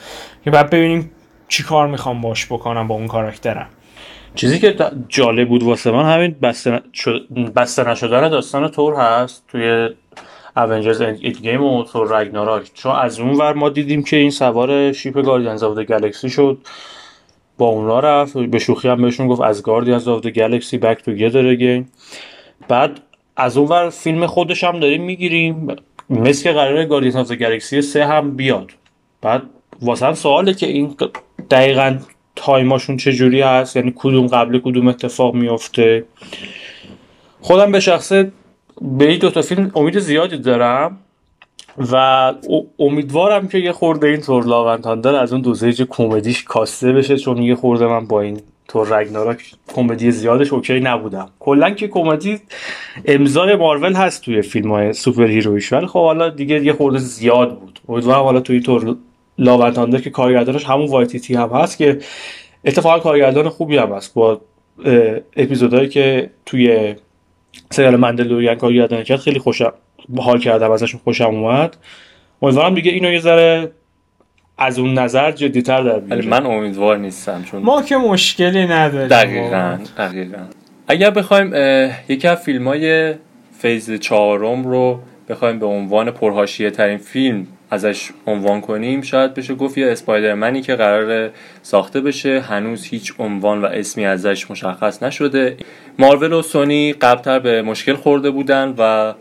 که 0.43 0.51
بعد 0.51 0.69
ببینیم 0.69 1.11
چی 1.47 1.63
کار 1.63 1.87
می‌خوان 1.87 2.21
باش 2.21 2.45
بکنن 2.45 2.87
با 2.87 2.95
اون 2.95 3.07
کاراکترم. 3.07 3.67
چیزی 4.35 4.59
که 4.59 4.75
جالب 5.07 5.47
بود 5.47 5.63
واسه 5.63 5.91
من 5.91 6.13
همین 6.13 6.35
بسته, 7.55 7.83
نشدن 7.89 8.29
داستان 8.29 8.67
تور 8.67 8.95
هست 8.95 9.43
توی 9.47 9.89
Avengers 10.57 11.01
Endgame 11.01 11.63
و 11.63 11.83
تور 11.83 12.19
رگناراک 12.19 12.71
چون 12.73 12.95
از 12.95 13.19
اون 13.19 13.33
ور 13.33 13.53
ما 13.53 13.69
دیدیم 13.69 14.03
که 14.03 14.17
این 14.17 14.29
سوار 14.29 14.91
ship 14.91 15.21
Guardians 15.21 15.63
of 15.63 15.77
Galaxy 15.77 16.29
شد. 16.29 16.57
با 17.57 17.65
اونا 17.65 17.99
رفت. 17.99 18.37
به 18.37 18.59
شوخی 18.59 18.87
هم 18.87 19.01
بهشون 19.01 19.27
گفت 19.27 19.41
Asgardians 19.41 20.07
of 20.07 20.21
Galaxy 20.25 20.77
back 20.77 21.03
together 21.03 21.91
بعد 22.67 22.99
از 23.37 23.57
اون 23.57 23.67
ور 23.67 23.89
فیلم 23.89 24.27
خودش 24.27 24.63
هم 24.63 24.79
داریم 24.79 25.03
می‌گیریم. 25.03 25.67
مثل 26.09 26.43
که 26.43 26.51
قراره 26.51 26.85
Guardians 26.85 27.15
of 27.15 27.31
Galaxy 27.31 27.81
سه 27.81 28.05
هم 28.05 28.35
بیاد. 28.35 28.71
بعد 29.21 29.41
واسه 29.81 30.13
سواله 30.13 30.53
که 30.53 30.67
این 30.67 30.95
دقیقا 31.51 31.97
time 32.35 32.66
اشون 32.66 32.97
چجوری 32.97 33.41
هست 33.41 33.75
یعنی 33.75 33.93
کدوم 33.95 34.27
قبل 34.27 34.59
کدوم 34.59 34.87
اتفاق 34.87 35.33
میفته 35.33 36.05
خودم 37.41 37.71
به 37.71 37.79
شخصه 37.79 38.31
به 38.81 39.09
این 39.09 39.19
دوتا 39.19 39.41
فیلم 39.41 39.71
امید 39.75 39.99
زیادی 39.99 40.37
دارم 40.37 40.97
و 41.91 42.33
امیدوارم 42.79 43.47
که 43.47 43.57
یه 43.57 43.71
خورده 43.71 44.07
این 44.07 44.21
تور 44.21 45.15
از 45.15 45.33
اون 45.33 45.41
dosage 45.41 45.85
کمدیش 45.89 46.43
کاسته 46.43 46.91
بشه 46.91 47.17
چون 47.17 47.41
یه 47.41 47.55
خورده 47.55 47.87
من 47.87 48.07
با 48.07 48.21
این 48.21 48.41
تور 48.75 48.99
رگناراک 48.99 49.51
کمدی 49.67 50.11
زیادش 50.11 50.53
okay 50.53 50.79
نبودم. 50.79 51.29
کلا 51.39 51.69
که 51.69 51.87
کمدی 51.87 52.39
امضای 53.05 53.55
مارول 53.55 53.93
هست 53.93 54.21
توی 54.21 54.41
فیلم 54.41 54.71
های 54.71 54.93
superhero 54.93 55.27
ییش 55.27 55.73
ولی 55.73 55.87
خب 55.87 55.99
حالا 55.99 56.29
دیگه 56.29 56.65
یه 56.65 56.73
خورده 56.73 56.97
زیاد 56.97 57.59
بود. 57.59 57.79
امیدوارم 57.89 58.23
حالا 58.23 58.39
توی 58.39 58.59
Thor 58.59 58.95
Love 59.37 59.55
and 59.55 59.69
Thunder 59.69 60.01
که 60.01 60.09
کارگردانش 60.09 60.65
همون 60.65 60.87
وایتیتی 60.87 61.35
هم 61.35 61.49
هست 61.49 61.77
که 61.77 61.99
اتفاقا 62.65 62.99
کارگردان 62.99 63.49
خوبی 63.49 63.77
هم 63.77 63.93
هست. 63.93 64.13
با 64.13 64.41
اپیزودهایی 65.35 65.89
که 65.89 66.29
توی 66.45 66.95
سریال 67.71 67.95
مندلوریان 67.95 68.55
کارگردانی 68.55 69.03
کرد 69.03 69.19
خیلی 69.19 69.39
خوشم 69.39 69.73
حال 70.17 70.39
کردم 70.39 70.71
ازشون 70.71 71.01
خوشم 71.03 71.35
اومد. 71.35 71.77
امیدوارم 72.41 72.75
دیگه 72.75 72.91
اینو 72.91 73.11
یه 73.11 73.19
ذره 73.19 73.71
از 74.57 74.79
اون 74.79 74.93
نظر 74.93 75.31
جدیتر 75.31 75.83
در 75.83 75.99
بیاره 75.99 76.25
من 76.25 76.45
امیدوار 76.45 76.97
نیستم 76.97 77.43
چون 77.43 77.61
ما 77.61 77.81
که 77.81 77.97
مشکلی 77.97 78.67
نداریم 78.67 79.07
دقیقا 79.07 79.77
دقیقا. 79.97 80.37
اگر 80.87 81.09
بخوایم 81.09 81.53
یکی 82.09 82.27
از 82.27 82.37
فیلم 82.37 82.67
های 82.67 83.13
فیز 83.59 83.91
چهارم 83.91 84.63
رو 84.63 84.99
بخوایم 85.29 85.59
به 85.59 85.65
عنوان 85.65 86.11
پرهاشیه 86.11 86.71
ترین 86.71 86.97
فیلم 86.97 87.47
ازش 87.71 88.09
عنوان 88.27 88.61
کنیم 88.61 89.01
شاید 89.01 89.33
بشه 89.33 89.55
گفت 89.55 89.77
یه 89.77 89.91
اسپایدرمنی 89.91 90.61
که 90.61 90.75
قرار 90.75 91.29
ساخته 91.61 92.01
بشه. 92.01 92.41
هنوز 92.41 92.85
هیچ 92.85 93.13
عنوان 93.19 93.61
و 93.61 93.65
اسمی 93.65 94.05
ازش 94.05 94.51
مشخص 94.51 95.03
نشده. 95.03 95.57
مارول 95.99 96.33
و 96.33 96.41
سونی 96.41 96.93
قبلتر 96.93 97.39
به 97.39 97.61
مشکل 97.61 97.93
خورده 97.93 98.31
بودن 98.31 98.73
و 98.77 99.13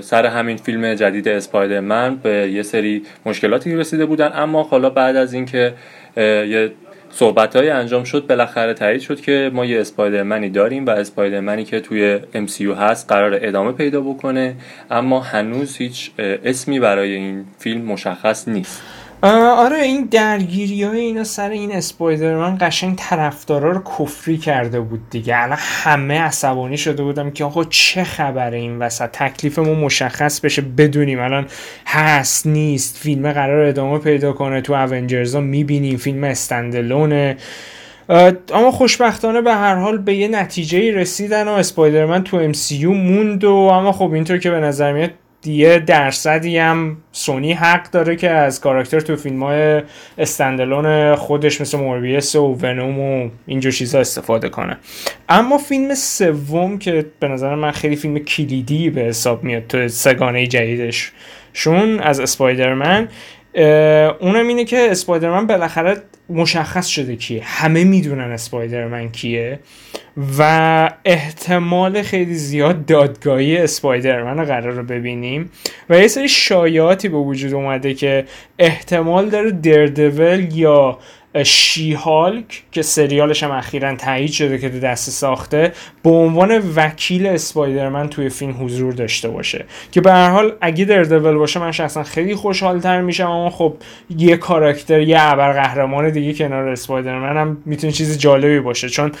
سر 0.00 0.26
همین 0.26 0.56
فیلم 0.56 0.94
جدید 0.94 1.28
اسپایدرمن 1.28 2.16
به 2.16 2.30
یه 2.30 2.62
سری 2.62 3.02
مشکلاتی 3.26 3.76
رسیده 3.76 4.06
بودن 4.06 4.32
اما 4.34 4.62
حالا 4.62 4.90
بعد 4.90 5.16
از 5.16 5.32
اینکه 5.32 5.74
یه 6.16 6.72
صحبت 7.10 7.56
های 7.56 7.70
انجام 7.70 8.04
شد 8.04 8.26
بالاخره 8.26 8.74
تایید 8.74 9.00
شد 9.00 9.20
که 9.20 9.50
ما 9.54 9.64
یه 9.64 9.80
اسپایدرمنی 9.80 10.50
داریم 10.50 10.86
و 10.86 10.90
اسپایدرمنی 10.90 11.64
که 11.64 11.80
توی 11.80 12.18
MCU 12.34 12.78
هست 12.78 13.08
قرار 13.08 13.38
ادامه 13.42 13.72
پیدا 13.72 14.00
بکنه 14.00 14.54
اما 14.90 15.20
هنوز 15.20 15.76
هیچ 15.76 16.10
اسمی 16.18 16.80
برای 16.80 17.12
این 17.12 17.44
فیلم 17.58 17.84
مشخص 17.84 18.48
نیست. 18.48 18.82
آره 19.22 19.82
این 19.82 20.08
درگیری 20.10 20.82
های 20.82 21.00
اینا 21.00 21.24
سر 21.24 21.50
این 21.50 21.72
اسپایدرمن 21.72 22.58
قشنگ 22.60 22.96
طرفدارا 22.96 23.70
رو 23.70 23.82
کفری 23.98 24.38
کرده 24.38 24.80
بود 24.80 25.10
دیگه. 25.10 25.36
الان 25.36 25.58
همه 25.60 26.20
عصبانی 26.20 26.76
شده 26.76 27.02
بودم 27.02 27.30
که 27.30 27.44
آقا 27.44 27.64
چه 27.64 28.04
خبره 28.04 28.58
این 28.58 28.78
وسط؟ 28.78 29.08
تکلیفمون 29.12 29.78
مشخص 29.78 30.40
بشه 30.40 30.62
بدونیم. 30.62 31.20
الان 31.20 31.46
هست 31.86 32.46
نیست. 32.46 32.98
فیلم 32.98 33.32
قرار 33.32 33.64
ادامه 33.64 33.98
پیدا 33.98 34.32
کنه. 34.32 34.60
تو 34.60 34.72
اونجرز 34.72 35.34
ها 35.34 35.40
می‌بینیم. 35.40 35.96
فیلم 35.96 36.24
استندلونه 36.24 37.36
اما 38.54 38.70
خوشبختانه 38.70 39.40
به 39.40 39.54
هر 39.54 39.74
حال 39.74 39.98
به 39.98 40.14
یه 40.14 40.28
نتیجه 40.28 40.94
رسیدن 40.94 41.48
و 41.48 41.50
اسپایدرمن 41.50 42.24
تو 42.24 42.36
ام 42.36 42.52
موند 42.86 43.44
و 43.44 43.52
اما 43.52 43.92
خب 43.92 44.12
اینطور 44.12 44.38
که 44.38 44.50
به 44.50 44.60
نظر 44.60 44.92
میاد 44.92 45.10
یه 45.44 45.78
درصدی 45.78 46.58
هم 46.58 46.96
سونی 47.12 47.52
حق 47.52 47.90
داره 47.90 48.16
که 48.16 48.30
از 48.30 48.60
کاراکتر 48.60 49.00
تو 49.00 49.16
فیلم 49.16 49.42
های 49.42 49.82
استندلون 50.18 51.14
خودش 51.14 51.60
مثل 51.60 51.78
موربیس 51.78 52.36
و 52.36 52.58
ونوم 52.62 52.98
و 52.98 53.30
اینجور 53.46 53.72
چیزا 53.72 54.00
استفاده 54.00 54.48
کنه. 54.48 54.76
اما 55.28 55.58
فیلم 55.58 55.94
سوم 55.94 56.78
که 56.78 57.06
به 57.20 57.28
نظر 57.28 57.54
من 57.54 57.70
خیلی 57.70 57.96
فیلم 57.96 58.18
کلیدی 58.18 58.90
به 58.90 59.00
حساب 59.00 59.44
میاد 59.44 59.66
تو 59.66 59.88
سگانه 59.88 60.46
جدیدش 60.46 61.12
شون 61.52 62.00
از 62.00 62.20
اسپایدرمن 62.20 63.08
اونم 64.20 64.48
اینه 64.48 64.64
که 64.64 64.90
اسپایدرمن 64.90 65.46
بالاخره 65.46 65.96
مشخص 66.28 66.86
شده 66.86 67.16
کیه. 67.16 67.42
همه 67.44 67.84
می‌دونن 67.84 68.32
اسپایدرمن 68.32 69.08
کیه 69.08 69.58
و 70.38 70.90
احتمال 71.04 72.02
خیلی 72.02 72.34
زیاد 72.34 72.86
دادگاهی 72.86 73.56
اسپایدرمن 73.56 74.38
رو 74.38 74.44
قرار 74.44 74.72
رو 74.72 74.82
ببینیم 74.82 75.50
و 75.90 75.98
یه 75.98 76.08
سری 76.08 76.28
شایعاتی 76.28 77.08
به 77.08 77.16
وجود 77.16 77.54
اومده 77.54 77.94
که 77.94 78.24
احتمال 78.58 79.28
داره 79.28 79.50
دردول 79.50 80.48
یا 80.52 80.98
شیهالک 81.44 82.62
که 82.72 82.82
سریالش 82.82 83.42
هم 83.42 83.50
اخیرا 83.50 83.96
تایید 83.96 84.30
شده 84.30 84.58
که 84.58 84.70
تو 84.70 84.80
دست 84.80 85.10
ساخته 85.10 85.72
به 86.02 86.10
عنوان 86.10 86.62
وکیل 86.76 87.26
اسپایدرمن 87.26 88.08
توی 88.08 88.28
فیلم 88.28 88.64
حضور 88.64 88.92
داشته 88.92 89.28
باشه. 89.28 89.64
که 89.92 90.00
به 90.00 90.12
هر 90.12 90.30
حال 90.30 90.52
اگه 90.60 90.84
دردول 90.84 91.36
باشه 91.36 91.60
من 91.60 91.72
شخصا 91.72 92.02
خیلی 92.02 92.34
خوشحال 92.34 92.80
تر 92.80 93.00
میشم. 93.00 93.30
اما 93.30 93.50
خب 93.50 93.76
یه 94.18 94.36
کاراکتر 94.36 95.00
یه 95.00 95.16
ابرقهرمان 95.20 96.10
دیگه 96.10 96.34
کنار 96.34 96.68
اسپایدرمن 96.68 97.36
هم 97.36 97.62
می‌تونه 97.66 97.92
چیز 97.92 98.18
جالبی 98.18 98.60
باشه. 98.60 98.88
چون 98.88 99.12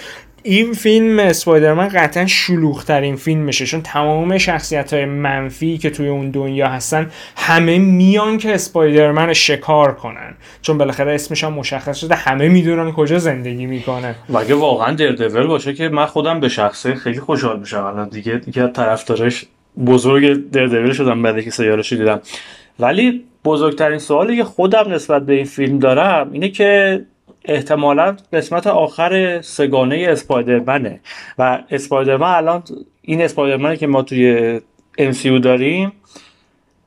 این 0.42 0.72
فیلم 0.72 1.18
اسپایدرمن 1.18 1.88
قطعا 1.88 2.26
شلوغ 2.26 2.84
ترین 2.84 3.16
فیلمشه 3.16 3.66
چون 3.66 3.82
تمام 3.82 4.38
شخصیت 4.38 4.92
های 4.92 5.04
منفی 5.04 5.78
که 5.78 5.90
توی 5.90 6.08
اون 6.08 6.30
دنیا 6.30 6.68
هستن 6.68 7.10
همه 7.36 7.78
میان 7.78 8.38
که 8.38 8.54
اسپایدرمن 8.54 9.32
شکار 9.32 9.94
کنن. 9.94 10.34
چون 10.62 10.78
بالاخره 10.78 11.14
اسمش 11.14 11.44
هم 11.44 11.52
مشخص 11.52 11.98
شده 11.98 12.14
همه 12.14 12.48
می‌دونن 12.48 12.92
کجا 12.92 13.18
زندگی 13.18 13.66
می‌کنه. 13.66 14.14
و 14.28 14.38
اگه 14.38 14.54
واقعا 14.54 14.94
دردول 14.94 15.46
باشه 15.46 15.74
که 15.74 15.88
من 15.88 16.06
خودم 16.06 16.40
به 16.40 16.48
شخصه 16.48 16.94
خیلی 16.94 17.20
خوشحال 17.20 17.60
میشم. 17.60 17.84
الان 17.84 18.08
دیگه 18.08 18.32
دیگه 18.32 18.68
طرفدارش 18.68 19.44
بزرگ 19.86 20.50
دردول 20.50 20.92
شدم 20.92 21.22
بعد 21.22 21.40
که 21.40 21.50
سیارش 21.50 21.92
دیدم. 21.92 22.20
ولی 22.80 23.24
بزرگترین 23.44 23.98
سوالی 23.98 24.36
که 24.36 24.44
خودم 24.44 24.92
نسبت 24.92 25.26
به 25.26 25.32
این 25.32 25.44
فیلم 25.44 25.78
دارم 25.78 26.32
اینه 26.32 26.48
که 26.48 27.00
احتمالا 27.44 28.16
قسمت 28.32 28.66
آخر 28.66 29.40
سگانه 29.40 30.06
اسپایدرمنه. 30.08 31.00
و 31.38 31.62
اسپایدرمن 31.70 32.34
الان 32.34 32.62
این 33.02 33.22
اسپایدرمنی 33.22 33.76
که 33.76 33.86
ما 33.86 34.02
توی 34.02 34.60
MCU 34.98 35.40
داریم 35.42 35.92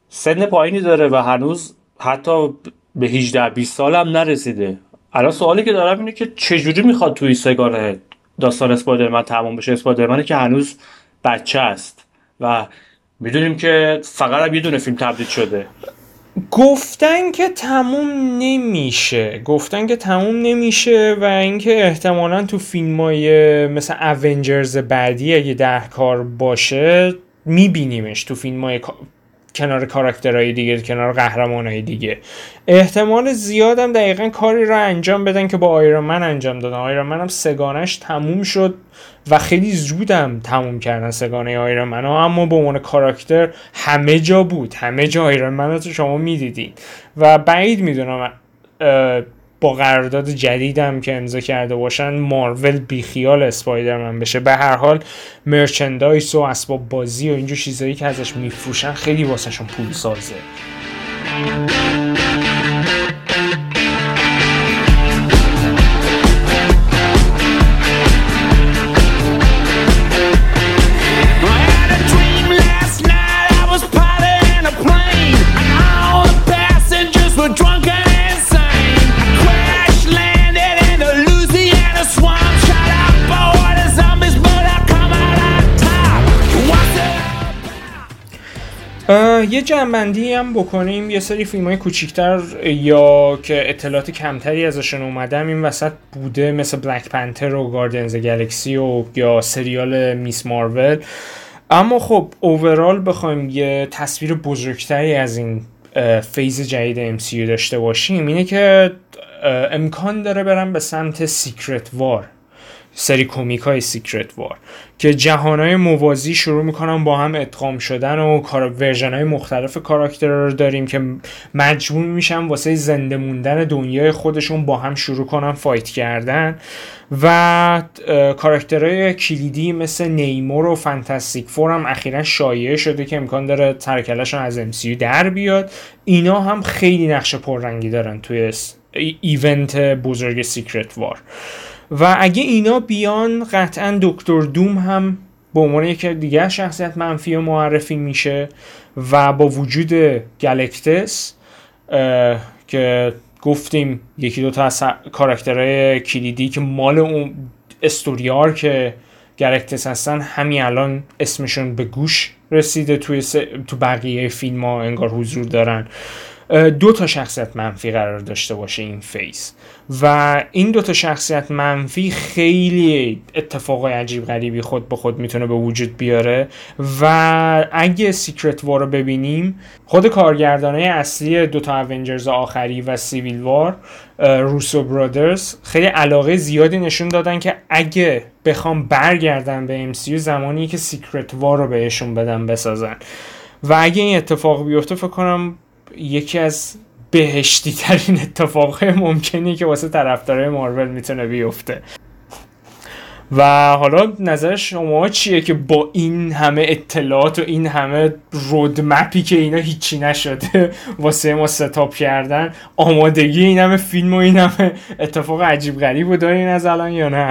سن 0.09 0.45
پایینی 0.45 0.81
داره 0.81 1.07
و 1.07 1.15
هنوز 1.15 1.75
حتی 1.99 2.49
به 2.95 3.07
18 3.07 3.49
20 3.49 3.77
سال 3.77 3.95
هم 3.95 4.09
نرسیده. 4.09 4.77
الان 5.13 5.31
سوالی 5.31 5.63
که 5.63 5.73
دارم 5.73 5.99
اینه 5.99 6.11
که 6.11 6.31
چجوری 6.35 6.81
می‌خواد 6.81 7.13
توی 7.13 7.33
سگانه 7.33 7.99
داستان 8.39 8.71
اسپایدرمن 8.71 9.21
تمام 9.21 9.55
بشه؟ 9.55 9.71
اسپایدرمنی 9.71 10.23
که 10.23 10.35
هنوز 10.35 10.77
بچه 11.23 11.59
است. 11.59 12.05
و 12.39 12.65
می‌دونیم 13.19 13.57
که 13.57 14.01
فقط 14.03 14.53
یه 14.53 14.61
دونه 14.61 14.77
فیلم 14.77 14.97
تبدیل 14.97 15.25
شده. 15.25 15.67
گفتن 16.51 17.31
که 17.31 17.49
تموم 17.49 18.37
نمیشه. 18.39 19.41
گفتن 19.45 19.87
که 19.87 19.95
تموم 19.95 20.35
نمیشه 20.35 21.15
و 21.21 21.23
اینکه 21.23 21.85
احتمالا 21.85 22.43
تو 22.43 22.57
فیلم 22.57 23.01
های 23.01 23.67
مثل 23.67 23.93
اونجرز 24.23 24.77
بعدی 24.77 25.35
اگه 25.35 25.53
ده 25.53 25.87
کار 25.89 26.23
باشه 26.23 27.13
میبینیمش 27.45 28.23
تو 28.23 28.35
فیلم 28.35 28.63
های 28.63 28.79
کنار 29.55 29.85
کاراکترهای 29.85 30.53
دیگه 30.53 30.81
کنار 30.81 31.13
قهرمانهای 31.13 31.81
دیگه. 31.81 32.17
احتمال 32.67 33.33
زیادم 33.33 33.93
دقیقا 33.93 34.29
کاری 34.29 34.65
رو 34.65 34.77
انجام 34.77 35.23
بدن 35.23 35.47
که 35.47 35.57
با 35.57 35.67
آیرون 35.67 36.09
انجام 36.09 36.59
دادن. 36.59 36.77
آیرون 36.77 37.11
هم 37.11 37.27
سگانش 37.27 37.97
تموم 37.97 38.43
شد 38.43 38.75
و 39.29 39.37
خیلی 39.37 39.71
زودم 39.71 40.39
تموم 40.39 40.79
کردن 40.79 41.11
سگانه 41.11 41.57
آیرون 41.57 41.87
من 41.87 42.05
اما 42.05 42.45
به 42.45 42.55
عنوان 42.55 42.79
کاراکتر 42.79 43.49
همه 43.73 44.19
جا 44.19 44.43
بود. 44.43 44.73
همه 44.73 45.07
جا 45.07 45.23
آیرون 45.23 45.53
من 45.53 45.79
تو 45.79 45.89
شما 45.89 46.17
می‌دیدین. 46.17 46.73
و 47.17 47.37
بعید 47.37 47.81
می‌دونم 47.81 48.31
با 49.63 49.73
قرارداد 49.73 50.29
جدیدم 50.29 51.01
که 51.01 51.15
امضا 51.15 51.39
کرده 51.39 51.75
باشن 51.75 52.19
مارول 52.19 52.79
بیخیال 52.79 53.43
اسپایدرمن 53.43 54.19
بشه. 54.19 54.39
به 54.39 54.51
هر 54.51 54.75
حال 54.75 55.03
مرچندایس 55.45 56.35
و 56.35 56.39
اسباب 56.39 56.89
بازی 56.89 57.29
و 57.29 57.33
اینجور 57.33 57.57
چیزایی 57.57 57.95
که 57.95 58.05
ازش 58.05 58.35
میفروشن 58.35 58.93
خیلی 58.93 59.23
واسهشون 59.23 59.67
پول 59.67 59.91
سازه 59.91 60.35
یه 89.43 89.61
جمع‌بندی 89.61 90.33
هم 90.33 90.53
بکنیم 90.53 91.09
یه 91.09 91.19
سری 91.19 91.45
فیلم 91.45 91.63
های 91.63 91.77
کوچیکتر 91.77 92.41
یا 92.63 93.39
که 93.43 93.69
اطلاعات 93.69 94.11
کمتری 94.11 94.65
ازشون 94.65 95.01
اومده 95.01 95.47
این 95.47 95.61
وسط 95.61 95.91
بوده 96.11 96.51
مثل 96.51 96.77
بلک 96.77 97.09
پنتر 97.09 97.55
و 97.55 97.71
Guardians 97.71 98.15
Galaxy 98.15 98.77
و 98.77 99.03
یا 99.15 99.41
سریال 99.41 100.13
میس 100.13 100.45
مارول 100.45 100.97
اما 101.69 101.99
خب 101.99 102.33
overall 102.39 103.01
بخوایم 103.05 103.49
یه 103.49 103.87
تصویر 103.91 104.33
بزرگتری 104.33 105.15
از 105.15 105.37
این 105.37 105.61
phase 106.31 106.61
جدید 106.61 107.19
MCU 107.19 107.47
داشته 107.47 107.79
باشیم 107.79 108.27
اینه 108.27 108.43
که 108.43 108.91
امکان 109.71 110.21
داره 110.21 110.43
برم 110.43 110.73
به 110.73 110.79
سمت 110.79 111.25
Secret 111.25 111.89
War 111.93 112.25
سری 112.95 113.25
comic 113.25 113.61
های 113.61 113.81
Secret 113.81 114.37
War 114.37 114.57
که 114.97 115.13
جهان 115.13 115.59
های 115.59 115.75
موازی 115.75 116.35
شروع 116.35 116.63
می‌کنن 116.63 117.03
با 117.03 117.17
هم 117.17 117.35
ادغام 117.35 117.77
شدن 117.77 118.19
و 118.19 118.41
version 118.79 119.13
های 119.13 119.23
مختلف 119.23 119.77
کاراکتر 119.77 120.27
رو 120.27 120.51
داریم 120.51 120.87
که 120.87 121.01
مجبور 121.53 122.05
میشن 122.05 122.47
واسه 122.47 122.75
زنده 122.75 123.17
موندن 123.17 123.63
دنیای 123.63 124.11
خودشون 124.11 124.65
با 124.65 124.77
هم 124.77 124.95
شروع 124.95 125.25
کنن 125.25 125.51
fight 125.51 125.83
کردن 125.83 126.59
و 127.21 127.83
کاراکترهای 128.37 129.13
کلیدی 129.13 129.71
مثل 129.71 130.07
نیمور 130.07 130.65
و 130.65 130.75
فانتاستیک 130.75 131.49
فور 131.49 131.71
هم 131.71 131.85
اخیرا 131.85 132.23
شایعه 132.23 132.75
شده 132.75 133.05
که 133.05 133.17
امکان 133.17 133.45
داره 133.45 133.73
سر 133.73 133.87
و 133.87 133.94
کلشون 133.94 134.41
از 134.41 134.59
MCU 134.59 134.97
در 134.99 135.29
بیاد. 135.29 135.71
اینا 136.05 136.41
هم 136.41 136.61
خیلی 136.61 137.07
نقش 137.07 137.35
پررنگی 137.35 137.89
دارن 137.89 138.21
توی 138.21 138.51
event 139.21 139.77
بزرگ 139.77 140.41
Secret 140.41 140.97
War. 140.97 141.19
و 141.91 142.17
اگه 142.19 142.43
اینا 142.43 142.79
بیان 142.79 143.47
قطعا 143.51 143.99
دکتر 144.01 144.41
دوم 144.41 144.77
هم 144.77 145.17
به 145.53 145.59
عنوان 145.59 145.83
یک 145.83 146.05
دیگر 146.05 146.49
شخصیت 146.49 146.97
منفی 146.97 147.35
و 147.35 147.41
معرفی 147.41 147.95
میشه 147.95 148.49
و 149.11 149.33
با 149.33 149.47
وجود 149.47 149.93
گلکتس 150.41 151.33
که 152.67 153.13
گفتیم 153.41 153.99
یکی 154.17 154.41
دو 154.41 154.51
تا 154.51 154.63
از 154.63 154.83
کاراکترهای 155.11 155.99
کلیدی 155.99 156.49
که 156.49 156.61
مال 156.61 156.99
اون 156.99 157.33
story 157.81 158.53
arc 158.53 158.93
گلکتس 159.39 159.87
هستن 159.87 160.21
همین 160.21 160.61
الان 160.61 161.03
اسمشون 161.19 161.75
به 161.75 161.83
گوش 161.83 162.33
رسیده 162.51 162.97
توی 162.97 163.21
تو 163.67 163.75
بقیه 163.75 164.27
فیلم 164.27 164.65
ها 164.65 164.81
انگار 164.81 165.09
حضور 165.09 165.45
دارن. 165.45 165.87
دو 166.79 166.91
تا 166.91 167.07
شخصیت 167.07 167.55
منفی 167.55 167.91
قرار 167.91 168.19
داشته 168.19 168.55
باشه 168.55 168.83
این 168.83 168.99
phase. 168.99 169.53
و 170.01 170.45
این 170.51 170.71
دو 170.71 170.81
تا 170.81 170.93
شخصیت 170.93 171.51
منفی 171.51 172.11
خیلی 172.11 173.21
اتفاقای 173.35 173.93
عجیب 173.93 174.25
غریبی 174.25 174.61
خود 174.61 174.89
به 174.89 174.95
خود 174.95 175.19
می‌تونه 175.19 175.47
به 175.47 175.53
وجود 175.53 175.97
بیاره. 175.97 176.47
و 177.01 177.65
اگه 177.71 178.11
Secret 178.11 178.63
War 178.63 178.79
رو 178.79 178.87
ببینیم 178.87 179.59
خود 179.85 180.07
کارگردانه 180.07 180.81
اصلی 180.81 181.47
دو 181.47 181.59
تا 181.59 181.79
Avengers 181.81 182.27
آخری 182.27 182.81
و 182.81 182.97
Civil 182.97 183.41
War 183.41 183.75
Russo 184.19 184.83
Brothers 184.83 185.55
خیلی 185.63 185.85
علاقه 185.85 186.35
زیادی 186.35 186.79
نشون 186.79 187.07
دادن 187.07 187.39
که 187.39 187.55
اگه 187.69 188.23
بخوام 188.45 188.83
برگردن 188.83 189.65
به 189.65 189.93
MCU 189.93 190.15
زمانی 190.15 190.67
که 190.67 190.77
Secret 190.77 191.31
War 191.33 191.57
رو 191.57 191.67
بهشون 191.67 192.13
بدن 192.13 192.45
بسازن. 192.45 192.95
و 193.63 193.75
اگه 193.79 194.01
این 194.01 194.17
اتفاق 194.17 194.65
بیفته 194.65 194.95
فکر 194.95 195.07
کنم 195.07 195.55
یکی 195.97 196.39
از 196.39 196.75
بهشتی 197.11 197.71
ترین 197.71 198.21
اتفاق 198.21 198.83
ممکنی 198.83 199.55
که 199.55 199.65
واسه 199.65 199.89
طرفدارای 199.89 200.49
مارول 200.49 200.87
می‌تونه 200.87 201.27
بیفته. 201.27 201.81
و 203.31 203.71
حالا 203.73 204.13
نظر 204.19 204.55
شما 204.55 205.09
چیه 205.09 205.41
که 205.41 205.53
با 205.53 205.89
این 205.93 206.31
همه 206.31 206.65
اطلاعات 206.67 207.39
و 207.39 207.41
این 207.41 207.67
همه 207.67 208.15
رودمپی 208.31 209.23
که 209.23 209.37
اینا 209.37 209.57
هیچی 209.57 209.99
نشده 209.99 210.71
واسه 210.99 211.35
ما 211.35 211.47
ستاپ 211.47 211.95
کردن 211.95 212.53
آمادگی 212.75 213.45
این 213.45 213.59
همه 213.59 213.77
فیلم 213.77 214.13
و 214.13 214.17
این 214.17 214.37
همه 214.37 214.71
اتفاق 214.99 215.41
عجیب 215.41 215.79
غریب 215.79 216.09
رو 216.09 216.17
دارین 216.17 216.47
از 216.47 216.65
الان 216.65 216.91
یا 216.91 217.09
نه؟ 217.09 217.29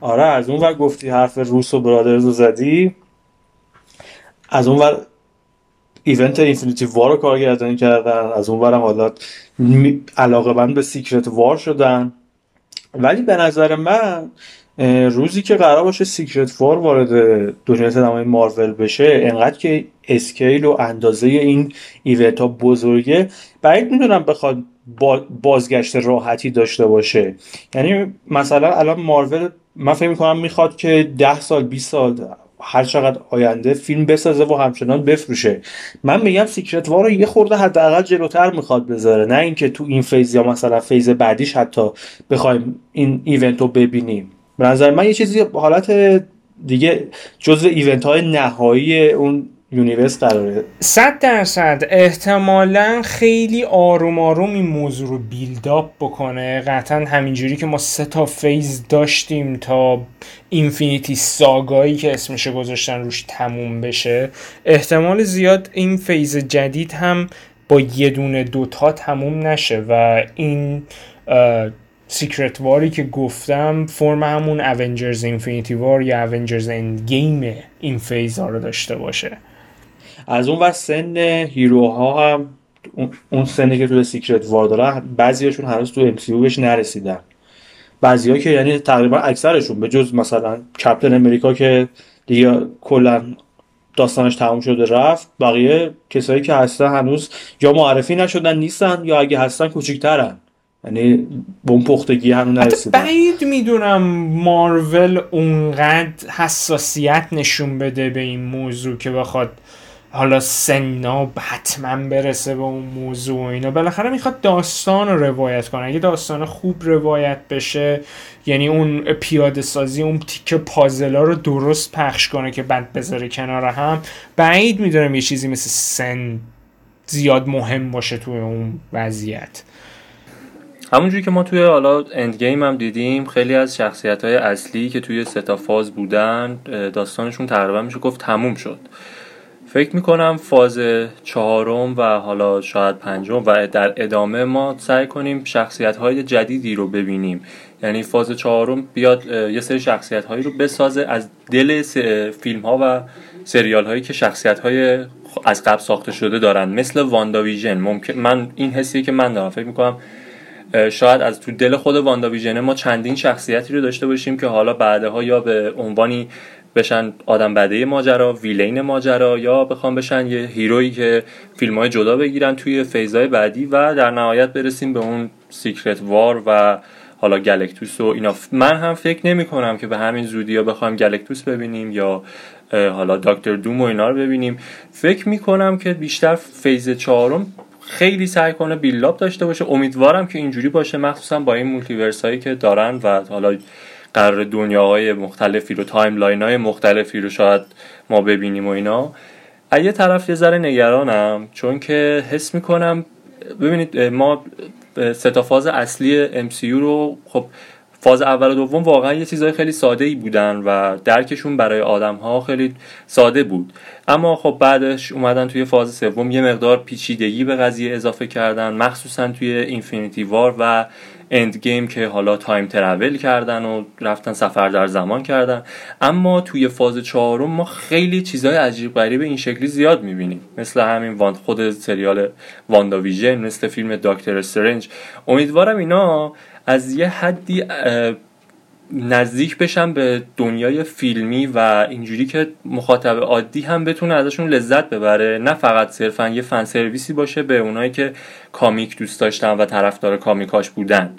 آره 0.00 0.22
از 0.22 0.50
اون 0.50 0.60
ور 0.60 0.74
گفتی 0.74 1.08
حرف 1.08 1.38
روس 1.38 1.74
و 1.74 1.80
برادرز 1.80 2.24
رو 2.24 2.30
زدی 2.30 2.94
از 4.48 4.68
اون 4.68 4.78
ور 4.78 5.06
event 6.08 6.40
Infinity 6.40 6.84
War 6.84 7.10
رو 7.10 7.16
کارگردانی 7.16 7.76
کردن. 7.76 8.32
از 8.36 8.48
اون 8.48 8.60
ورم 8.60 8.80
حالا 8.80 9.12
علاقه 10.16 10.52
من 10.52 10.74
به 10.74 10.82
Secret 10.82 11.28
War 11.28 11.56
شدن. 11.56 12.12
ولی 12.94 13.22
به 13.22 13.36
نظر 13.36 13.76
من 13.76 14.30
روزی 15.10 15.42
که 15.42 15.56
قرار 15.56 15.84
باشه 15.84 16.04
Secret 16.04 16.60
War 16.60 16.78
وارد 16.78 17.08
دنیای 17.66 17.90
سینمای 17.90 18.24
مارول 18.24 18.72
بشه 18.72 19.20
انقدر 19.22 19.58
که 19.58 19.84
scale 20.08 20.64
و 20.64 20.76
اندازه 20.78 21.26
این 21.26 21.72
event 22.02 22.40
ها 22.40 22.48
بزرگه. 22.48 23.28
بعید 23.62 23.90
می‌دونم 23.90 24.22
بخواد 24.22 24.58
بازگشت 25.42 25.96
راحتی 25.96 26.50
داشته 26.50 26.86
باشه. 26.86 27.34
یعنی 27.74 28.14
مثلا 28.30 28.72
الان 28.72 29.00
مارول 29.00 29.48
من 29.76 29.92
فکر 29.92 30.08
می‌کنم 30.08 30.38
می‌خواد 30.38 30.76
که 30.76 31.12
ده 31.18 31.40
سال 31.40 31.64
20 31.64 31.90
سال 31.90 32.14
هر 32.60 32.84
چقدر 32.84 33.20
آینده 33.30 33.74
فیلم 33.74 34.06
بسازه 34.06 34.44
و 34.44 34.54
همچنان 34.54 35.02
بفروشه. 35.04 35.60
من 36.04 36.22
میگم 36.22 36.46
Secret 36.46 36.88
War 36.88 37.04
رو 37.04 37.10
یه 37.10 37.26
خورده 37.26 37.56
حداقل 37.56 38.02
جلوتر 38.02 38.50
می‌خواد 38.50 38.86
بذاره. 38.86 39.26
نه 39.26 39.38
اینکه 39.38 39.68
تو 39.68 39.84
این 39.88 40.02
phase 40.02 40.34
یا 40.34 40.42
مثلا 40.42 40.80
phase 40.80 41.10
بعدیش 41.10 41.56
حتی 41.56 41.90
بخوایم 42.30 42.80
این 42.92 43.20
event 43.24 43.60
رو 43.60 43.68
ببینیم. 43.68 44.30
به 44.58 44.66
نظر 44.66 44.90
من 44.90 45.06
یه 45.06 45.14
چیزی 45.14 45.40
حالت 45.52 45.90
دیگه 46.66 47.08
جزء 47.38 47.68
event 47.68 48.04
های 48.04 48.30
نهایی 48.30 49.10
اون 49.10 49.48
universe 49.72 50.18
قراره. 50.18 50.64
صد 50.80 51.18
درصد. 51.18 51.82
احتمالا 51.90 53.02
خیلی 53.04 53.64
آروم 53.64 54.18
آروم 54.18 54.54
این 54.54 54.66
موضوع 54.66 55.08
رو 55.08 55.18
build 55.18 55.69
up 55.69 55.90
بکنه. 56.00 56.60
قطعا 56.60 57.04
همینجوری 57.04 57.56
که 57.56 57.66
ما 57.66 57.78
سه 57.78 58.04
تا 58.04 58.26
phase 58.26 58.88
داشتیم 58.88 59.56
تا 59.56 60.02
Infinity 60.48 61.14
Saga 61.14 61.69
یی 61.69 61.96
که 61.96 62.14
اسمش 62.14 62.48
گذاشتن 62.48 63.04
روش 63.04 63.24
تموم 63.28 63.80
بشه. 63.80 64.30
احتمال 64.64 65.22
زیاد 65.22 65.70
این 65.72 65.96
phase 65.96 66.36
جدید 66.36 66.92
هم 66.92 67.26
با 67.68 67.80
یه 67.80 68.10
دونه 68.10 68.44
دوتا 68.44 68.92
تموم 68.92 69.46
نشه 69.46 69.84
و 69.88 70.22
این 70.34 70.82
Secret 72.08 72.60
War 72.60 72.82
ی 72.82 72.90
که 72.90 73.02
گفتم 73.02 73.86
فرم 73.86 74.22
همون 74.22 74.60
Avengers 74.60 75.24
Infinity 75.24 75.74
War 75.74 76.02
یا 76.02 76.24
Avengers 76.24 76.68
Endgame 76.68 77.54
این 77.80 77.98
phase 77.98 78.38
ها 78.38 78.48
رو 78.48 78.60
داشته 78.60 78.96
باشه. 78.96 79.36
از 80.28 80.48
اون 80.48 80.58
ور 80.58 80.70
سن 80.70 81.16
hero 81.50 82.17
ها 82.17 82.34
هم 82.34 82.48
اون 83.30 83.44
سنی 83.44 83.78
که 83.78 83.86
توی 83.86 84.04
Secret 84.04 84.46
War 84.48 84.68
دارن 84.68 85.02
بعضیاشون 85.16 85.66
هنوز 85.66 85.92
تو 85.92 86.00
ام 86.00 86.40
بهش 86.40 86.58
نرسیدن. 86.58 87.18
بعضیا 88.00 88.38
که 88.38 88.50
یعنی 88.50 88.78
تقریبا 88.78 89.18
اکثرشون 89.18 89.80
به 89.80 89.88
جز 89.88 90.14
مثلا 90.14 90.58
کپتن 90.84 91.14
امریکا 91.14 91.54
که 91.54 91.88
دیگه 92.26 92.60
کلا 92.80 93.22
داستانش 93.96 94.36
تموم 94.36 94.60
شده 94.60 94.84
رفت 94.84 95.28
بقیه 95.40 95.90
کسایی 96.10 96.42
که 96.42 96.54
هستن 96.54 96.86
هنوز 96.86 97.30
یا 97.60 97.72
معرفی 97.72 98.16
نشدن 98.16 98.58
نیستن 98.58 99.00
یا 99.04 99.20
اگه 99.20 99.38
هستن 99.38 99.68
کوچیکترن. 99.68 100.36
یعنی 100.84 101.16
به 101.64 101.72
اون 101.72 101.84
پختگی 101.84 102.32
هنوز 102.32 102.54
نرسیدن. 102.54 103.02
بعید 103.02 103.44
می‌دونم 103.44 104.02
مارول 104.42 105.20
اونقدر 105.30 106.30
حساسیت 106.36 107.26
نشون 107.32 107.78
بده 107.78 108.10
به 108.10 108.20
این 108.20 108.44
موضوع 108.44 108.96
که 108.96 109.10
بخواد 109.10 109.52
حالا 110.10 110.40
سنا 110.40 111.30
حتما 111.38 112.08
برسه 112.08 112.54
به 112.54 112.62
اون 112.62 112.84
موضوع 112.84 113.38
و 113.38 113.42
اینا. 113.42 113.70
بالاخره 113.70 114.10
می‌خواد 114.10 114.40
داستان 114.40 115.08
رو 115.08 115.24
روایت 115.24 115.68
کنه. 115.68 115.86
اگه 115.86 115.98
داستان 115.98 116.44
خوب 116.44 116.76
روایت 116.80 117.38
بشه 117.50 118.00
یعنی 118.46 118.68
اون 118.68 119.00
پیاده 119.00 119.62
سازی 119.62 120.02
اون 120.02 120.18
تیک 120.18 120.54
پازلا 120.54 121.22
رو 121.22 121.34
درست 121.34 121.92
پخش 121.92 122.28
کنه 122.28 122.50
که 122.50 122.62
بعد 122.62 122.92
بذاره 122.92 123.28
کنار 123.28 123.64
هم. 123.64 124.02
بعید 124.36 124.80
می‌دونم 124.80 125.14
یه 125.14 125.20
چیزی 125.20 125.48
مثل 125.48 125.70
سن 125.70 126.40
زیاد 127.06 127.48
مهم 127.48 127.90
باشه 127.90 128.18
توی 128.18 128.38
اون 128.38 128.80
وضعیت. 128.92 129.62
همونجوری 130.92 131.22
که 131.22 131.30
ما 131.30 131.42
توی 131.42 131.62
حالا 131.62 132.04
اند 132.14 132.36
گیم 132.36 132.62
هم 132.62 132.76
دیدیم 132.76 133.24
خیلی 133.24 133.54
از 133.54 133.76
شخصیت 133.76 134.24
های 134.24 134.36
اصلی 134.36 134.88
که 134.88 135.00
توی 135.00 135.24
ستا 135.24 135.56
فاز 135.56 135.90
بودن 135.90 136.58
داستانشون 136.92 137.46
تقریبا 137.46 137.82
میشه 137.82 137.98
گفت 137.98 138.20
تموم 138.20 138.54
شد. 138.54 138.78
فکر 139.72 139.96
می‌کنم 139.96 140.36
فاز 140.36 140.80
چهارم 141.24 141.96
و 141.96 142.02
حالا 142.02 142.60
شاید 142.60 142.98
پنجم 142.98 143.42
و 143.46 143.66
در 143.66 143.92
ادامه 143.96 144.44
ما 144.44 144.74
سعی 144.78 145.06
کنیم 145.06 145.44
شخصیت 145.44 145.96
های 145.96 146.22
جدیدی 146.22 146.74
رو 146.74 146.88
ببینیم. 146.88 147.40
یعنی 147.82 148.02
فاز 148.02 148.30
چهارم 148.30 148.88
بیاد 148.94 149.26
یه 149.26 149.60
سری 149.60 149.80
شخصیت 149.80 150.24
هایی 150.24 150.42
رو 150.42 150.50
بسازه 150.58 151.06
از 151.08 151.28
دل 151.50 151.82
فیلم 152.30 152.60
ها 152.60 152.78
و 152.82 153.00
سریال 153.44 153.86
هایی 153.86 154.00
که 154.00 154.12
شخصیت 154.12 154.58
های 154.58 155.04
از 155.44 155.64
قبل 155.64 155.80
ساخته 155.80 156.12
شده 156.12 156.38
دارن. 156.38 156.68
مثل 156.68 157.00
واندا 157.00 157.42
ممکن 157.64 158.14
من 158.14 158.48
این 158.56 158.70
حسیه 158.70 159.02
که 159.02 159.12
من 159.12 159.32
دارم. 159.32 159.50
فکر 159.50 159.66
می‌کنم 159.66 159.96
شاید 160.90 161.22
از 161.22 161.40
تو 161.40 161.52
دل 161.52 161.76
خود 161.76 161.96
واندا 161.96 162.60
ما 162.60 162.74
چندین 162.74 163.14
شخصیتی 163.14 163.74
رو 163.74 163.80
داشته 163.80 164.06
باشیم 164.06 164.36
که 164.36 164.46
حالا 164.46 164.72
بعدها 164.72 165.22
یا 165.22 165.40
به 165.40 165.72
عنوانی 165.76 166.28
بشن 166.76 167.12
آدم 167.26 167.54
بده 167.54 167.84
ماجرا 167.84 168.32
villain 168.32 168.80
ماجرا 168.80 169.38
یا 169.38 169.64
بخوام 169.64 169.94
بشن 169.94 170.26
یه 170.26 170.46
hero 170.46 170.75
یی 170.75 170.90
که 170.90 171.22
فیلم 171.56 171.78
های 171.78 171.88
جدا 171.88 172.16
بگیرن 172.16 172.56
توی 172.56 172.84
phase 172.84 173.14
های 173.14 173.26
بعدی 173.26 173.66
و 173.66 173.94
در 173.94 174.10
نهایت 174.10 174.52
برسیم 174.52 174.92
به 174.92 175.00
اون 175.00 175.30
Secret 175.50 176.02
War 176.02 176.42
و 176.46 176.78
حالا 177.20 177.38
گلکتوس 177.38 178.00
و 178.00 178.04
اینا. 178.04 178.34
من 178.52 178.76
هم 178.76 178.94
فکر 178.94 179.26
نمی 179.26 179.44
کنم 179.44 179.76
که 179.76 179.86
به 179.86 179.98
همین 179.98 180.24
زودی 180.24 180.52
یا 180.52 180.62
بخوایم 180.62 180.96
گلکتوس 180.96 181.42
ببینیم 181.42 181.92
یا 181.92 182.22
حالا 182.72 183.16
دکتر 183.16 183.56
دوم 183.56 183.80
و 183.80 183.84
اینا 183.84 184.08
رو 184.08 184.16
ببینیم. 184.16 184.58
فکر 184.92 185.28
می 185.28 185.38
کنم 185.38 185.78
که 185.78 185.92
بیشتر 185.92 186.34
phase 186.34 186.90
چهارم 186.90 187.46
خیلی 187.80 188.26
سعی 188.26 188.52
کنه 188.52 188.76
build 188.76 189.05
up 189.05 189.16
داشته 189.16 189.46
باشه. 189.46 189.70
امیدوارم 189.70 190.26
که 190.26 190.38
اینجوری 190.38 190.68
باشه 190.68 190.98
مخصوصا 190.98 191.40
با 191.40 191.54
این 191.54 191.66
multiverse 191.66 192.24
هایی 192.24 192.38
که 192.38 192.54
دارن 192.54 193.00
و 193.02 193.24
حالا 193.24 193.56
قرار 194.14 194.44
دنیاهای 194.44 195.12
مختلفی 195.12 195.74
رو 195.74 195.84
timeline 195.84 196.42
های 196.42 196.56
مختلفی 196.56 197.20
رو 197.20 197.30
شاید 197.30 197.62
ما 198.10 198.20
ببینیم 198.20 198.66
و 198.66 198.70
اینا. 198.70 199.12
یه 199.72 199.92
طرف 199.92 200.28
یه 200.28 200.34
ذره 200.34 200.58
نگرانم 200.58 201.48
چون 201.52 201.78
که 201.78 202.24
حس 202.30 202.54
می‌کنم 202.54 203.04
ببینید 203.60 204.00
ما 204.00 204.44
سه 205.12 205.32
تا 205.32 205.42
فاز 205.42 205.66
اصلی 205.66 206.28
MCU 206.48 206.64
رو 206.64 207.18
خب 207.24 207.46
فاز 208.00 208.22
اول 208.22 208.50
و 208.50 208.54
دوم 208.54 208.82
واقعا 208.82 209.14
یه 209.14 209.24
چیزای 209.24 209.52
خیلی 209.52 209.72
ساده 209.72 210.04
ای 210.04 210.14
بودن 210.14 210.56
و 210.56 210.96
درکشون 211.04 211.56
برای 211.56 211.80
آدم 211.80 212.14
ها 212.14 212.40
خیلی 212.40 212.74
ساده 213.06 213.44
بود. 213.44 213.72
اما 214.08 214.36
خب 214.36 214.56
بعدش 214.60 215.12
اومدن 215.12 215.48
توی 215.48 215.64
فاز 215.64 215.94
سوم 215.94 216.30
یه 216.30 216.42
مقدار 216.42 216.82
پیچیدگی 216.82 217.44
به 217.44 217.56
قضیه 217.56 217.94
اضافه 217.94 218.26
کردن 218.26 218.72
مخصوصا 218.72 219.28
توی 219.28 219.52
Infinity 219.52 220.22
War 220.22 220.54
و 220.58 220.86
Endgame 221.30 221.88
که 221.88 222.06
حالا 222.06 222.36
time 222.36 222.66
travel 222.66 223.16
کردن 223.16 223.64
و 223.64 223.84
رفتن 224.00 224.32
سفر 224.32 224.68
در 224.68 224.86
زمان 224.86 225.22
کردن. 225.22 225.62
اما 226.00 226.40
توی 226.40 226.68
فاز 226.68 226.98
چهارم 226.98 227.50
ما 227.50 227.64
خیلی 227.64 228.22
چیزهای 228.22 228.56
عجیب 228.56 228.94
غریب 228.94 229.20
این 229.20 229.36
شکلی 229.36 229.66
زیاد 229.66 230.02
می‌بینیم. 230.02 230.40
مثل 230.58 230.80
همین 230.80 231.32
خود 231.32 231.70
سریال 231.70 232.28
واندا 232.68 233.00
ویژن 233.00 233.38
مثل 233.38 233.68
فیلم 233.68 233.96
داکتر 233.96 234.38
استرنج 234.38 234.88
امیدوارم 235.28 235.76
اینا 235.76 236.32
از 236.66 236.92
یه 236.92 237.08
حدی 237.08 237.64
نزدیک 238.92 239.58
بشن 239.58 239.92
به 239.92 240.22
دنیای 240.36 240.84
فیلمی 240.84 241.46
و 241.46 241.86
اینجوری 241.90 242.26
که 242.26 242.48
مخاطب 242.64 243.16
عادی 243.16 243.60
هم 243.60 243.84
بتونه 243.84 244.14
ازشون 244.14 244.48
لذت 244.48 244.90
ببره. 244.90 245.38
نه 245.38 245.54
فقط 245.54 245.90
صرفا 245.90 246.28
یه 246.28 246.42
فن 246.42 246.64
سرویسی 246.64 247.12
باشه 247.12 247.42
به 247.42 247.58
اونایی 247.58 247.90
که 247.90 248.12
کامیک 248.52 248.96
دوست 248.96 249.20
داشتن 249.20 249.56
و 249.56 249.64
طرفدار 249.64 250.16
کامیکاش 250.16 250.70
بودن. 250.70 251.14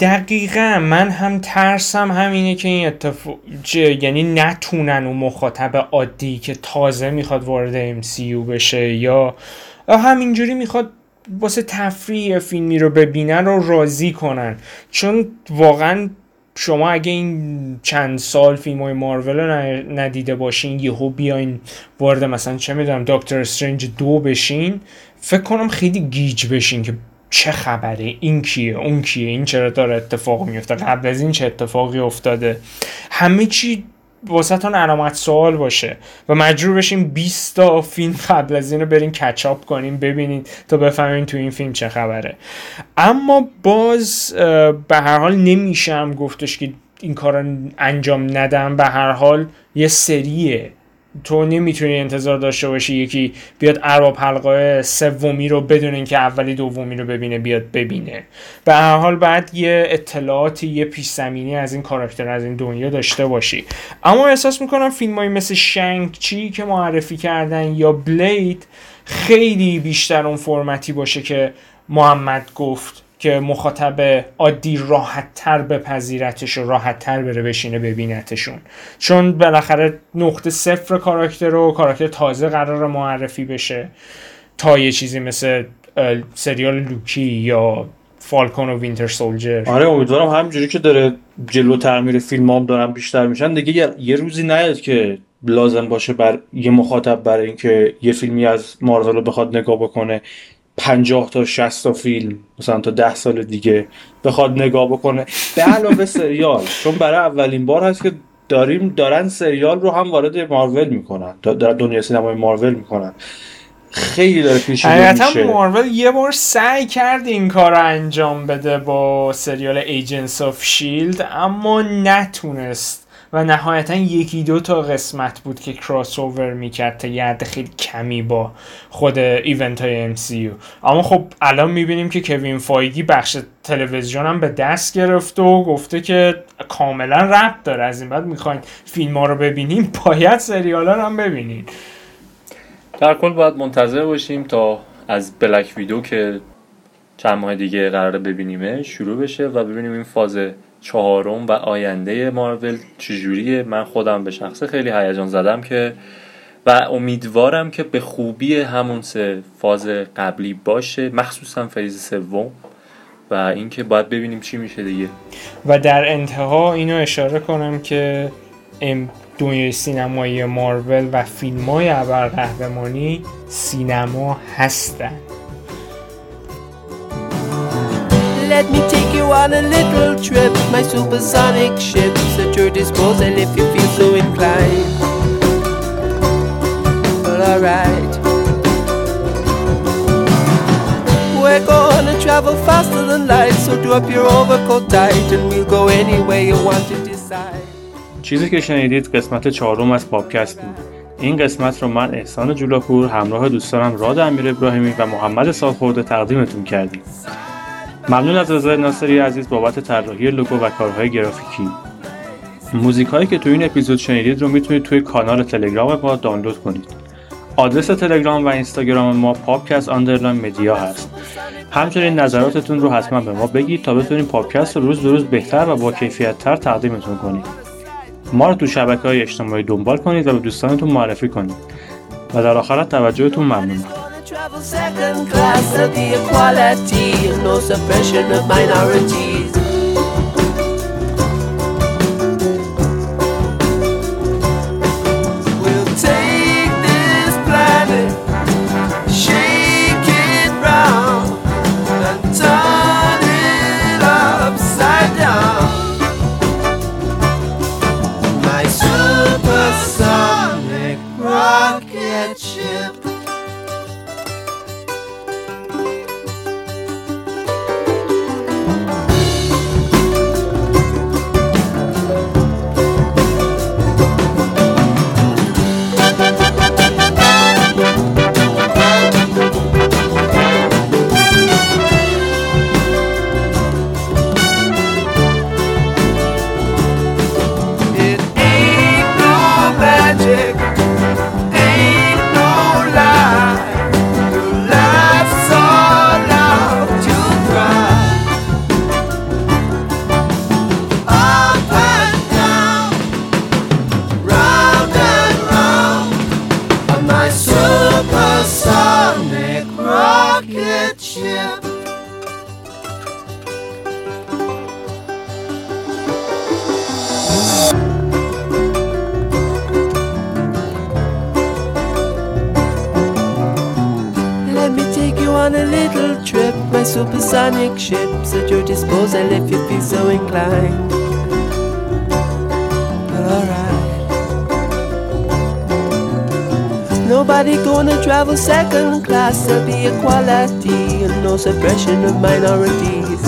دقیقا 0.00 0.78
من 0.82 1.08
هم 1.08 1.38
ترسم 1.38 2.10
همینه 2.10 2.54
که 2.54 2.68
این 2.68 2.86
اتفاق 2.86 3.38
یعنی 3.74 4.22
نتونن 4.22 5.06
اون 5.06 5.16
مخاطب 5.16 5.88
عادی 5.92 6.38
که 6.38 6.54
تازه 6.62 7.10
می‌خواد 7.10 7.44
وارد 7.44 8.02
MCU 8.02 8.48
بشه 8.48 8.94
یا 8.94 9.34
همینجوری 9.88 10.54
می‌خواد 10.54 10.90
واسه 11.40 11.62
تفریح 11.62 12.38
فیلمی 12.38 12.78
رو 12.78 12.90
ببینن 12.90 13.44
رو 13.44 13.68
راضی 13.68 14.12
کنن. 14.12 14.56
چون 14.90 15.26
واقعا 15.50 16.10
شما 16.54 16.90
اگه 16.90 17.12
این 17.12 17.80
چند 17.82 18.18
سال 18.18 18.56
فیلم 18.56 18.82
های 18.82 18.92
مارول 18.92 19.36
رو 19.36 19.52
ندیده 19.92 20.34
باشین 20.34 20.80
یهو 20.80 21.10
بیاین 21.10 21.60
وارد 22.00 22.24
مثلا 22.24 22.56
چه 22.56 22.74
می‌دونم 22.74 23.04
دکتر 23.06 23.40
استرنج 23.40 23.90
دو 23.98 24.18
بشین 24.18 24.80
فکر 25.20 25.42
کنم 25.42 25.68
خیلی 25.68 26.00
گیج 26.00 26.46
بشین 26.46 26.82
که 26.82 26.94
چه 27.30 27.52
خبره 27.52 28.14
این 28.20 28.42
کیه 28.42 28.76
اون 28.76 29.02
کیه 29.02 29.28
این 29.28 29.44
چرا 29.44 29.70
داره 29.70 29.96
اتفاق 29.96 30.48
میفته 30.48 30.74
قبل 30.74 31.08
از 31.08 31.20
این 31.20 31.32
چه 31.32 31.46
اتفاقی 31.46 31.98
افتاده. 31.98 32.60
همه 33.10 33.46
چی 33.46 33.84
واسهتون 34.26 34.74
علامت 34.74 35.14
سوال 35.14 35.56
باشه 35.56 35.96
و 36.28 36.34
مجبور 36.34 36.76
بشیم 36.76 37.04
20 37.08 37.56
تا 37.56 37.80
فیلم 37.80 38.14
قبل 38.28 38.56
از 38.56 38.72
اینو 38.72 38.86
برین 38.86 39.12
کچاپ 39.12 39.64
کنیم 39.64 39.96
ببینید 39.96 40.48
تا 40.68 40.76
بفهمین 40.76 41.26
تو 41.26 41.36
این 41.36 41.50
فیلم 41.50 41.72
چه 41.72 41.88
خبره. 41.88 42.36
اما 42.96 43.48
باز 43.62 44.34
به 44.88 44.96
هر 44.96 45.18
حال 45.18 45.36
نمیشم 45.36 46.14
گفتش 46.14 46.58
که 46.58 46.72
این 47.00 47.14
کار 47.14 47.46
انجام 47.78 48.38
ندم. 48.38 48.76
به 48.76 48.84
هر 48.84 49.12
حال 49.12 49.46
یه 49.74 49.88
سریه. 49.88 50.72
تو 51.24 51.44
نمی‌تونی 51.44 51.98
انتظار 51.98 52.38
داشته 52.38 52.68
باشی 52.68 52.94
یکی 52.94 53.32
بیاد 53.58 53.80
ارباب 53.82 54.18
حلقه 54.18 54.82
سومی 54.82 55.48
رو 55.48 55.60
بدون 55.60 55.94
اینکه 55.94 56.18
اولی 56.18 56.54
دومی 56.54 56.96
رو 56.96 57.04
ببینه 57.04 57.38
بیاد 57.38 57.70
ببینه. 57.72 58.22
به 58.64 58.74
هر 58.74 58.96
حال 58.96 59.16
بعد 59.16 59.54
یه 59.54 59.86
اطلاعاتی 59.88 60.66
یه 60.66 60.84
پیش 60.84 61.18
از 61.18 61.72
این 61.72 61.82
کاراکتر 61.82 62.28
از 62.28 62.44
این 62.44 62.56
دنیا 62.56 62.90
داشته 62.90 63.26
باشی. 63.26 63.64
اما 64.04 64.26
احساس 64.26 64.60
می‌کنم 64.60 64.90
فیلم 64.90 65.18
های 65.18 65.28
مثل 65.28 65.54
شنگ 65.54 66.12
چی 66.12 66.50
که 66.50 66.64
معرفی 66.64 67.16
کردن 67.16 67.74
یا 67.74 67.92
Blade 67.92 68.66
خیلی 69.04 69.78
بیشتر 69.78 70.26
اون 70.26 70.36
فرمتی 70.36 70.92
باشه 70.92 71.22
که 71.22 71.52
محمد 71.88 72.50
گفت. 72.54 73.02
که 73.22 73.40
مخاطب 73.40 74.24
عادی 74.38 74.76
راحت 74.88 75.28
تر 75.34 75.62
بپذیرتش 75.62 76.58
و 76.58 76.64
راحت 76.64 76.98
تر 76.98 77.22
بره 77.22 77.42
بشینه 77.42 77.78
ببینتشون. 77.78 78.58
چون 78.98 79.32
بالاخره 79.32 79.98
نقطه 80.14 80.50
صفر 80.50 80.98
کاراکتر 80.98 81.54
و 81.54 81.72
کاراکتر 81.72 82.06
تازه 82.06 82.48
قرار 82.48 82.86
معرفی 82.86 83.44
بشه. 83.44 83.88
تا 84.58 84.78
یه 84.78 84.92
چیزی 84.92 85.20
مثل 85.20 85.64
سریال 86.34 86.74
لوکی 86.74 87.22
یا 87.22 87.88
Falcon 88.18 88.68
و 88.68 88.78
Winter 88.78 89.06
Soldier. 89.06 89.64
آره 89.66 89.88
امیدوارم 89.88 90.28
همینجوری 90.28 90.68
که 90.68 90.78
داره 90.78 91.12
جلو 91.50 91.76
تعمیر 91.76 92.18
فیلم 92.18 92.50
هم 92.50 92.66
دارن 92.66 92.92
بیشتر 92.92 93.26
میشن. 93.26 93.54
دیگه 93.54 93.94
یه 93.98 94.16
روزی 94.16 94.42
نیاد 94.42 94.80
که 94.80 95.18
لازم 95.46 95.88
باشه 95.88 96.12
بر 96.12 96.38
یه 96.52 96.70
مخاطب 96.70 97.22
برای 97.22 97.46
اینکه 97.46 97.94
یه 98.02 98.12
فیلمی 98.12 98.46
از 98.46 98.76
مارول 98.80 99.14
رو 99.14 99.22
بخواد 99.22 99.56
نگاه 99.56 99.76
بکنه. 99.76 100.22
50 100.76 101.30
تا 101.30 101.44
60 101.44 101.84
تا 101.84 101.92
فیلم 101.92 102.38
مثلا 102.58 102.80
تا 102.80 102.90
10 102.90 103.14
سال 103.14 103.42
دیگه 103.42 103.86
بخواد 104.24 104.62
نگاه 104.62 104.88
بکنه. 104.88 105.26
به 105.56 105.62
علاوه 105.62 106.04
سریال 106.04 106.64
چون 106.82 106.94
برای 106.94 107.18
اولین 107.18 107.66
بار 107.66 107.84
هست 107.84 108.02
که 108.02 108.12
داریم 108.48 108.88
دارن 108.96 109.28
سریال 109.28 109.80
رو 109.80 109.90
هم 109.90 110.10
وارد 110.10 110.38
مارول 110.38 110.88
می‌کنن 110.88 111.34
در 111.42 111.72
دنیا 111.72 112.02
سینمای 112.02 112.34
مارول 112.34 112.74
می‌کنن. 112.74 113.12
خیلی 113.90 114.42
داره 114.42 114.58
پیش 114.58 114.84
میشه. 114.84 115.44
مارول 115.44 115.86
یه 115.86 116.10
بار 116.10 116.30
سعی 116.30 116.86
کرد 116.86 117.26
این 117.26 117.48
کار 117.48 117.74
انجام 117.74 118.46
بده 118.46 118.78
با 118.78 119.32
سریال 119.32 119.78
Agents 119.78 120.42
of 120.42 120.64
Shield 120.64 121.28
اما 121.32 121.82
نتونست. 121.82 123.01
و 123.32 123.44
نهایتا 123.44 123.94
یکی 123.94 124.42
دو 124.42 124.60
تا 124.60 124.82
قسمت 124.82 125.40
بود 125.40 125.60
که 125.60 125.72
کراس 125.72 126.18
اوور 126.18 126.52
می‌کرد 126.52 126.98
تا 126.98 127.08
یه 127.08 127.36
خیلی 127.42 127.70
کمی 127.78 128.22
با 128.22 128.52
خود 128.90 129.18
event 129.18 129.80
های 129.80 130.14
MCU 130.16 130.50
اما 130.84 131.02
خب 131.02 131.24
الان 131.40 131.70
می‌بینیم 131.70 132.08
که 132.08 132.20
کوین 132.20 132.58
فایگی 132.58 133.02
بخش 133.02 133.36
تلویزیون 133.62 134.26
هم 134.26 134.40
به 134.40 134.48
دست 134.48 134.94
گرفته 134.94 135.42
و 135.42 135.64
گفته 135.64 136.00
که 136.00 136.44
کاملا 136.68 137.16
ربط 137.16 137.62
داره. 137.64 137.84
از 137.84 138.00
این 138.00 138.10
بعد 138.10 138.26
می‌خواین 138.26 138.60
فیلم 138.84 139.18
ها 139.18 139.26
رو 139.26 139.36
ببینیم 139.36 139.92
باید 140.04 140.38
سریال 140.38 140.88
ها 140.88 140.94
رو 140.94 141.02
هم 141.02 141.16
ببینید 141.16 141.70
در 143.00 143.14
کل 143.14 143.32
باید 143.32 143.56
منتظر 143.56 144.04
باشیم 144.04 144.42
تا 144.42 144.80
از 145.08 145.32
بلک 145.38 145.72
ویدو 145.76 146.00
که 146.00 146.40
چند 147.16 147.38
ماه 147.38 147.54
دیگه 147.54 147.90
قراره 147.90 148.18
ببینیمه 148.18 148.82
شروع 148.82 149.22
بشه 149.22 149.46
و 149.46 149.64
ببینیم 149.64 149.92
این 149.92 150.02
فاز 150.02 150.38
چهارم 150.82 151.46
و 151.46 151.52
آینده 151.52 152.30
مارول 152.30 152.78
چجوریه؟ 152.98 153.62
من 153.62 153.84
خودم 153.84 154.24
به 154.24 154.30
شخصه 154.30 154.66
خیلی 154.66 154.90
هیجان 154.90 155.26
زدم 155.26 155.60
که 155.60 155.92
و 156.66 156.70
امیدوارم 156.70 157.70
که 157.70 157.82
به 157.82 158.00
خوبی 158.00 158.60
همون 158.60 159.02
سه 159.02 159.42
فاز 159.58 159.86
قبلی 160.16 160.54
باشه 160.54 161.08
مخصوصا 161.08 161.68
فیز 161.68 162.02
سوم 162.02 162.50
و 163.30 163.34
اینکه 163.34 163.82
باید 163.82 164.08
ببینیم 164.08 164.40
چی 164.40 164.56
میشه 164.56 164.82
دیگه. 164.82 165.08
و 165.66 165.78
در 165.78 166.08
انتها 166.08 166.72
اینو 166.72 166.96
اشاره 166.96 167.40
کنم 167.40 167.80
که 167.80 168.32
دنیای 169.38 169.72
سینمایی 169.72 170.44
مارول 170.44 171.08
و 171.12 171.22
فیلم 171.22 171.64
های 171.64 171.88
ابرقهرمانی 171.88 173.22
سینما 173.48 174.40
هستن. 174.56 175.12
Let 178.50 178.70
me 178.70 178.91
you 179.22 179.32
on 179.42 179.52
a 179.60 179.62
little 179.76 180.12
trip. 180.26 180.52
My 180.74 180.82
supersonic 180.94 181.72
ship's 181.88 182.34
at 182.42 182.50
your 182.58 182.70
disposal 182.80 183.32
if 183.44 183.50
you 183.56 183.64
feel 183.72 183.90
so 184.00 184.06
inclined. 184.24 184.92
Well, 187.24 187.42
alright. 187.50 188.12
We're 191.42 191.64
gonna 191.74 192.16
travel 192.26 192.54
faster 192.68 193.02
than 193.10 193.22
light, 193.32 193.56
so 193.66 193.72
drop 193.84 194.04
your 194.16 194.26
overcoat 194.38 194.84
tight 194.90 195.28
and 195.36 195.42
we'll 195.50 195.70
go 195.78 195.82
anywhere 196.02 196.42
you 196.50 196.58
want 196.68 196.84
to 196.90 196.96
decide. 197.10 197.62
چیزی 198.22 198.50
که 198.50 198.60
شنیدید 198.60 199.16
قسمت 199.16 199.48
چهارم 199.48 199.90
از 199.90 200.10
پاپکست 200.10 200.60
بود. 200.60 200.76
این 201.18 201.36
قسمت 201.36 201.82
رو 201.82 201.88
من 201.88 202.14
احسان 202.14 202.54
جولاپور 202.54 203.08
همراه 203.08 203.48
دوستانم 203.48 203.96
راد 203.96 204.18
امیر 204.18 204.48
ابراهیمی 204.48 204.94
و 204.98 205.06
محمد 205.06 205.50
سالخورده 205.50 206.02
تقدیمتون 206.02 206.64
کردیم. 206.64 207.02
ممنون 208.08 208.36
از 208.36 208.50
رضا 208.50 208.76
ناصری 208.76 209.18
عزیز 209.18 209.48
بابت 209.48 209.80
طراحی 209.80 210.30
لوگو 210.30 210.56
و 210.56 210.70
کارهای 210.70 211.10
گرافیکی. 211.10 211.68
موزیک 212.74 213.08
هایی 213.08 213.26
که 213.26 213.38
تو 213.38 213.50
این 213.50 213.64
اپیزود 213.64 213.98
شنیدید 213.98 214.42
رو 214.42 214.48
می‌تونید 214.48 214.82
توی 214.82 215.00
کانال 215.00 215.42
تلگرام 215.42 216.00
ما 216.02 216.16
دانلود 216.16 216.62
کنید. 216.62 216.84
آدرس 217.56 217.86
تلگرام 217.86 218.44
و 218.44 218.48
اینستاگرام 218.48 219.16
ما 219.16 219.32
پاپکست 219.32 219.88
underline 219.88 220.46
media 220.46 220.76
هست. 220.76 221.10
همچنین 221.70 222.20
نظراتتون 222.20 222.80
رو 222.80 222.90
حتما 222.90 223.20
به 223.20 223.32
ما 223.32 223.46
بگید 223.46 223.82
تا 223.82 223.94
بتونیم 223.94 224.24
پاپکست 224.24 224.76
رو 224.76 224.82
روز 224.82 225.00
به 225.00 225.10
روز 225.10 225.24
بهتر 225.24 225.68
و 225.68 225.76
با 225.76 225.92
کیفیت 225.92 226.38
تر 226.38 226.56
تقدیمتون 226.56 227.16
کنیم. 227.16 227.42
ما 228.32 228.48
رو 228.48 228.54
تو 228.54 228.66
شبکه 228.66 229.02
های 229.02 229.22
اجتماعی 229.22 229.62
دنبال 229.62 229.96
کنید 229.96 230.26
و 230.26 230.32
به 230.32 230.38
دوستانتون 230.38 230.90
معرفی 230.90 231.28
کنید. 231.28 231.56
و 232.34 232.42
در 232.42 232.56
آخرت 232.56 232.88
توجهتون 232.88 233.44
ممنونم 233.44 233.84
travel 234.24 234.60
second 234.60 235.28
class 235.28 235.74
at 235.74 235.92
the 235.94 236.14
equality, 236.14 237.28
no 237.42 237.58
suppression 237.58 238.30
of 238.30 238.46
minority. 238.46 239.31
suppression 341.42 342.04
of 342.04 342.20
minorities 342.20 343.21